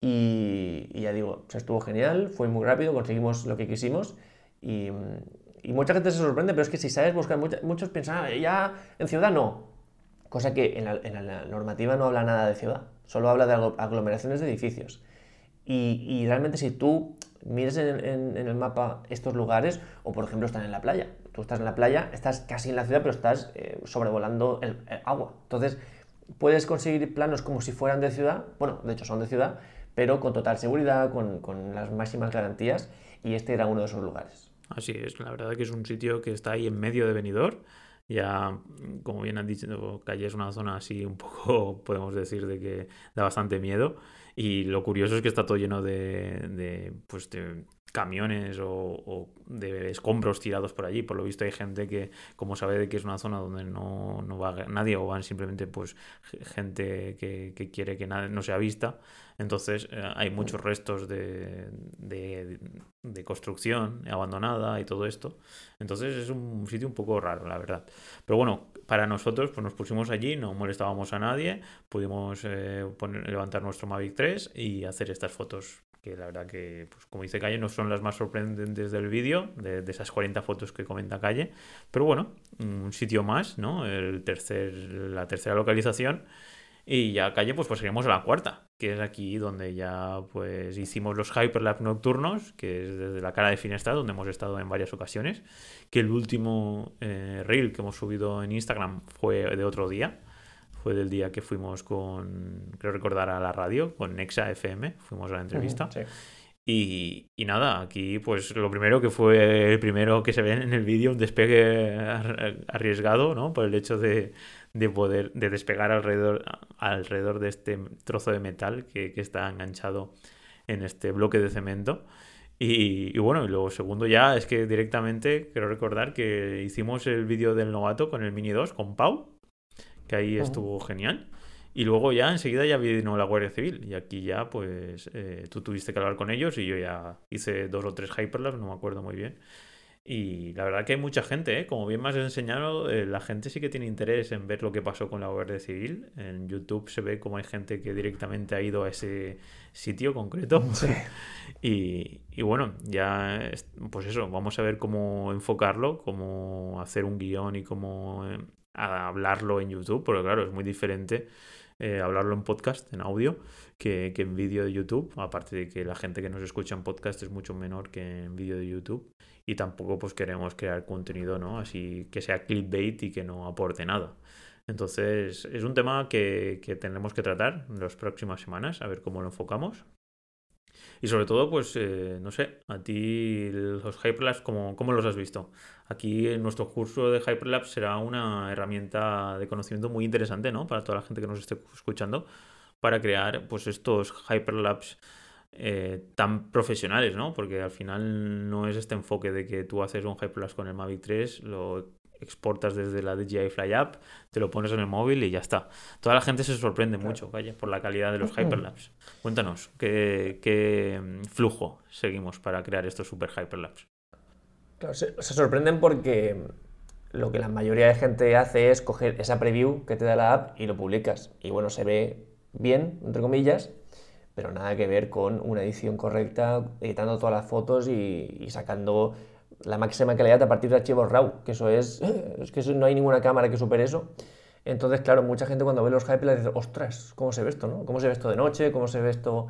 y, 0.00 0.88
ya 1.00 1.12
digo, 1.12 1.44
se 1.48 1.58
estuvo 1.58 1.80
genial, 1.80 2.30
fue 2.30 2.48
muy 2.48 2.64
rápido, 2.64 2.92
conseguimos 2.92 3.46
lo 3.46 3.56
que 3.56 3.66
quisimos 3.66 4.16
y, 4.60 4.90
mucha 5.64 5.94
gente 5.94 6.12
se 6.12 6.18
sorprende, 6.18 6.52
pero 6.52 6.62
es 6.62 6.70
que 6.70 6.76
si 6.76 6.90
sabes 6.90 7.12
buscar, 7.12 7.38
muchos 7.64 7.88
piensan, 7.88 8.24
ah, 8.24 8.30
ya 8.30 8.74
en 9.00 9.08
ciudad 9.08 9.32
no. 9.32 9.64
Cosa 10.28 10.54
que 10.54 10.78
en 10.78 10.84
la, 11.26 11.44
normativa 11.46 11.96
no 11.96 12.04
habla 12.04 12.22
nada 12.22 12.46
de 12.46 12.54
ciudad, 12.54 12.82
solo 13.06 13.28
habla 13.30 13.46
de 13.46 13.54
aglomeraciones 13.78 14.40
de 14.40 14.48
edificios. 14.48 15.02
Y, 15.64 16.24
realmente 16.26 16.56
si 16.58 16.70
tú 16.70 17.16
mires 17.44 17.76
en, 17.76 18.36
el 18.36 18.54
mapa 18.54 19.02
estos 19.10 19.34
lugares, 19.34 19.80
o 20.04 20.12
por 20.12 20.24
ejemplo 20.24 20.46
están 20.46 20.64
en 20.64 20.70
la 20.70 20.80
playa, 20.80 21.08
tú 21.32 21.42
estás 21.42 21.58
en 21.58 21.64
la 21.64 21.74
playa, 21.74 22.10
estás 22.12 22.40
casi 22.40 22.70
en 22.70 22.76
la 22.76 22.84
ciudad, 22.84 23.02
pero 23.02 23.12
estás 23.12 23.50
eh, 23.56 23.80
sobrevolando 23.84 24.60
el, 24.62 24.78
agua. 25.04 25.34
Entonces, 25.42 25.78
puedes 26.38 26.66
conseguir 26.66 27.12
planos 27.14 27.42
como 27.42 27.60
si 27.60 27.72
fueran 27.72 28.00
de 28.00 28.10
ciudad, 28.10 28.44
bueno, 28.58 28.80
de 28.84 28.92
hecho 28.92 29.04
son 29.04 29.20
de 29.20 29.26
ciudad, 29.26 29.60
pero 29.94 30.20
con 30.20 30.32
total 30.32 30.58
seguridad, 30.58 31.12
con, 31.12 31.74
las 31.74 31.90
máximas 31.90 32.30
garantías, 32.30 32.90
y 33.24 33.34
este 33.34 33.54
era 33.54 33.66
uno 33.66 33.80
de 33.80 33.86
esos 33.86 34.02
lugares. 34.02 34.50
Así 34.68 34.92
es, 34.92 35.18
la 35.20 35.30
verdad 35.30 35.56
que 35.56 35.62
es 35.62 35.70
un 35.70 35.86
sitio 35.86 36.20
que 36.20 36.32
está 36.32 36.52
ahí 36.52 36.66
en 36.66 36.78
medio 36.78 37.06
de 37.06 37.12
Benidorm. 37.12 37.58
Ya, 38.08 38.56
como 39.02 39.22
bien 39.22 39.36
han 39.38 39.46
dicho, 39.46 40.00
Calle 40.04 40.26
es 40.26 40.34
una 40.34 40.52
zona 40.52 40.76
así 40.76 41.04
un 41.04 41.16
poco, 41.16 41.82
podemos 41.84 42.14
decir, 42.14 42.46
de 42.46 42.60
que 42.60 42.88
da 43.14 43.24
bastante 43.24 43.58
miedo. 43.58 43.96
Y 44.36 44.64
lo 44.64 44.84
curioso 44.84 45.16
es 45.16 45.22
que 45.22 45.28
está 45.28 45.46
todo 45.46 45.56
lleno 45.56 45.82
de, 45.82 46.46
de 46.50 46.92
pues, 47.06 47.30
de 47.30 47.64
camiones 47.92 48.58
o, 48.60 49.28
de 49.46 49.90
escombros 49.90 50.40
tirados 50.40 50.72
por 50.72 50.86
allí. 50.86 51.02
Por 51.02 51.16
lo 51.16 51.24
visto 51.24 51.44
hay 51.44 51.52
gente 51.52 51.86
que, 51.86 52.10
como 52.36 52.56
sabe 52.56 52.78
de 52.78 52.88
que 52.88 52.96
es 52.96 53.04
una 53.04 53.18
zona 53.18 53.38
donde 53.38 53.64
no, 53.64 54.22
no 54.22 54.38
va 54.38 54.66
nadie 54.66 54.96
o 54.96 55.06
van 55.06 55.22
simplemente 55.22 55.66
pues 55.66 55.96
gente 56.54 57.16
que, 57.16 57.70
quiere 57.72 57.96
que 57.96 58.06
no 58.06 58.42
sea 58.42 58.58
vista, 58.58 58.98
entonces 59.38 59.88
eh, 59.90 60.02
hay 60.14 60.30
muchos 60.30 60.60
restos 60.60 61.08
de, 61.08 61.68
de, 61.98 63.24
construcción 63.24 64.02
abandonada 64.08 64.80
y 64.80 64.84
todo 64.84 65.06
esto. 65.06 65.38
Entonces 65.78 66.14
es 66.16 66.30
un 66.30 66.66
sitio 66.66 66.88
un 66.88 66.94
poco 66.94 67.20
raro, 67.20 67.46
la 67.46 67.58
verdad. 67.58 67.84
Pero 68.24 68.36
bueno, 68.36 68.68
para 68.86 69.06
nosotros 69.06 69.50
pues 69.50 69.62
nos 69.62 69.74
pusimos 69.74 70.10
allí, 70.10 70.36
no 70.36 70.54
molestábamos 70.54 71.12
a 71.12 71.18
nadie, 71.18 71.60
pudimos 71.88 72.42
eh, 72.44 72.86
levantar 73.26 73.62
nuestro 73.62 73.86
Mavic 73.86 74.14
3 74.14 74.52
y 74.54 74.84
hacer 74.84 75.10
estas 75.10 75.32
fotos 75.32 75.82
que 76.06 76.16
la 76.16 76.26
verdad 76.26 76.46
que, 76.46 76.86
pues 76.88 77.04
como 77.06 77.24
dice 77.24 77.40
Calle, 77.40 77.58
no 77.58 77.68
son 77.68 77.90
las 77.90 78.00
más 78.00 78.14
sorprendentes 78.14 78.92
del 78.92 79.08
vídeo, 79.08 79.50
de, 79.56 79.82
esas 79.88 80.12
40 80.12 80.40
fotos 80.40 80.72
que 80.72 80.84
comenta 80.84 81.18
Calle, 81.18 81.50
pero 81.90 82.04
bueno, 82.04 82.28
un 82.60 82.92
sitio 82.92 83.24
más, 83.24 83.58
¿no? 83.58 83.84
El 83.86 84.22
tercer, 84.22 84.72
la 84.72 85.26
tercera 85.26 85.56
localización. 85.56 86.22
Y 86.88 87.12
ya 87.12 87.34
calle, 87.34 87.52
pues 87.52 87.66
pasaríamos 87.66 88.06
a 88.06 88.10
la 88.10 88.22
cuarta, 88.22 88.68
que 88.78 88.92
es 88.92 89.00
aquí 89.00 89.38
donde 89.38 89.74
ya 89.74 90.20
pues 90.30 90.78
hicimos 90.78 91.16
los 91.16 91.32
Hyperlap 91.36 91.80
nocturnos, 91.80 92.52
que 92.52 92.84
es 92.84 92.96
desde 92.96 93.20
la 93.20 93.32
cara 93.32 93.50
de 93.50 93.56
Finestra, 93.56 93.92
donde 93.92 94.12
hemos 94.12 94.28
estado 94.28 94.60
en 94.60 94.68
varias 94.68 94.92
ocasiones. 94.92 95.42
Que 95.90 95.98
el 95.98 96.12
último 96.12 96.92
eh, 97.00 97.42
reel 97.44 97.72
que 97.72 97.82
hemos 97.82 97.96
subido 97.96 98.44
en 98.44 98.52
Instagram 98.52 99.00
fue 99.08 99.56
de 99.56 99.64
otro 99.64 99.88
día 99.88 100.20
fue 100.86 100.94
del 100.94 101.10
día 101.10 101.32
que 101.32 101.42
fuimos 101.42 101.82
con, 101.82 102.70
creo 102.78 102.92
recordar, 102.92 103.28
a 103.28 103.40
la 103.40 103.50
radio, 103.50 103.96
con 103.96 104.14
Nexa 104.14 104.52
FM, 104.52 104.94
fuimos 105.00 105.32
a 105.32 105.34
la 105.34 105.40
entrevista. 105.40 105.88
y, 106.64 107.26
y, 107.34 107.44
nada, 107.44 107.80
aquí 107.80 108.20
pues 108.20 108.54
lo 108.54 108.70
primero 108.70 109.00
que 109.00 109.10
fue 109.10 109.72
el 109.72 109.80
primero 109.80 110.22
que 110.22 110.32
se 110.32 110.42
ve 110.42 110.52
en 110.52 110.72
el 110.72 110.84
vídeo, 110.84 111.10
un 111.10 111.18
despegue 111.18 111.98
arriesgado, 112.68 113.34
¿no? 113.34 113.52
Por 113.52 113.64
el 113.64 113.74
hecho 113.74 113.98
de, 113.98 114.32
de 114.74 114.88
poder, 114.88 115.32
de 115.32 115.50
despegar 115.50 115.90
alrededor, 115.90 116.44
alrededor 116.78 117.40
de 117.40 117.48
este 117.48 117.80
trozo 118.04 118.30
de 118.30 118.38
metal 118.38 118.84
que, 118.86 119.12
que 119.12 119.20
está 119.20 119.50
enganchado 119.50 120.14
en 120.68 120.84
este 120.84 121.10
bloque 121.10 121.40
de 121.40 121.48
cemento. 121.50 122.04
Y, 122.60 123.10
y, 123.12 123.18
bueno, 123.18 123.44
y 123.44 123.48
luego 123.48 123.70
segundo 123.70 124.06
ya 124.06 124.36
es 124.36 124.46
que 124.46 124.68
directamente 124.68 125.50
quiero 125.50 125.68
recordar 125.68 126.12
que 126.12 126.62
hicimos 126.64 127.08
el 127.08 127.24
vídeo 127.26 127.56
del 127.56 127.72
novato 127.72 128.08
con 128.08 128.22
el 128.22 128.30
Mini 128.30 128.50
2, 128.50 128.72
con 128.72 128.94
Pau, 128.94 129.35
que 130.06 130.16
ahí 130.16 130.38
estuvo 130.38 130.80
genial. 130.80 131.28
Y 131.74 131.84
luego 131.84 132.10
ya 132.10 132.32
enseguida 132.32 132.64
ya 132.64 132.78
vino 132.78 133.18
la 133.18 133.24
Guardia 133.24 133.50
Civil 133.50 133.84
y 133.84 133.92
aquí 133.92 134.22
ya 134.22 134.48
pues 134.48 135.10
eh, 135.12 135.44
tú 135.50 135.60
tuviste 135.60 135.92
que 135.92 135.98
hablar 135.98 136.16
con 136.16 136.30
ellos 136.30 136.56
y 136.56 136.64
yo 136.64 136.78
ya 136.78 137.18
hice 137.28 137.68
dos 137.68 137.84
o 137.84 137.92
tres 137.92 138.10
Hyperlabs, 138.16 138.58
no 138.58 138.68
me 138.68 138.72
acuerdo 138.72 139.02
muy 139.02 139.14
bien. 139.14 139.36
Y 140.08 140.52
la 140.52 140.64
verdad 140.64 140.86
que 140.86 140.92
hay 140.92 141.00
mucha 141.00 141.22
gente, 141.22 141.58
¿eh? 141.58 141.66
como 141.66 141.84
bien 141.84 142.00
me 142.00 142.08
has 142.08 142.16
enseñado, 142.16 142.88
eh, 142.88 143.06
la 143.06 143.20
gente 143.20 143.50
sí 143.50 143.60
que 143.60 143.68
tiene 143.68 143.86
interés 143.86 144.30
en 144.30 144.46
ver 144.46 144.62
lo 144.62 144.70
que 144.70 144.80
pasó 144.80 145.10
con 145.10 145.20
la 145.20 145.26
Guardia 145.26 145.58
Civil. 145.58 146.06
En 146.16 146.48
YouTube 146.48 146.88
se 146.88 147.00
ve 147.00 147.18
como 147.18 147.38
hay 147.38 147.44
gente 147.44 147.82
que 147.82 147.92
directamente 147.92 148.54
ha 148.54 148.62
ido 148.62 148.84
a 148.84 148.88
ese 148.88 149.38
sitio 149.72 150.14
concreto. 150.14 150.62
Y, 151.62 152.20
y, 152.32 152.42
bueno, 152.42 152.74
ya, 152.82 153.50
pues 153.90 154.06
eso, 154.06 154.28
vamos 154.28 154.58
a 154.58 154.62
ver 154.62 154.78
cómo 154.78 155.32
enfocarlo, 155.32 155.98
cómo 155.98 156.80
hacer 156.80 157.04
un 157.04 157.18
guion 157.18 157.56
y 157.56 157.62
cómo 157.62 158.28
a 158.76 159.08
hablarlo 159.08 159.60
en 159.60 159.70
YouTube, 159.70 160.04
porque 160.04 160.22
claro, 160.22 160.44
es 160.44 160.52
muy 160.52 160.64
diferente 160.64 161.28
eh, 161.78 162.00
hablarlo 162.00 162.34
en 162.34 162.42
podcast, 162.42 162.92
en 162.92 163.00
audio, 163.00 163.38
que, 163.78 164.12
en 164.16 164.34
vídeo 164.34 164.64
de 164.64 164.72
YouTube, 164.72 165.12
aparte 165.16 165.56
de 165.56 165.68
que 165.68 165.84
la 165.84 165.94
gente 165.94 166.22
que 166.22 166.30
nos 166.30 166.42
escucha 166.42 166.74
en 166.74 166.82
podcast 166.82 167.22
es 167.22 167.30
mucho 167.30 167.54
menor 167.54 167.90
que 167.90 168.24
en 168.24 168.36
vídeo 168.36 168.56
de 168.56 168.66
YouTube, 168.66 169.12
y 169.44 169.54
tampoco 169.56 169.98
pues 169.98 170.14
queremos 170.14 170.54
crear 170.54 170.86
contenido, 170.86 171.38
¿no? 171.38 171.58
Así 171.58 172.08
que 172.10 172.20
sea 172.22 172.44
clickbait 172.46 173.02
y 173.02 173.12
que 173.12 173.24
no 173.24 173.46
aporte 173.46 173.84
nada. 173.84 174.16
Entonces, 174.66 175.44
es 175.44 175.64
un 175.64 175.74
tema 175.74 176.08
que, 176.08 176.60
que 176.62 176.76
tenemos 176.76 177.14
que 177.14 177.22
tratar 177.22 177.66
en 177.68 177.78
las 177.80 177.96
próximas 177.96 178.40
semanas, 178.40 178.82
a 178.82 178.86
ver 178.88 179.02
cómo 179.02 179.20
lo 179.20 179.28
enfocamos. 179.28 179.84
Y 181.00 181.08
sobre 181.08 181.26
todo, 181.26 181.50
pues, 181.50 181.74
eh, 181.76 182.18
no 182.20 182.30
sé, 182.30 182.62
a 182.68 182.78
ti 182.78 183.50
los 183.52 183.96
Hyperlabs, 184.04 184.40
¿cómo, 184.40 184.76
¿cómo, 184.76 184.92
los 184.92 185.04
has 185.04 185.16
visto? 185.16 185.50
Aquí 185.88 186.28
en 186.28 186.42
nuestro 186.42 186.68
curso 186.68 187.10
de 187.10 187.20
Hyperlabs 187.20 187.70
será 187.70 187.96
una 187.98 188.50
herramienta 188.52 189.38
de 189.38 189.46
conocimiento 189.48 189.88
muy 189.88 190.04
interesante, 190.04 190.52
¿no? 190.52 190.66
Para 190.66 190.84
toda 190.84 190.96
la 190.98 191.02
gente 191.02 191.20
que 191.20 191.26
nos 191.26 191.38
esté 191.38 191.58
escuchando, 191.74 192.26
para 192.80 193.00
crear, 193.00 193.48
pues, 193.48 193.66
estos 193.66 194.14
Hyperlabs 194.28 194.98
eh, 195.58 196.04
tan 196.14 196.50
profesionales, 196.50 197.16
¿no? 197.16 197.32
Porque 197.32 197.62
al 197.62 197.70
final 197.70 198.50
no 198.50 198.68
es 198.68 198.76
este 198.76 198.94
enfoque 198.94 199.32
de 199.32 199.46
que 199.46 199.64
tú 199.64 199.82
haces 199.82 200.04
un 200.04 200.14
Hyperlapse 200.14 200.54
con 200.54 200.66
el 200.68 200.74
Mavic 200.74 201.00
3, 201.00 201.42
lo 201.44 201.95
exportas 202.20 202.74
desde 202.74 203.02
la 203.02 203.16
DJI 203.16 203.50
Fly 203.50 203.72
App, 203.72 203.96
te 204.30 204.40
lo 204.40 204.50
pones 204.50 204.72
en 204.72 204.80
el 204.80 204.86
móvil 204.86 205.22
y 205.22 205.30
ya 205.30 205.40
está. 205.40 205.68
Toda 206.00 206.14
la 206.14 206.20
gente 206.20 206.44
se 206.44 206.56
sorprende 206.56 206.98
mucho, 206.98 207.30
vaya, 207.30 207.56
por 207.56 207.68
la 207.68 207.80
calidad 207.80 208.12
de 208.12 208.18
los 208.18 208.30
Hyperlapse. 208.30 208.90
Cuéntanos, 209.22 209.70
¿qué, 209.78 211.20
flujo 211.30 211.80
seguimos 211.90 212.38
para 212.40 212.62
crear 212.62 212.86
estos 212.86 213.08
super 213.08 213.30
Hyperlapse? 213.30 213.86
se, 214.92 215.22
sorprenden 215.22 215.80
porque 215.80 216.36
lo 217.12 217.32
que 217.32 217.38
la 217.38 217.48
mayoría 217.48 217.86
de 217.86 217.94
gente 217.94 218.36
hace 218.36 218.70
es 218.70 218.82
coger 218.82 219.20
esa 219.20 219.38
preview 219.38 219.84
que 219.86 219.96
te 219.96 220.04
da 220.04 220.16
la 220.16 220.32
app 220.32 220.60
y 220.60 220.66
lo 220.66 220.76
publicas. 220.76 221.32
Y 221.40 221.50
bueno, 221.50 221.70
se 221.70 221.84
ve 221.84 222.26
bien, 222.52 223.00
entre 223.04 223.22
comillas, 223.22 223.70
pero 224.34 224.52
nada 224.52 224.76
que 224.76 224.86
ver 224.86 225.08
con 225.08 225.40
una 225.40 225.62
edición 225.62 225.96
correcta, 225.96 226.68
editando 226.80 227.18
todas 227.18 227.34
las 227.34 227.46
fotos 227.46 227.88
y, 227.88 228.46
sacando 228.50 229.14
la 229.64 229.78
máxima 229.78 230.16
calidad 230.16 230.42
a 230.42 230.48
partir 230.48 230.70
de 230.70 230.76
archivos 230.76 231.10
RAW, 231.10 231.44
que 231.44 231.52
eso 231.52 231.68
es, 231.68 232.00
es 232.38 232.52
que 232.52 232.62
no 232.74 232.86
hay 232.86 232.94
ninguna 232.94 233.20
cámara 233.20 233.50
que 233.50 233.56
supere 233.56 233.84
eso. 233.84 234.08
Entonces, 234.64 235.00
claro, 235.00 235.22
mucha 235.22 235.46
gente 235.46 235.62
cuando 235.62 235.84
ve 235.84 235.90
los 235.90 236.02
Hyperlapse 236.04 236.42
dice, 236.42 236.50
ostras, 236.52 237.12
¿cómo 237.14 237.30
se 237.30 237.44
ve 237.44 237.50
esto? 237.50 237.84
¿Cómo 237.86 238.00
se 238.00 238.08
ve 238.08 238.12
esto 238.12 238.28
de 238.28 238.36
noche? 238.36 238.72
¿Cómo 238.72 238.88
se 238.88 239.00
ve 239.00 239.10
esto? 239.10 239.46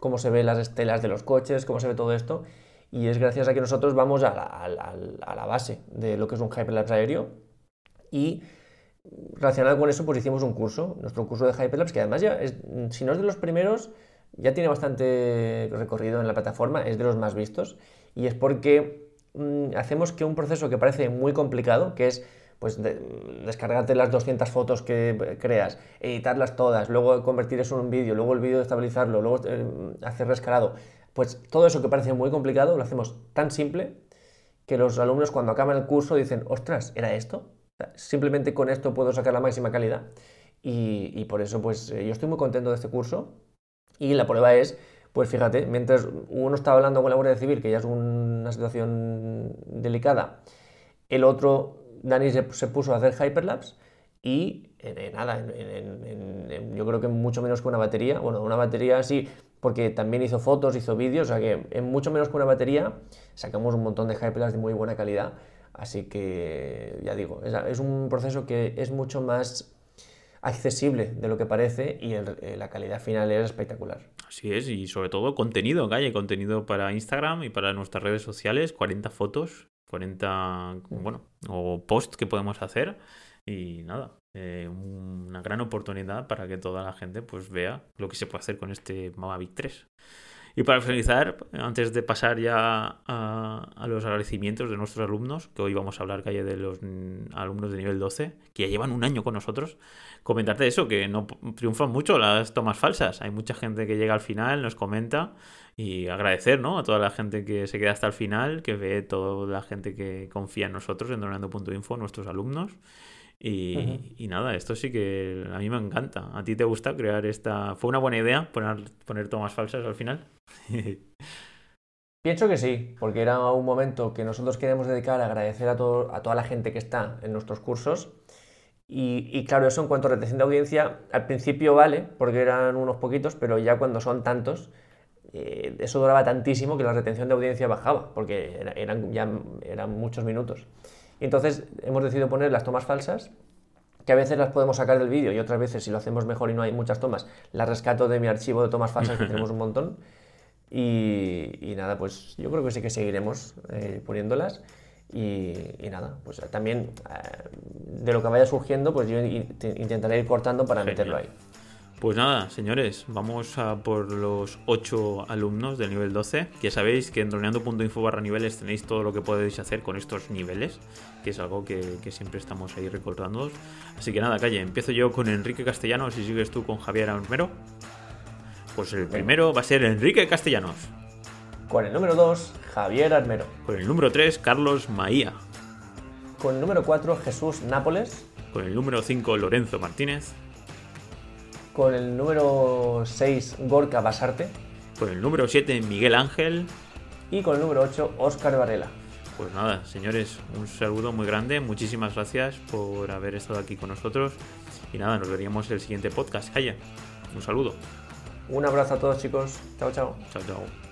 ¿Cómo 0.00 0.16
se 0.16 0.30
ve 0.30 0.42
las 0.42 0.58
estelas 0.58 1.02
de 1.02 1.08
los 1.08 1.22
coches? 1.22 1.66
¿Cómo 1.66 1.80
se 1.80 1.88
ve 1.88 1.94
todo 1.94 2.14
esto? 2.14 2.44
Y 2.90 3.08
es 3.08 3.18
gracias 3.18 3.46
a 3.46 3.54
que 3.54 3.60
nosotros 3.60 3.94
vamos 3.94 4.22
a 4.22 4.32
la, 4.68 5.46
base 5.46 5.82
de 5.88 6.16
lo 6.16 6.28
que 6.28 6.36
es 6.36 6.40
un 6.40 6.48
Hyperlapse 6.48 6.94
aéreo 6.94 7.28
y 8.10 8.42
relacionado 9.34 9.78
con 9.78 9.90
eso, 9.90 10.06
pues 10.06 10.18
hicimos 10.18 10.42
un 10.42 10.54
curso, 10.54 10.96
nuestro 11.00 11.26
curso 11.26 11.46
de 11.46 11.52
Hyperlapse, 11.52 11.92
que 11.92 12.00
además 12.00 12.22
ya, 12.22 12.38
si 12.90 13.04
no 13.04 13.12
es 13.12 13.18
de 13.18 13.24
los 13.24 13.36
primeros, 13.36 13.90
ya 14.36 14.54
tiene 14.54 14.68
bastante 14.68 15.68
recorrido 15.72 16.20
en 16.20 16.26
la 16.26 16.32
plataforma, 16.32 16.82
es 16.82 16.96
de 16.96 17.04
los 17.04 17.16
más 17.16 17.34
vistos, 17.34 17.76
y 18.14 18.26
es 18.26 18.34
porque 18.34 19.12
mm, 19.34 19.76
hacemos 19.76 20.12
que 20.12 20.24
un 20.24 20.34
proceso 20.34 20.68
que 20.70 20.78
parece 20.78 21.08
muy 21.08 21.32
complicado, 21.32 21.94
que 21.94 22.06
es 22.06 22.24
pues 22.58 22.80
descargarte 23.44 23.94
las 23.94 24.10
200 24.10 24.48
fotos 24.48 24.82
que 24.82 25.36
creas, 25.40 25.78
editarlas 26.00 26.56
todas, 26.56 26.88
luego 26.88 27.22
convertir 27.22 27.60
eso 27.60 27.74
en 27.74 27.86
un 27.86 27.90
vídeo, 27.90 28.14
luego 28.14 28.32
el 28.32 28.40
vídeo 28.40 28.62
estabilizarlo, 28.62 29.20
luego 29.20 29.40
eh, 29.46 29.66
hacer 30.02 30.28
rescalado, 30.28 30.74
pues 31.12 31.42
todo 31.50 31.66
eso 31.66 31.82
que 31.82 31.88
parece 31.88 32.12
muy 32.14 32.30
complicado 32.30 32.76
lo 32.76 32.82
hacemos 32.82 33.16
tan 33.34 33.50
simple 33.50 33.96
que 34.66 34.78
los 34.78 34.98
alumnos 34.98 35.30
cuando 35.30 35.52
acaban 35.52 35.76
el 35.76 35.86
curso 35.86 36.14
dicen, 36.14 36.44
ostras, 36.46 36.92
¿era 36.94 37.14
esto? 37.14 37.50
Simplemente 37.96 38.54
con 38.54 38.70
esto 38.70 38.94
puedo 38.94 39.12
sacar 39.12 39.34
la 39.34 39.40
máxima 39.40 39.70
calidad. 39.70 40.04
Y, 40.62 41.12
y 41.14 41.26
por 41.26 41.42
eso 41.42 41.60
pues 41.60 41.90
eh, 41.90 42.06
yo 42.06 42.12
estoy 42.12 42.28
muy 42.28 42.38
contento 42.38 42.70
de 42.70 42.76
este 42.76 42.88
curso 42.88 43.34
y 43.98 44.14
la 44.14 44.26
prueba 44.26 44.54
es, 44.54 44.78
pues 45.14 45.28
fíjate, 45.28 45.64
mientras 45.66 46.08
uno 46.28 46.56
estaba 46.56 46.76
hablando 46.76 47.00
con 47.00 47.08
la 47.08 47.14
Guardia 47.14 47.36
Civil, 47.36 47.62
que 47.62 47.70
ya 47.70 47.78
es 47.78 47.84
una 47.84 48.50
situación 48.50 49.54
delicada, 49.64 50.40
el 51.08 51.22
otro, 51.22 51.76
Dani, 52.02 52.32
se, 52.32 52.42
puso 52.42 52.92
a 52.92 52.96
hacer 52.96 53.14
hyperlapse 53.14 53.76
y 54.24 54.70
nada, 55.12 55.46
yo 56.74 56.84
creo 56.84 57.00
que 57.00 57.06
mucho 57.06 57.42
menos 57.42 57.62
que 57.62 57.68
una 57.68 57.78
batería, 57.78 58.18
bueno, 58.18 58.42
una 58.42 58.56
batería 58.56 59.04
sí, 59.04 59.28
porque 59.60 59.88
también 59.90 60.24
hizo 60.24 60.40
fotos, 60.40 60.74
hizo 60.74 60.96
vídeos, 60.96 61.28
o 61.28 61.32
sea 61.32 61.38
que 61.38 61.64
en 61.70 61.84
mucho 61.84 62.10
menos 62.10 62.28
que 62.28 62.34
una 62.34 62.44
batería 62.44 62.94
sacamos 63.34 63.76
un 63.76 63.84
montón 63.84 64.08
de 64.08 64.14
hyperlapse 64.14 64.56
de 64.56 64.62
muy 64.62 64.72
buena 64.72 64.96
calidad, 64.96 65.34
así 65.74 66.06
que 66.06 66.98
ya 67.04 67.14
digo, 67.14 67.40
es 67.44 67.78
un 67.78 68.08
proceso 68.10 68.46
que 68.46 68.74
es 68.78 68.90
mucho 68.90 69.20
más 69.20 69.73
accesible 70.44 71.06
de 71.06 71.26
lo 71.26 71.38
que 71.38 71.46
parece 71.46 71.98
y 72.00 72.12
eh, 72.12 72.56
la 72.56 72.68
calidad 72.68 73.00
final 73.00 73.30
es 73.32 73.46
espectacular. 73.46 74.10
Así 74.28 74.52
es, 74.52 74.68
y 74.68 74.86
sobre 74.86 75.08
todo 75.08 75.34
contenido, 75.34 75.88
calle, 75.88 76.12
contenido 76.12 76.66
para 76.66 76.92
Instagram 76.92 77.42
y 77.44 77.48
para 77.48 77.72
nuestras 77.72 78.04
redes 78.04 78.22
sociales, 78.22 78.72
40 78.72 79.10
fotos, 79.10 79.68
40, 79.88 80.82
bueno, 80.90 81.24
o 81.48 81.84
posts 81.86 82.16
que 82.16 82.26
podemos 82.26 82.60
hacer 82.60 82.98
y 83.46 83.82
nada, 83.84 84.18
eh, 84.34 84.68
una 84.68 85.40
gran 85.40 85.60
oportunidad 85.62 86.26
para 86.26 86.46
que 86.46 86.58
toda 86.58 86.84
la 86.84 86.92
gente 86.92 87.22
pues 87.22 87.48
vea 87.48 87.82
lo 87.96 88.08
que 88.08 88.16
se 88.16 88.26
puede 88.26 88.40
hacer 88.40 88.58
con 88.58 88.70
este 88.70 89.12
Mavic 89.16 89.54
3. 89.54 89.86
Y 90.56 90.62
para 90.62 90.80
finalizar, 90.80 91.36
antes 91.52 91.92
de 91.92 92.02
pasar 92.04 92.38
ya 92.38 92.98
a, 93.06 93.86
los 93.88 94.04
agradecimientos 94.04 94.70
de 94.70 94.76
nuestros 94.76 95.04
alumnos, 95.04 95.48
que 95.48 95.62
hoy 95.62 95.74
vamos 95.74 95.98
a 95.98 96.04
hablar, 96.04 96.22
Calle, 96.22 96.44
de 96.44 96.56
los 96.56 96.78
alumnos 97.32 97.72
de 97.72 97.78
nivel 97.78 97.98
12, 97.98 98.34
que 98.52 98.62
ya 98.62 98.68
llevan 98.68 98.92
un 98.92 99.02
año 99.02 99.24
con 99.24 99.34
nosotros, 99.34 99.76
comentarte 100.22 100.68
eso, 100.68 100.86
que 100.86 101.08
no 101.08 101.26
triunfan 101.56 101.90
mucho 101.90 102.18
las 102.18 102.54
tomas 102.54 102.78
falsas. 102.78 103.20
Hay 103.20 103.32
mucha 103.32 103.54
gente 103.54 103.88
que 103.88 103.96
llega 103.96 104.14
al 104.14 104.20
final, 104.20 104.62
nos 104.62 104.76
comenta 104.76 105.32
y 105.76 106.06
agradecer 106.06 106.60
¿no? 106.60 106.78
a 106.78 106.84
toda 106.84 107.00
la 107.00 107.10
gente 107.10 107.44
que 107.44 107.66
se 107.66 107.80
queda 107.80 107.90
hasta 107.90 108.06
el 108.06 108.12
final, 108.12 108.62
que 108.62 108.76
ve 108.76 109.02
toda 109.02 109.50
la 109.50 109.62
gente 109.62 109.96
que 109.96 110.28
confía 110.32 110.66
en 110.66 110.72
nosotros, 110.72 111.10
en 111.10 111.20
Donando.info, 111.20 111.96
nuestros 111.96 112.28
alumnos. 112.28 112.70
Y, 113.38 114.26
nada, 114.28 114.54
esto 114.54 114.74
sí 114.74 114.90
que 114.90 115.44
a 115.52 115.58
mí 115.58 115.68
me 115.68 115.76
encanta. 115.76 116.30
¿A 116.32 116.42
ti 116.44 116.56
te 116.56 116.64
gusta 116.64 116.96
crear 116.96 117.26
esta... 117.26 117.74
¿Fue 117.74 117.88
una 117.88 117.98
buena 117.98 118.16
idea 118.16 118.50
poner, 118.52 118.84
poner 119.04 119.28
tomas 119.28 119.52
falsas 119.52 119.84
al 119.84 119.94
final? 119.94 120.26
Pienso 122.24 122.48
que 122.48 122.56
sí, 122.56 122.96
porque 122.98 123.20
era 123.20 123.38
un 123.50 123.66
momento 123.66 124.14
que 124.14 124.24
nosotros 124.24 124.56
queremos 124.56 124.86
dedicar 124.86 125.20
a 125.20 125.26
agradecer 125.26 125.68
a, 125.68 125.76
todo, 125.76 126.14
a 126.14 126.22
toda 126.22 126.34
la 126.34 126.42
gente 126.42 126.72
que 126.72 126.78
está 126.78 127.18
en 127.22 127.32
nuestros 127.32 127.60
cursos. 127.60 128.14
Y, 128.88 129.44
claro, 129.46 129.66
eso 129.66 129.82
en 129.82 129.88
cuanto 129.88 130.08
a 130.08 130.12
retención 130.12 130.38
de 130.38 130.44
audiencia, 130.44 131.00
al 131.12 131.26
principio 131.26 131.74
vale, 131.74 132.02
porque 132.18 132.40
eran 132.40 132.76
unos 132.76 132.96
poquitos, 132.96 133.34
pero 133.34 133.58
ya 133.58 133.78
cuando 133.78 134.00
son 134.00 134.22
tantos, 134.22 134.70
eh, 135.32 135.76
eso 135.80 136.00
duraba 136.00 136.24
tantísimo 136.24 136.76
que 136.78 136.84
la 136.84 136.92
retención 136.92 137.28
de 137.28 137.34
audiencia 137.34 137.66
bajaba, 137.66 138.14
porque 138.14 138.58
eran, 138.76 139.12
ya 139.12 139.28
eran 139.62 139.90
muchos 139.90 140.24
minutos. 140.24 140.66
Y 141.24 141.26
entonces 141.26 141.62
hemos 141.82 142.04
decidido 142.04 142.28
poner 142.28 142.52
las 142.52 142.64
tomas 142.64 142.84
falsas, 142.84 143.30
que 144.04 144.12
a 144.12 144.14
veces 144.14 144.36
las 144.36 144.52
podemos 144.52 144.76
sacar 144.76 144.98
del 144.98 145.08
vídeo 145.08 145.32
y 145.32 145.38
otras 145.38 145.58
veces, 145.58 145.82
si 145.82 145.90
lo 145.90 145.96
hacemos 145.96 146.26
mejor 146.26 146.50
y 146.50 146.52
no 146.52 146.60
hay 146.60 146.70
muchas 146.70 147.00
tomas, 147.00 147.26
las 147.52 147.66
rescato 147.66 148.08
de 148.08 148.20
mi 148.20 148.26
archivo 148.26 148.62
de 148.62 148.68
tomas 148.68 148.90
falsas, 148.90 149.16
que 149.16 149.24
tenemos 149.24 149.50
un 149.50 149.56
montón. 149.56 149.96
Y, 150.70 151.72
nada, 151.78 151.96
pues 151.96 152.36
yo 152.36 152.50
creo 152.50 152.62
que 152.62 152.70
sí 152.72 152.82
que 152.82 152.90
seguiremos 152.90 153.54
eh, 153.70 154.02
poniéndolas. 154.04 154.60
Y, 155.14 155.54
nada, 155.90 156.18
pues 156.24 156.42
también 156.50 156.90
eh, 157.08 157.48
de 158.02 158.12
lo 158.12 158.20
que 158.20 158.28
vaya 158.28 158.44
surgiendo, 158.44 158.92
pues 158.92 159.08
yo 159.08 159.18
intentaré 159.18 160.18
ir 160.18 160.26
cortando 160.26 160.66
para 160.66 160.84
meterlo 160.84 161.16
ahí. 161.16 161.30
Pues 162.04 162.18
nada, 162.18 162.50
señores, 162.50 163.06
vamos 163.08 163.56
a 163.56 163.76
por 163.76 164.12
los 164.12 164.58
8 164.66 165.24
alumnos 165.30 165.78
del 165.78 165.88
nivel 165.88 166.12
12. 166.12 166.48
Ya 166.60 166.70
sabéis 166.70 167.10
que 167.10 167.22
en 167.22 167.30
droneando.info 167.30 168.02
barra 168.02 168.20
niveles 168.20 168.58
tenéis 168.58 168.82
todo 168.82 169.02
lo 169.02 169.14
que 169.14 169.22
podéis 169.22 169.58
hacer 169.58 169.80
con 169.80 169.96
estos 169.96 170.28
niveles, 170.28 170.80
que 171.24 171.30
es 171.30 171.38
algo 171.38 171.64
que, 171.64 171.98
siempre 172.10 172.38
estamos 172.38 172.76
ahí 172.76 172.90
recordando. 172.90 173.50
Así 173.98 174.12
que 174.12 174.20
nada, 174.20 174.38
calle, 174.38 174.60
empiezo 174.60 174.92
yo 174.92 175.12
con 175.12 175.28
Enrique 175.28 175.64
Castellanos 175.64 176.18
y 176.18 176.26
sigues 176.26 176.50
tú 176.50 176.66
con 176.66 176.76
Javier 176.76 177.08
Armero. 177.08 177.48
Pues 178.76 178.92
el 178.92 179.06
primero 179.06 179.54
va 179.54 179.62
a 179.62 179.64
ser 179.64 179.82
Enrique 179.82 180.28
Castellanos. 180.28 180.76
Con 181.70 181.86
el 181.86 181.94
número 181.94 182.14
2, 182.16 182.52
Javier 182.74 183.14
Armero. 183.14 183.46
Con 183.64 183.76
el 183.76 183.88
número 183.88 184.12
3, 184.12 184.38
Carlos 184.40 184.90
Maía. 184.90 185.32
Con 186.38 186.56
el 186.56 186.60
número 186.60 186.82
4, 186.82 187.16
Jesús 187.24 187.62
Nápoles. 187.62 188.26
Con 188.52 188.66
el 188.66 188.74
número 188.74 189.00
5, 189.00 189.38
Lorenzo 189.38 189.78
Martínez 189.78 190.34
con 191.74 191.94
el 191.94 192.16
número 192.16 193.02
6 193.04 193.56
Gorka 193.58 194.00
Basarte. 194.00 194.48
Con 194.98 195.10
el 195.10 195.20
número 195.20 195.46
7 195.48 195.82
Miguel 195.82 196.14
Ángel. 196.14 196.66
Y 197.30 197.42
con 197.42 197.56
el 197.56 197.60
número 197.60 197.82
8 197.82 198.14
Óscar 198.18 198.56
Varela. 198.56 198.86
Pues 199.36 199.52
nada, 199.52 199.84
señores, 199.84 200.38
un 200.56 200.68
saludo 200.68 201.12
muy 201.12 201.26
grande. 201.26 201.58
Muchísimas 201.58 202.14
gracias 202.14 202.54
por 202.70 203.10
haber 203.10 203.34
estado 203.34 203.58
aquí 203.58 203.76
con 203.76 203.88
nosotros. 203.88 204.32
Y 204.92 204.98
nada, 204.98 205.18
nos 205.18 205.28
veríamos 205.28 205.66
en 205.66 205.74
el 205.74 205.80
siguiente 205.80 206.10
podcast. 206.10 206.54
Calla, 206.54 206.76
un 207.34 207.42
saludo. 207.42 207.74
Un 208.48 208.64
abrazo 208.64 208.94
a 208.94 208.98
todos, 208.98 209.20
chicos. 209.20 209.58
Chao, 209.78 209.90
chao. 209.90 210.16
Chao, 210.32 210.42
chao. 210.46 210.83